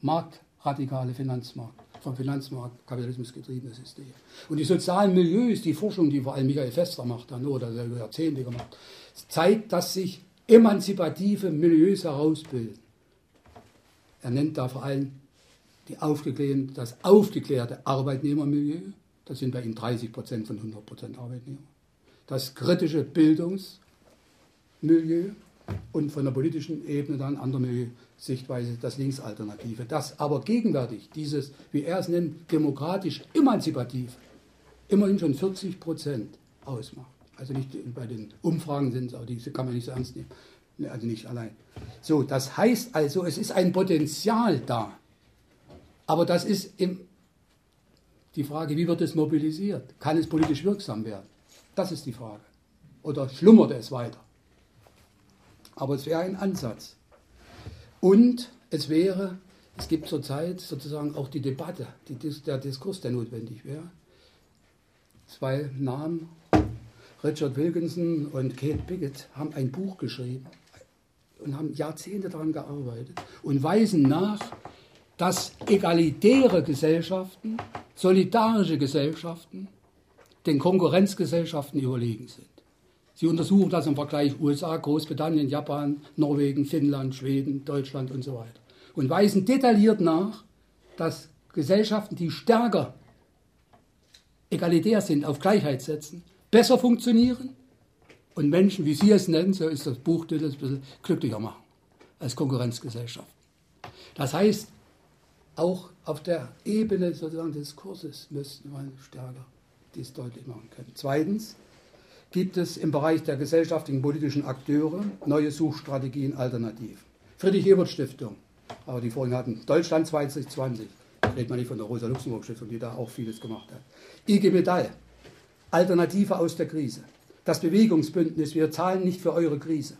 marktradikale 0.00 1.14
Finanzmarkt 1.14 1.84
vom 2.04 2.14
Finanzmarkt, 2.14 2.86
Kapitalismus 2.86 3.32
getriebene 3.32 3.74
System. 3.74 4.06
Und 4.48 4.58
die 4.58 4.64
sozialen 4.64 5.12
Milieus, 5.14 5.62
die 5.62 5.74
Forschung, 5.74 6.08
die 6.10 6.20
vor 6.20 6.34
allem 6.34 6.46
Michael 6.46 6.70
Fester 6.70 7.04
macht, 7.04 7.32
dann 7.32 7.44
oder 7.46 7.70
über 7.70 7.98
Jahrzehnte 7.98 8.44
gemacht, 8.44 8.76
zeigt, 9.28 9.72
dass 9.72 9.94
sich 9.94 10.22
emanzipative 10.46 11.50
Milieus 11.50 12.04
herausbilden. 12.04 12.78
Er 14.22 14.30
nennt 14.30 14.56
da 14.58 14.68
vor 14.68 14.84
allem 14.84 15.10
die 15.88 15.98
aufgeklärte, 15.98 16.74
das 16.74 16.96
aufgeklärte 17.02 17.80
Arbeitnehmermilieu, 17.84 18.92
das 19.24 19.38
sind 19.38 19.52
bei 19.52 19.62
ihm 19.62 19.74
30 19.74 20.12
Prozent 20.12 20.46
von 20.46 20.58
100 20.58 20.86
Prozent 20.86 21.18
Arbeitnehmer. 21.18 21.58
Das 22.26 22.54
kritische 22.54 23.02
Bildungsmilieu 23.02 25.32
und 25.92 26.10
von 26.10 26.24
der 26.24 26.32
politischen 26.32 26.86
Ebene 26.86 27.18
dann 27.18 27.36
andere 27.36 27.88
Sichtweise 28.18 28.76
das 28.80 28.98
Linksalternative. 28.98 29.84
Das 29.84 30.18
aber 30.18 30.40
gegenwärtig, 30.40 31.10
dieses, 31.14 31.52
wie 31.72 31.84
er 31.84 31.98
es 31.98 32.08
nennt, 32.08 32.50
demokratisch 32.50 33.22
emanzipativ, 33.32 34.16
immerhin 34.88 35.18
schon 35.18 35.34
40 35.34 35.80
Prozent 35.80 36.38
ausmacht. 36.64 37.10
Also 37.36 37.52
nicht 37.52 37.70
bei 37.94 38.06
den 38.06 38.32
Umfragen 38.42 38.92
sind 38.92 39.06
es, 39.06 39.14
aber 39.14 39.26
die 39.26 39.38
kann 39.38 39.66
man 39.66 39.74
nicht 39.74 39.86
so 39.86 39.92
ernst 39.92 40.16
nehmen. 40.16 40.28
Also 40.90 41.06
nicht 41.06 41.26
allein. 41.26 41.50
So, 42.00 42.22
das 42.22 42.56
heißt 42.56 42.94
also, 42.94 43.24
es 43.24 43.38
ist 43.38 43.52
ein 43.52 43.72
Potenzial 43.72 44.60
da. 44.60 44.92
Aber 46.06 46.26
das 46.26 46.44
ist 46.44 46.78
im, 46.80 47.00
die 48.34 48.44
Frage, 48.44 48.76
wie 48.76 48.86
wird 48.86 49.00
es 49.00 49.14
mobilisiert? 49.14 49.98
Kann 50.00 50.18
es 50.18 50.28
politisch 50.28 50.64
wirksam 50.64 51.04
werden? 51.04 51.26
Das 51.74 51.92
ist 51.92 52.04
die 52.06 52.12
Frage. 52.12 52.42
Oder 53.02 53.28
schlummert 53.28 53.70
es 53.72 53.90
weiter? 53.90 54.23
Aber 55.76 55.94
es 55.94 56.06
wäre 56.06 56.20
ein 56.20 56.36
Ansatz. 56.36 56.96
Und 58.00 58.50
es 58.70 58.88
wäre, 58.88 59.38
es 59.76 59.88
gibt 59.88 60.08
zurzeit 60.08 60.60
sozusagen 60.60 61.14
auch 61.14 61.28
die 61.28 61.40
Debatte, 61.40 61.86
die, 62.08 62.16
der 62.42 62.58
Diskurs, 62.58 63.00
der 63.00 63.10
notwendig 63.10 63.64
wäre. 63.64 63.90
Zwei 65.26 65.70
Namen, 65.78 66.28
Richard 67.22 67.56
Wilkinson 67.56 68.26
und 68.26 68.56
Kate 68.56 68.82
Pickett, 68.86 69.28
haben 69.34 69.54
ein 69.54 69.72
Buch 69.72 69.96
geschrieben 69.96 70.46
und 71.38 71.56
haben 71.56 71.72
Jahrzehnte 71.72 72.28
daran 72.28 72.52
gearbeitet 72.52 73.20
und 73.42 73.62
weisen 73.62 74.02
nach, 74.02 74.40
dass 75.16 75.52
egalitäre 75.66 76.62
Gesellschaften, 76.62 77.56
solidarische 77.94 78.78
Gesellschaften 78.78 79.68
den 80.46 80.58
Konkurrenzgesellschaften 80.58 81.80
überlegen 81.80 82.28
sind. 82.28 82.53
Sie 83.14 83.26
untersuchen 83.26 83.70
das 83.70 83.86
im 83.86 83.94
Vergleich 83.94 84.38
USA, 84.40 84.76
Großbritannien, 84.76 85.48
Japan, 85.48 86.00
Norwegen, 86.16 86.64
Finnland, 86.64 87.14
Schweden, 87.14 87.64
Deutschland 87.64 88.10
und 88.10 88.24
so 88.24 88.34
weiter. 88.34 88.60
Und 88.94 89.08
weisen 89.08 89.44
detailliert 89.44 90.00
nach, 90.00 90.44
dass 90.96 91.28
Gesellschaften, 91.52 92.16
die 92.16 92.30
stärker 92.30 92.94
egalitär 94.50 95.00
sind, 95.00 95.24
auf 95.24 95.38
Gleichheit 95.38 95.82
setzen, 95.82 96.22
besser 96.50 96.78
funktionieren 96.78 97.50
und 98.34 98.50
Menschen, 98.50 98.84
wie 98.84 98.94
Sie 98.94 99.12
es 99.12 99.28
nennen, 99.28 99.52
so 99.52 99.68
ist 99.68 99.86
das 99.86 99.98
Buchtitel, 99.98 100.46
ein 100.46 100.52
bisschen 100.52 100.82
glücklicher 101.02 101.38
machen 101.38 101.62
als 102.18 102.34
Konkurrenzgesellschaft. 102.34 103.28
Das 104.14 104.34
heißt, 104.34 104.68
auch 105.56 105.90
auf 106.04 106.22
der 106.22 106.52
Ebene 106.64 107.14
sozusagen 107.14 107.52
des 107.52 107.76
Kurses 107.76 108.28
müssten 108.30 108.70
wir 108.72 108.84
stärker 109.00 109.46
dies 109.94 110.12
deutlich 110.12 110.46
machen 110.46 110.68
können. 110.70 110.90
Zweitens, 110.94 111.56
gibt 112.34 112.56
es 112.56 112.76
im 112.76 112.90
Bereich 112.90 113.22
der 113.22 113.36
gesellschaftlichen 113.36 114.02
politischen 114.02 114.44
Akteure 114.44 115.04
neue 115.24 115.52
Suchstrategien 115.52 116.36
alternativ. 116.36 117.04
Friedrich-Ebert-Stiftung, 117.38 118.34
Aber 118.86 119.00
die 119.00 119.10
vorhin 119.10 119.36
hatten, 119.36 119.60
Deutschland 119.66 120.08
2020, 120.08 120.88
redet 121.36 121.48
man 121.48 121.60
nicht 121.60 121.68
von 121.68 121.78
der 121.78 121.86
Rosa-Luxemburg-Stiftung, 121.86 122.68
die 122.68 122.80
da 122.80 122.94
auch 122.94 123.08
vieles 123.08 123.40
gemacht 123.40 123.70
hat. 123.70 123.80
IG 124.26 124.50
Metall, 124.50 124.90
Alternative 125.70 126.36
aus 126.36 126.56
der 126.56 126.66
Krise. 126.66 127.04
Das 127.44 127.60
Bewegungsbündnis, 127.60 128.56
wir 128.56 128.68
zahlen 128.72 129.04
nicht 129.04 129.20
für 129.20 129.32
eure 129.32 129.60
Krise. 129.60 129.96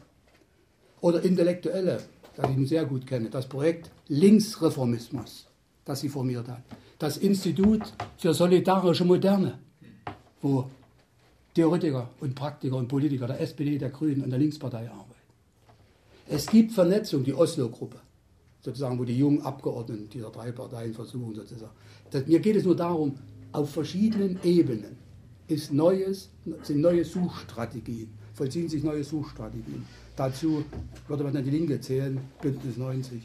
Oder 1.00 1.22
Intellektuelle, 1.22 2.00
das 2.34 2.50
ich 2.50 2.68
sehr 2.68 2.84
gut 2.84 3.06
kenne, 3.06 3.30
das 3.30 3.48
Projekt 3.48 3.92
Linksreformismus, 4.08 5.46
das 5.84 6.00
sie 6.00 6.08
formiert 6.08 6.48
hat. 6.48 6.64
Das 6.98 7.16
Institut 7.16 7.92
für 8.18 8.34
solidarische 8.34 9.04
Moderne, 9.04 9.60
wo 10.42 10.68
Theoretiker 11.54 12.10
und 12.20 12.34
Praktiker 12.34 12.76
und 12.76 12.88
Politiker 12.88 13.26
der 13.28 13.40
SPD, 13.40 13.78
der 13.78 13.90
Grünen 13.90 14.22
und 14.22 14.30
der 14.30 14.38
Linkspartei 14.38 14.90
arbeiten. 14.90 15.14
Es 16.26 16.46
gibt 16.46 16.72
Vernetzung, 16.72 17.22
die 17.22 17.34
Oslo-Gruppe, 17.34 17.98
sozusagen, 18.60 18.98
wo 18.98 19.04
die 19.04 19.16
jungen 19.16 19.42
Abgeordneten 19.42 20.08
dieser 20.08 20.30
drei 20.30 20.50
Parteien 20.52 20.94
versuchen, 20.94 21.34
sozusagen. 21.34 21.72
Das, 22.10 22.26
mir 22.26 22.40
geht 22.40 22.56
es 22.56 22.64
nur 22.64 22.76
darum, 22.76 23.18
auf 23.52 23.70
verschiedenen 23.70 24.38
Ebenen 24.42 24.96
ist 25.46 25.72
neues, 25.72 26.30
sind 26.62 26.80
neue 26.80 27.04
Suchstrategien, 27.04 28.08
vollziehen 28.32 28.68
sich 28.68 28.82
neue 28.82 29.04
Suchstrategien. 29.04 29.84
Dazu 30.16 30.64
würde 31.06 31.24
man 31.24 31.34
dann 31.34 31.44
die 31.44 31.50
Linke 31.50 31.80
zählen, 31.80 32.18
Bündnis 32.40 32.76
90, 32.76 33.22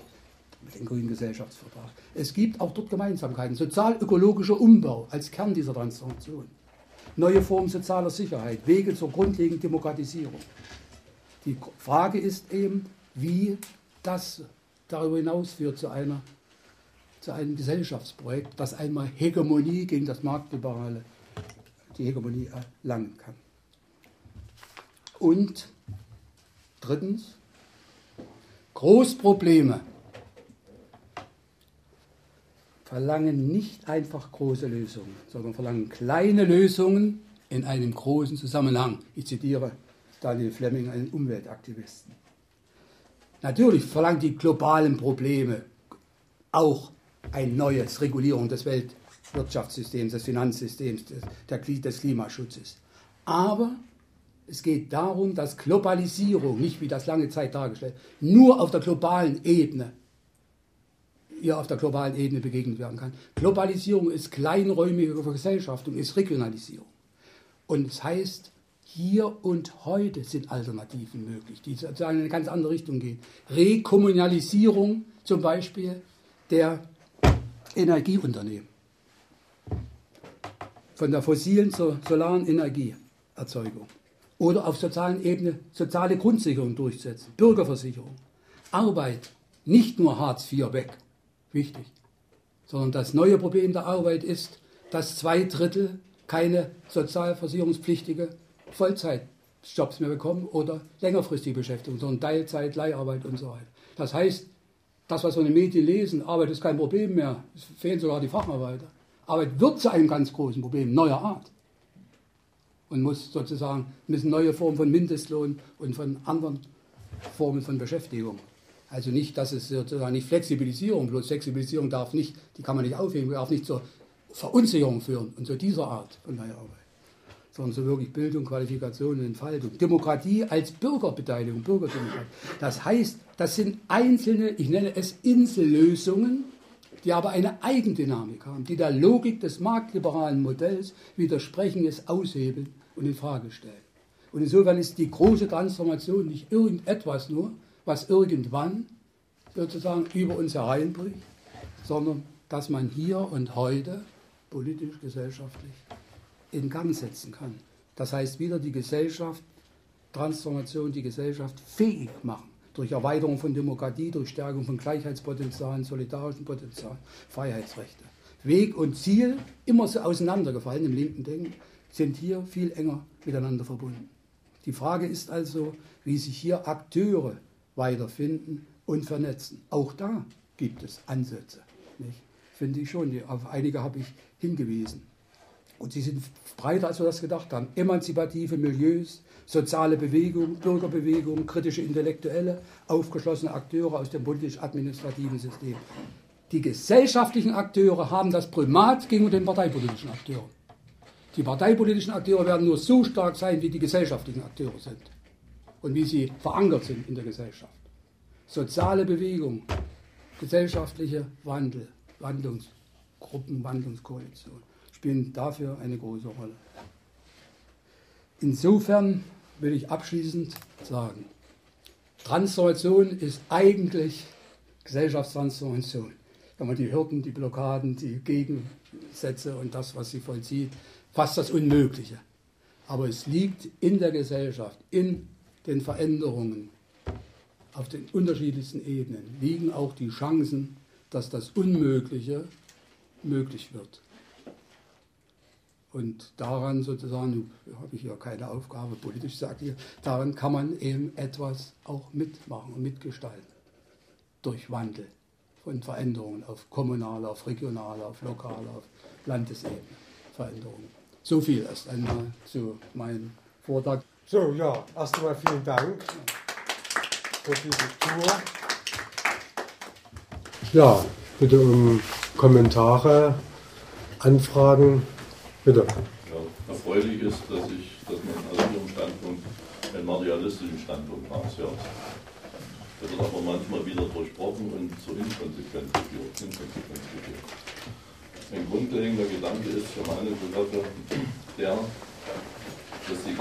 mit 0.66 0.76
dem 0.76 0.86
Grünen 0.86 1.08
Gesellschaftsvertrag. 1.08 1.90
Es 2.14 2.34
gibt 2.34 2.60
auch 2.60 2.74
dort 2.74 2.90
Gemeinsamkeiten. 2.90 3.56
Sozial-ökologischer 3.56 4.60
Umbau 4.60 5.08
als 5.10 5.32
Kern 5.32 5.54
dieser 5.54 5.74
Transformation. 5.74 6.46
Neue 7.16 7.42
Formen 7.42 7.70
sozialer 7.70 8.10
Sicherheit, 8.10 8.66
Wege 8.66 8.96
zur 8.96 9.12
grundlegenden 9.12 9.60
Demokratisierung. 9.60 10.40
Die 11.46 11.58
Frage 11.78 12.20
ist 12.20 12.52
eben, 12.54 12.86
wie 13.16 13.58
das 14.04 14.42
darüber 14.88 15.18
hinaus 15.18 15.54
führt 15.54 15.78
zu, 15.78 15.90
einer, 15.90 16.22
zu 17.22 17.32
einem 17.32 17.56
Gesellschaftsprojekt, 17.56 18.60
das 18.60 18.74
einmal 18.74 19.08
Hegemonie 19.08 19.86
gegen 19.86 20.06
das 20.06 20.24
Marktliberale, 20.24 21.04
die 21.98 22.06
Hegemonie 22.06 22.50
erlangen 22.84 23.18
kann. 23.18 23.34
Und 25.20 25.68
drittens, 26.80 27.36
Großprobleme 28.74 29.82
verlangen 32.90 33.48
nicht 33.48 33.88
einfach 33.88 34.32
große 34.32 34.66
Lösungen, 34.68 35.16
sondern 35.32 35.54
verlangen 35.54 35.90
kleine 35.90 36.44
Lösungen 36.44 37.22
in 37.50 37.64
einem 37.64 37.94
großen 37.94 38.36
Zusammenhang. 38.36 39.00
Ich 39.16 39.28
zitiere 39.28 39.72
Daniel 40.22 40.52
Fleming, 40.52 40.90
einen 40.90 41.10
Umweltaktivisten. 41.10 42.14
Natürlich 43.44 43.86
verlangen 43.86 44.20
die 44.20 44.36
globalen 44.36 44.98
Probleme 44.98 45.62
auch 46.52 46.92
eine 47.32 47.54
neue 47.54 47.86
Regulierung 48.02 48.50
des 48.50 48.66
Weltwirtschaftssystems, 48.66 50.14
des 50.14 50.24
Finanzsystems, 50.24 51.04
des 51.48 52.02
Klimaschutzes. 52.02 52.78
Aber 53.24 53.76
es 54.48 54.64
geht 54.64 54.92
darum, 54.92 55.36
dass 55.36 55.58
Globalisierung, 55.58 56.60
nicht 56.60 56.82
wie 56.82 56.88
das 56.88 57.06
lange 57.06 57.30
Zeit 57.30 57.54
dargestellt, 57.54 57.94
nur 58.20 58.60
auf 58.60 58.72
der 58.72 58.80
globalen 58.80 59.42
Ebene, 59.46 59.94
ihr 61.42 61.58
auf 61.58 61.68
der 61.68 61.78
globalen 61.78 62.16
Ebene 62.16 62.42
begegnet 62.42 62.80
werden 62.80 62.98
kann. 62.98 63.14
Globalisierung 63.36 64.12
ist 64.12 64.32
kleinräumige 64.32 65.22
Vergesellschaftung, 65.24 65.96
ist 65.96 66.16
Regionalisierung. 66.16 66.88
Und 67.68 67.88
es 67.88 68.04
heißt, 68.04 68.52
hier 68.84 69.46
und 69.46 69.86
heute 69.86 70.24
sind 70.24 70.52
Alternativen 70.52 71.32
möglich, 71.32 71.62
die 71.62 71.76
sozusagen 71.76 72.16
in 72.18 72.22
eine 72.22 72.30
ganz 72.30 72.48
andere 72.48 72.72
Richtung 72.72 73.00
gehen. 73.00 73.20
Rekommunalisierung 73.52 75.06
zum 75.24 75.42
Beispiel 75.42 76.02
der 76.50 76.80
Energieunternehmen. 77.76 78.68
Von 80.96 81.12
der 81.12 81.22
fossilen 81.22 81.72
zur 81.72 82.00
solaren 82.08 82.48
Energieerzeugung. 82.48 83.88
Oder 84.40 84.66
auf 84.68 84.78
sozialen 84.78 85.24
Ebene 85.24 85.60
soziale 85.72 86.18
Grundsicherung 86.18 86.76
durchsetzen, 86.76 87.34
Bürgerversicherung, 87.38 88.16
Arbeit, 88.72 89.30
nicht 89.66 90.00
nur 90.00 90.18
Hartz 90.18 90.52
IV 90.52 90.74
weg, 90.74 90.98
wichtig, 91.52 91.86
sondern 92.66 92.92
das 92.92 93.14
neue 93.14 93.38
Problem 93.38 93.74
der 93.74 93.86
Arbeit 93.86 94.24
ist, 94.24 94.60
dass 94.92 95.18
zwei 95.18 95.44
Drittel 95.44 96.00
keine 96.28 96.72
sozialversicherungspflichtige 96.88 98.30
Vollzeitjobs 98.72 100.00
mehr 100.00 100.10
bekommen 100.10 100.46
oder 100.46 100.82
längerfristige 101.02 101.60
Beschäftigung, 101.60 102.00
sondern 102.00 102.22
Teilzeit, 102.22 102.76
Leiharbeit 102.76 103.26
und 103.26 103.38
so 103.38 103.50
weiter. 103.50 103.68
Das 103.96 104.14
heißt, 104.14 104.48
das, 105.08 105.24
was 105.24 105.36
wir 105.36 105.42
in 105.42 105.48
den 105.48 105.56
Medien 105.56 105.86
lesen, 105.86 106.22
Arbeit 106.22 106.52
ist 106.52 106.62
kein 106.62 106.78
Problem 106.78 107.16
mehr, 107.16 107.44
es 107.56 107.64
fehlen 107.64 108.00
sogar 108.00 108.22
die 108.22 108.28
Facharbeiter. 108.28 108.86
Arbeit 109.26 109.60
wird 109.60 109.80
zu 109.80 109.92
einem 109.92 110.08
ganz 110.08 110.32
großen 110.32 110.62
Problem 110.62 110.94
neuer 110.94 111.20
Art 111.20 111.52
und 112.90 113.02
muss 113.02 113.32
sozusagen 113.32 113.88
müssen 114.08 114.30
neue 114.30 114.54
Formen 114.54 114.78
von 114.78 114.90
Mindestlohn 114.90 115.60
und 115.80 115.96
von 115.96 116.18
anderen 116.26 116.60
Formen 117.38 117.62
von 117.62 117.78
Beschäftigung. 117.78 118.40
Also 118.90 119.12
nicht, 119.12 119.38
dass 119.38 119.52
es 119.52 119.70
sozusagen 119.70 120.14
nicht 120.14 120.28
Flexibilisierung, 120.28 121.08
bloß 121.08 121.28
Flexibilisierung 121.28 121.90
darf 121.90 122.14
nicht, 122.14 122.36
die 122.58 122.64
kann 122.64 122.76
man 122.76 122.86
nicht 122.86 122.96
aufheben, 122.96 123.30
darf 123.30 123.50
nicht 123.50 123.66
zur 123.66 123.82
Verunsicherung 124.32 125.02
führen 125.02 125.34
und 125.38 125.46
zu 125.46 125.56
dieser 125.56 125.88
Art 125.88 126.18
von 126.24 126.36
neuer 126.36 126.56
Arbeit 126.56 126.80
sondern 127.60 127.74
so 127.74 127.86
wirklich 127.86 128.14
Bildung, 128.14 128.46
Qualifikation 128.46 129.20
und 129.20 129.26
Entfaltung. 129.26 129.78
Demokratie 129.78 130.46
als 130.46 130.72
Bürgerbeteiligung, 130.72 131.62
Bürgerdemokratie. 131.62 132.26
Das 132.58 132.86
heißt, 132.86 133.20
das 133.36 133.58
sind 133.58 133.80
einzelne, 133.90 134.52
ich 134.52 134.70
nenne 134.70 134.96
es 134.96 135.18
Insellösungen, 135.24 136.46
die 137.04 137.12
aber 137.12 137.32
eine 137.32 137.62
Eigendynamik 137.62 138.46
haben, 138.46 138.64
die 138.64 138.78
der 138.78 138.92
Logik 138.92 139.42
des 139.42 139.60
marktliberalen 139.60 140.42
Modells 140.42 140.94
widersprechen, 141.18 141.86
es 141.86 142.08
aushebeln 142.08 142.70
und 142.96 143.06
in 143.06 143.14
Frage 143.14 143.52
stellen. 143.52 143.74
Und 144.32 144.42
insofern 144.42 144.78
ist 144.78 144.98
die 144.98 145.12
große 145.12 145.50
Transformation 145.50 146.30
nicht 146.30 146.52
irgendetwas 146.54 147.30
nur, 147.30 147.52
was 147.90 148.08
irgendwann 148.08 148.86
sozusagen 149.56 150.06
über 150.14 150.38
uns 150.38 150.54
hereinbricht, 150.54 151.18
sondern 151.84 152.22
dass 152.48 152.70
man 152.70 152.88
hier 152.88 153.18
und 153.20 153.56
heute 153.56 154.02
politisch, 154.52 155.02
gesellschaftlich 155.02 155.74
in 156.52 156.70
Gang 156.70 156.94
setzen 156.96 157.32
kann. 157.32 157.56
Das 157.96 158.14
heißt, 158.14 158.40
wieder 158.40 158.60
die 158.60 158.72
Gesellschaft, 158.72 159.42
Transformation, 160.14 160.92
die 160.92 161.02
Gesellschaft 161.02 161.60
fähig 161.60 162.12
machen. 162.22 162.48
Durch 162.76 162.92
Erweiterung 162.92 163.40
von 163.40 163.56
Demokratie, 163.56 164.12
durch 164.12 164.30
Stärkung 164.30 164.66
von 164.66 164.78
Gleichheitspotenzialen, 164.78 165.84
solidarischen 165.84 166.46
Potenzialen, 166.46 167.00
Freiheitsrechte. 167.30 168.04
Weg 168.44 168.78
und 168.78 168.98
Ziel, 168.98 169.40
immer 169.66 169.88
so 169.88 170.02
auseinandergefallen 170.02 170.86
im 170.86 170.94
linken 170.94 171.24
Denken, 171.24 171.54
sind 171.92 172.18
hier 172.18 172.44
viel 172.44 172.72
enger 172.74 173.04
miteinander 173.26 173.66
verbunden. 173.66 174.12
Die 174.68 174.74
Frage 174.74 175.08
ist 175.08 175.32
also, 175.32 175.74
wie 176.06 176.20
sich 176.20 176.38
hier 176.38 176.68
Akteure 176.68 177.38
weiterfinden 177.80 178.68
und 178.86 179.06
vernetzen. 179.06 179.64
Auch 179.72 179.94
da 179.94 180.24
gibt 180.58 180.84
es 180.84 181.02
Ansätze. 181.08 181.62
Nicht? 181.98 182.22
Finde 182.54 182.82
ich 182.82 182.92
schon. 182.92 183.20
Auf 183.28 183.50
einige 183.50 183.82
habe 183.82 184.00
ich 184.00 184.06
hingewiesen. 184.38 185.02
Und 185.80 185.94
sie 185.94 186.02
sind 186.02 186.22
breiter, 186.58 186.88
als 186.88 187.00
wir 187.00 187.06
das 187.06 187.22
gedacht 187.22 187.54
haben. 187.54 187.70
Emanzipative 187.76 188.58
Milieus, 188.58 189.24
soziale 189.46 189.96
Bewegung, 189.96 190.56
Bürgerbewegung, 190.56 191.46
kritische 191.46 191.82
Intellektuelle, 191.82 192.62
aufgeschlossene 192.88 193.54
Akteure 193.54 193.94
aus 193.94 194.10
dem 194.10 194.24
politisch-administrativen 194.24 195.40
System. 195.40 195.76
Die 196.52 196.62
gesellschaftlichen 196.62 197.54
Akteure 197.54 198.12
haben 198.12 198.32
das 198.32 198.52
Primat 198.52 199.08
gegenüber 199.08 199.38
den 199.38 199.46
parteipolitischen 199.46 200.10
Akteuren. 200.10 200.50
Die 201.38 201.44
parteipolitischen 201.44 202.12
Akteure 202.12 202.46
werden 202.46 202.68
nur 202.68 202.78
so 202.78 203.04
stark 203.06 203.38
sein, 203.38 203.62
wie 203.62 203.70
die 203.70 203.80
gesellschaftlichen 203.80 204.44
Akteure 204.44 204.78
sind 204.80 205.00
und 205.82 205.96
wie 205.96 206.06
sie 206.06 206.32
verankert 206.40 206.86
sind 206.86 207.08
in 207.08 207.16
der 207.16 207.24
Gesellschaft. 207.24 207.74
Soziale 208.48 209.06
Bewegung, 209.06 209.64
gesellschaftliche 210.40 211.26
Wandel, 211.44 211.88
Wandlungsgruppen, 212.20 213.64
Wandlungskoalitionen 213.64 214.64
spielen 214.92 215.32
dafür 215.32 215.78
eine 215.82 215.98
große 215.98 216.28
Rolle. 216.28 216.56
Insofern 218.42 219.24
will 219.60 219.74
ich 219.74 219.90
abschließend 219.90 220.54
sagen, 220.84 221.26
Transformation 222.24 223.18
ist 223.20 223.42
eigentlich 223.50 224.26
Gesellschaftstransformation. 224.84 226.14
Wenn 226.58 226.68
man 226.68 226.76
die 226.76 226.92
Hürden, 226.92 227.22
die 227.22 227.32
Blockaden, 227.32 227.96
die 227.96 228.20
Gegensätze 228.20 229.56
und 229.56 229.74
das, 229.74 229.96
was 229.96 230.12
sie 230.12 230.20
vollzieht, 230.20 230.72
fast 231.14 231.38
das 231.38 231.52
Unmögliche. 231.52 232.20
Aber 232.88 233.08
es 233.08 233.26
liegt 233.26 233.70
in 233.80 234.00
der 234.00 234.12
Gesellschaft, 234.12 234.78
in 234.92 235.28
den 235.70 235.82
Veränderungen 235.82 236.70
auf 237.74 237.88
den 237.88 238.08
unterschiedlichsten 238.12 238.86
Ebenen, 238.86 239.38
liegen 239.40 239.72
auch 239.72 239.94
die 239.94 240.10
Chancen, 240.10 240.76
dass 241.12 241.30
das 241.30 241.52
Unmögliche 241.52 242.46
möglich 243.24 243.74
wird. 243.74 244.02
Und 245.92 246.34
daran 246.38 246.84
sozusagen, 246.84 247.52
habe 247.80 247.96
ich 247.96 248.04
ja 248.04 248.16
keine 248.16 248.50
Aufgabe, 248.50 248.96
politisch 248.96 249.38
sagt 249.38 249.62
ihr, 249.62 249.76
daran 250.04 250.36
kann 250.36 250.52
man 250.52 250.80
eben 250.80 251.16
etwas 251.16 251.74
auch 251.84 252.14
mitmachen 252.14 252.74
und 252.74 252.84
mitgestalten. 252.84 253.48
Durch 254.42 254.70
Wandel, 254.72 255.08
von 255.64 255.82
Veränderungen 255.82 256.44
auf 256.46 256.70
kommunaler, 256.70 257.30
auf 257.32 257.46
regionaler, 257.46 258.08
auf 258.08 258.22
lokaler, 258.22 258.70
auf 258.78 258.84
Landesebene 259.26 259.82
Veränderungen. 260.34 260.90
So 261.22 261.42
viel 261.42 261.64
erst 261.64 261.90
einmal 261.90 262.32
zu 262.46 262.80
meinem 262.94 263.32
Vortrag. 263.64 264.04
So, 264.32 264.54
ja, 264.56 264.86
erst 264.96 265.18
einmal 265.18 265.36
vielen 265.36 265.64
Dank 265.64 266.04
für 267.42 267.52
diese 267.52 267.90
Tour. 268.00 268.32
Ja, 270.72 271.04
bitte 271.40 271.60
um 271.60 272.00
Kommentare, 272.38 273.34
Anfragen. 274.20 275.02
Bitte. 275.66 275.80
Ja, 275.80 276.72
erfreulich 276.72 277.24
ist, 277.24 277.42
dass, 277.50 277.72
ich, 277.72 277.98
dass 278.06 278.20
man 278.24 278.36
aus 278.52 278.72
Ihrem 278.72 278.88
Standpunkt 278.90 279.44
einen 279.96 280.06
materialistischen 280.06 280.78
Standpunkt 280.78 281.32
raushört. 281.32 281.80
Der 283.02 283.10
wird 283.10 283.20
aber 283.20 283.42
manchmal 283.42 283.84
wieder 283.84 284.04
durchbrochen 284.04 284.72
und 284.74 284.92
zur 285.04 285.18
Inkonsequenz 285.18 285.92
geführt. 285.92 286.54
Ein 288.54 288.70
grundlegender 288.70 289.26
Gedanke 289.26 289.70
ist 289.70 289.88
für 289.88 290.02
meine 290.02 290.30
Begriffe 290.30 290.86
der, 291.58 291.80
dass 293.08 293.24
die 293.26 293.34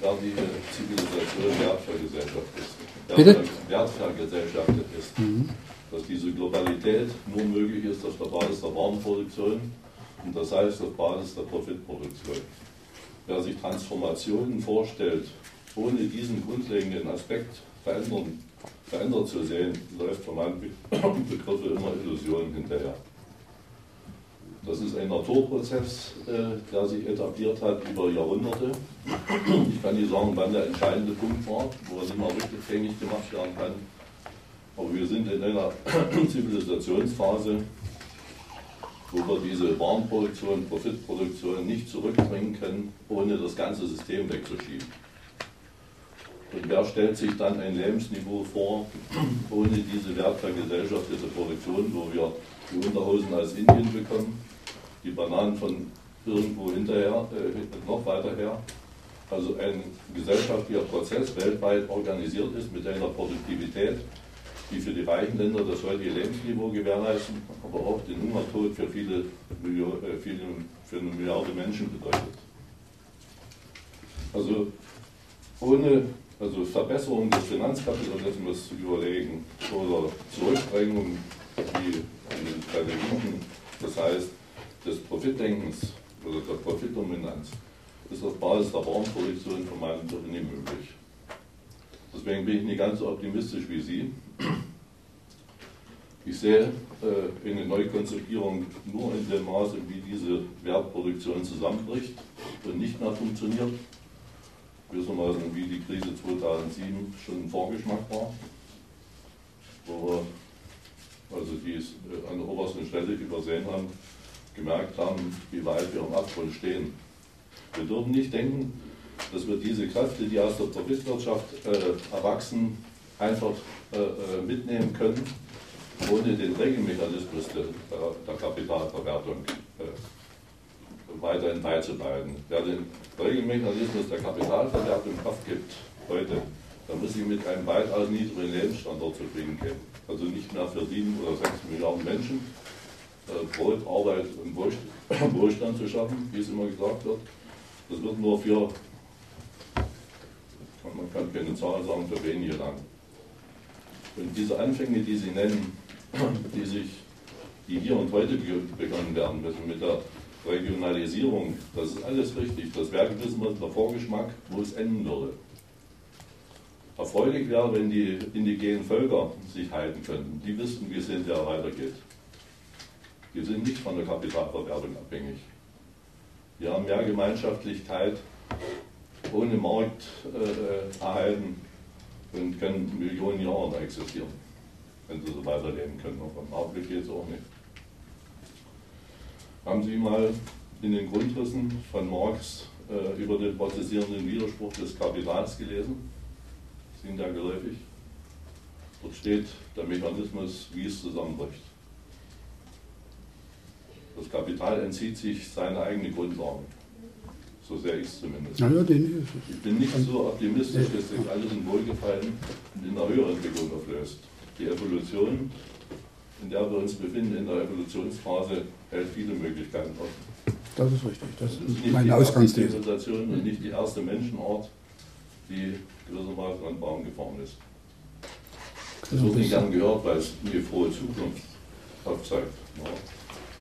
gegenwärtige 0.00 0.42
Zivilisation 0.72 1.60
Wertvergesellschaft 1.60 2.58
ist. 2.58 3.16
Bitte? 3.16 3.44
Wertvergesellschaft 3.68 4.68
ist. 4.98 5.18
Mhm. 5.18 5.48
Dass 5.90 6.02
diese 6.06 6.30
Globalität 6.32 7.08
nur 7.34 7.44
möglich 7.44 7.84
ist 7.86 8.04
auf 8.04 8.16
der 8.18 8.26
Basis 8.26 8.60
der 8.60 8.74
Warenproduktion 8.74 9.60
und 10.24 10.36
das 10.36 10.52
heißt 10.52 10.82
auf 10.82 10.94
Basis 10.94 11.34
der 11.34 11.42
Profitproduktion. 11.42 12.36
Wer 13.26 13.42
sich 13.42 13.56
Transformationen 13.56 14.60
vorstellt, 14.60 15.28
ohne 15.74 15.98
diesen 15.98 16.44
grundlegenden 16.46 17.08
Aspekt 17.08 17.56
verändern, 17.84 18.42
verändert 18.86 19.28
zu 19.28 19.44
sehen, 19.44 19.72
läuft 19.98 20.24
für 20.24 20.32
meine 20.32 20.54
Begriffe 20.54 21.68
immer 21.68 21.92
Illusionen 22.04 22.54
hinterher. 22.54 22.94
Das 24.68 24.80
ist 24.80 24.98
ein 24.98 25.08
Naturprozess, 25.08 26.12
äh, 26.26 26.60
der 26.70 26.86
sich 26.86 27.08
etabliert 27.08 27.60
hat 27.62 27.80
über 27.88 28.10
Jahrhunderte. 28.10 28.70
Ich 29.06 29.82
kann 29.82 29.96
nicht 29.96 30.10
sagen, 30.10 30.32
wann 30.34 30.52
der 30.52 30.66
entscheidende 30.66 31.12
Punkt 31.12 31.48
war, 31.48 31.70
wo 31.88 31.96
er 31.96 32.02
nicht 32.02 32.18
mal 32.18 32.28
rückgängig 32.28 33.00
gemacht 33.00 33.32
werden 33.32 33.56
kann. 33.56 33.72
Aber 34.76 34.94
wir 34.94 35.06
sind 35.06 35.32
in 35.32 35.42
einer 35.42 35.72
Zivilisationsphase, 36.30 37.62
wo 39.10 39.18
wir 39.26 39.40
diese 39.40 39.80
Warenproduktion, 39.80 40.66
Profitproduktion 40.68 41.66
nicht 41.66 41.88
zurückbringen 41.88 42.58
können, 42.60 42.92
ohne 43.08 43.38
das 43.38 43.56
ganze 43.56 43.86
System 43.86 44.30
wegzuschieben. 44.30 44.86
Und 46.52 46.68
wer 46.68 46.84
stellt 46.84 47.16
sich 47.16 47.34
dann 47.38 47.58
ein 47.58 47.74
Lebensniveau 47.74 48.44
vor, 48.44 48.86
ohne 49.50 49.78
diese 49.78 50.14
wertvergesellschaftete 50.14 51.26
Produktion, 51.28 51.90
wo 51.94 52.12
wir 52.12 52.32
die 52.70 52.86
Unterhosen 52.86 53.32
aus 53.32 53.54
Indien 53.54 53.90
bekommen, 53.92 54.47
die 55.08 55.14
Bananen 55.14 55.56
von 55.56 55.90
irgendwo 56.26 56.70
hinterher, 56.70 57.26
äh, 57.32 57.88
noch 57.88 58.04
weiter 58.04 58.36
her. 58.36 58.58
Also 59.30 59.56
ein 59.58 59.82
gesellschaftlicher 60.14 60.82
Prozess 60.82 61.34
weltweit 61.36 61.88
organisiert 61.88 62.54
ist 62.56 62.72
mit 62.72 62.86
einer 62.86 63.08
Produktivität, 63.08 63.98
die 64.70 64.80
für 64.80 64.92
die 64.92 65.02
reichen 65.02 65.38
Länder 65.38 65.64
das 65.64 65.82
heutige 65.82 66.10
Lebensniveau 66.10 66.68
gewährleisten, 66.68 67.42
aber 67.62 67.78
auch 67.78 68.00
den 68.06 68.20
Hungertod 68.22 68.74
für 68.74 68.88
viele, 68.88 69.16
äh, 69.18 70.18
viele 70.22 70.40
für 70.84 70.98
eine 70.98 71.10
Milliarde 71.10 71.52
Menschen 71.52 71.90
bedeutet. 71.92 72.38
Also 74.32 74.66
ohne 75.60 76.02
also 76.40 76.64
Verbesserung 76.64 77.30
des 77.30 77.44
Finanzkapitalismus 77.44 78.68
zu 78.68 78.74
überlegen 78.74 79.44
oder 79.72 80.10
Zurückdrängung 80.32 81.18
wie 81.56 82.02
bei 82.72 82.80
den 82.80 83.00
Griechen, 83.00 83.40
das 83.80 83.96
heißt 83.96 84.28
des 84.84 84.98
Profitdenkens 85.00 85.92
oder 86.24 86.40
der 86.40 86.54
Profitdominanz, 86.54 87.50
ist 88.10 88.24
auf 88.24 88.38
Basis 88.38 88.72
der 88.72 88.84
Warenproduktion 88.86 89.66
von 89.66 89.80
meinem 89.80 90.00
nicht 90.02 90.50
möglich. 90.50 90.88
Deswegen 92.14 92.44
bin 92.44 92.58
ich 92.58 92.62
nicht 92.64 92.78
ganz 92.78 92.98
so 92.98 93.08
optimistisch 93.08 93.68
wie 93.68 93.80
Sie. 93.80 94.10
Ich 96.24 96.38
sehe 96.38 96.72
äh, 97.02 97.48
eine 97.48 97.64
Neukonzipierung 97.64 98.66
nur 98.92 99.12
in 99.14 99.28
dem 99.30 99.44
Maße, 99.44 99.76
wie 99.88 100.00
diese 100.00 100.42
Wertproduktion 100.62 101.42
zusammenbricht 101.44 102.12
und 102.64 102.78
nicht 102.78 103.00
mehr 103.00 103.12
funktioniert. 103.12 103.72
Gewissermaßen 104.90 105.54
wie 105.54 105.64
die 105.64 105.80
Krise 105.80 106.14
2007 106.22 107.14
schon 107.24 107.44
ein 107.44 107.48
Vorgeschmack 107.48 108.10
war, 108.10 108.32
wo 109.86 110.08
wir 110.08 110.22
also 111.36 111.52
die 111.64 111.74
äh, 111.74 112.30
an 112.30 112.38
der 112.38 112.48
obersten 112.48 112.86
Stelle 112.86 113.12
übersehen 113.12 113.66
haben, 113.66 113.86
gemerkt 114.58 114.98
haben, 114.98 115.34
wie 115.50 115.64
weit 115.64 115.92
wir 115.94 116.02
am 116.02 116.14
Abgrund 116.14 116.54
stehen. 116.54 116.94
Wir 117.74 117.84
dürfen 117.84 118.12
nicht 118.12 118.32
denken, 118.32 118.72
dass 119.32 119.46
wir 119.46 119.56
diese 119.56 119.88
Kräfte, 119.88 120.24
die 120.24 120.38
aus 120.38 120.56
der 120.56 120.66
Profitwirtschaft 120.66 121.66
äh, 121.66 122.16
erwachsen, 122.16 122.78
einfach 123.18 123.52
äh, 123.92 123.96
äh, 123.98 124.42
mitnehmen 124.46 124.92
können, 124.92 125.24
ohne 126.10 126.34
den 126.34 126.54
Regelmechanismus 126.54 127.48
der, 127.48 127.64
der 128.26 128.34
Kapitalverwertung 128.36 129.44
äh, 129.78 131.20
weiterhin 131.20 131.62
beizubehalten. 131.62 132.36
Wer 132.48 132.60
den 132.62 132.86
Regelmechanismus 133.18 134.08
der 134.08 134.18
Kapitalverwertung 134.18 135.12
Kraft 135.22 135.46
gibt 135.46 135.72
heute, 136.08 136.42
dann 136.86 137.00
muss 137.00 137.16
ich 137.16 137.26
mit 137.26 137.46
einem 137.46 137.66
weitaus 137.66 138.08
niedrigen 138.08 138.52
Lebensstandard 138.52 139.16
zufrieden 139.16 139.58
gehen. 139.60 139.76
Also 140.06 140.24
nicht 140.24 140.52
mehr 140.54 140.66
für 140.68 140.86
sieben 140.86 141.18
oder 141.22 141.36
sechs 141.36 141.58
Milliarden 141.70 142.04
Menschen, 142.04 142.40
Brot, 143.56 143.86
Arbeit 143.86 144.26
und 144.42 144.56
Wohlstand 145.34 145.78
zu 145.78 145.88
schaffen, 145.88 146.28
wie 146.32 146.40
es 146.40 146.48
immer 146.48 146.66
gesagt 146.66 147.04
wird. 147.04 147.18
Das 147.88 148.02
wird 148.02 148.18
nur 148.18 148.38
für, 148.38 148.68
man 150.84 151.12
kann 151.12 151.32
keine 151.32 151.54
Zahl 151.54 151.82
sagen, 151.84 152.06
für 152.08 152.22
wenige 152.24 152.56
lang. 152.56 152.74
Und 154.16 154.36
diese 154.36 154.58
Anfänge, 154.58 155.00
die 155.00 155.16
Sie 155.16 155.30
nennen, 155.30 155.72
die 156.54 156.64
sich, 156.64 156.88
die 157.66 157.78
hier 157.80 157.96
und 157.96 158.12
heute 158.12 158.36
begonnen 158.36 159.14
werden 159.14 159.42
müssen 159.42 159.66
mit 159.66 159.80
der 159.80 160.00
Regionalisierung, 160.46 161.54
das 161.74 161.90
ist 161.90 162.04
alles 162.04 162.36
richtig. 162.36 162.72
Das 162.72 162.90
wäre 162.92 163.08
gewissermaßen 163.08 163.60
der 163.60 163.70
Vorgeschmack, 163.70 164.30
wo 164.50 164.62
es 164.62 164.72
enden 164.72 165.04
würde. 165.04 165.32
Erfreulich 166.96 167.48
wäre, 167.48 167.72
wenn 167.72 167.90
die 167.90 168.18
indigenen 168.34 168.84
Völker 168.84 169.32
sich 169.54 169.70
halten 169.70 170.02
könnten. 170.02 170.42
Die 170.44 170.58
wüssten, 170.58 170.90
wie 170.90 170.96
es 170.96 171.08
hinterher 171.08 171.46
weitergeht. 171.46 171.94
Wir 173.38 173.44
sind 173.44 173.68
nicht 173.68 173.78
von 173.78 173.94
der 173.94 174.04
Kapitalverwertung 174.04 174.96
abhängig. 174.96 175.38
Wir 176.58 176.72
haben 176.72 176.86
mehr 176.86 177.04
Gemeinschaftlichkeit 177.04 178.18
ohne 179.32 179.54
Markt 179.54 180.02
äh, 180.24 181.00
erhalten 181.00 181.60
und 182.32 182.58
können 182.58 182.98
Millionen 182.98 183.40
Jahre 183.40 183.76
existieren, 183.78 184.26
wenn 185.06 185.24
sie 185.24 185.32
so 185.32 185.46
weiterleben 185.46 185.96
können. 186.02 186.20
Aber 186.20 186.42
im 186.44 186.52
Augenblick 186.52 186.88
geht 186.88 187.04
es 187.04 187.10
auch 187.10 187.28
nicht. 187.28 187.44
Haben 189.64 189.84
Sie 189.84 189.96
mal 189.96 190.34
in 190.82 190.90
den 190.90 191.08
Grundrissen 191.08 191.70
von 191.92 192.10
Marx 192.10 192.66
äh, 192.90 193.22
über 193.22 193.38
den 193.38 193.56
prozessierenden 193.56 194.26
Widerspruch 194.26 194.72
des 194.72 194.98
Kapitals 194.98 195.56
gelesen? 195.56 196.10
Sind 197.00 197.20
da 197.20 197.28
geläufig? 197.28 197.76
Dort 199.00 199.14
steht 199.14 199.46
der 199.76 199.84
Mechanismus, 199.84 200.70
wie 200.74 200.86
es 200.86 201.00
zusammenbricht. 201.00 201.67
Das 204.18 204.30
Kapital 204.30 204.80
entzieht 204.80 205.16
sich 205.16 205.48
seine 205.48 205.80
eigene 205.80 206.10
Grundlage. 206.10 206.64
So 207.62 207.76
sehr 207.78 207.98
ich 208.00 208.06
es 208.06 208.20
zumindest. 208.20 208.58
Ja, 208.58 208.68
ich 208.68 209.56
bin 209.62 209.78
nicht 209.78 209.92
so 210.06 210.26
optimistisch, 210.26 210.86
dass 210.94 211.08
sich 211.10 211.30
alles 211.30 211.52
in 211.52 211.66
Wohlgefallen 211.66 212.32
und 212.74 212.88
in 212.88 212.94
der 212.94 213.08
höheren 213.08 213.36
Entwicklung 213.36 213.70
auflöst. 213.76 214.18
Die 214.58 214.64
Evolution, 214.66 215.50
in 216.42 216.50
der 216.50 216.68
wir 216.68 216.78
uns 216.78 216.94
befinden, 216.94 217.36
in 217.36 217.46
der 217.46 217.62
Evolutionsphase, 217.62 218.62
hält 218.90 219.08
viele 219.14 219.34
Möglichkeiten 219.34 219.92
offen. 219.98 220.54
Das 220.76 220.92
ist 220.92 221.04
richtig. 221.04 221.28
Das, 221.38 221.50
das 221.50 221.68
ist 221.68 221.80
nicht 221.84 221.92
meine 221.92 222.06
die 222.06 222.12
Ausgangsthese. 222.12 222.68
Zivilisation 222.70 223.28
und 223.28 223.44
nicht 223.44 223.62
die 223.62 223.68
erste 223.68 224.00
Menschenart, 224.00 224.70
die 225.48 225.74
gewissermaßen 226.08 226.66
an 226.66 226.80
Baum 226.80 227.04
gefahren 227.04 227.36
ist. 227.44 227.56
Das 229.10 229.22
wird 229.22 229.34
nicht 229.36 229.50
gern 229.50 229.70
gehört, 229.70 230.04
weil 230.04 230.16
es 230.16 230.32
eine 230.44 230.60
frohe 230.62 230.90
Zukunft 230.90 231.42
aufzeigt. 232.04 232.52
Ja. 232.78 232.84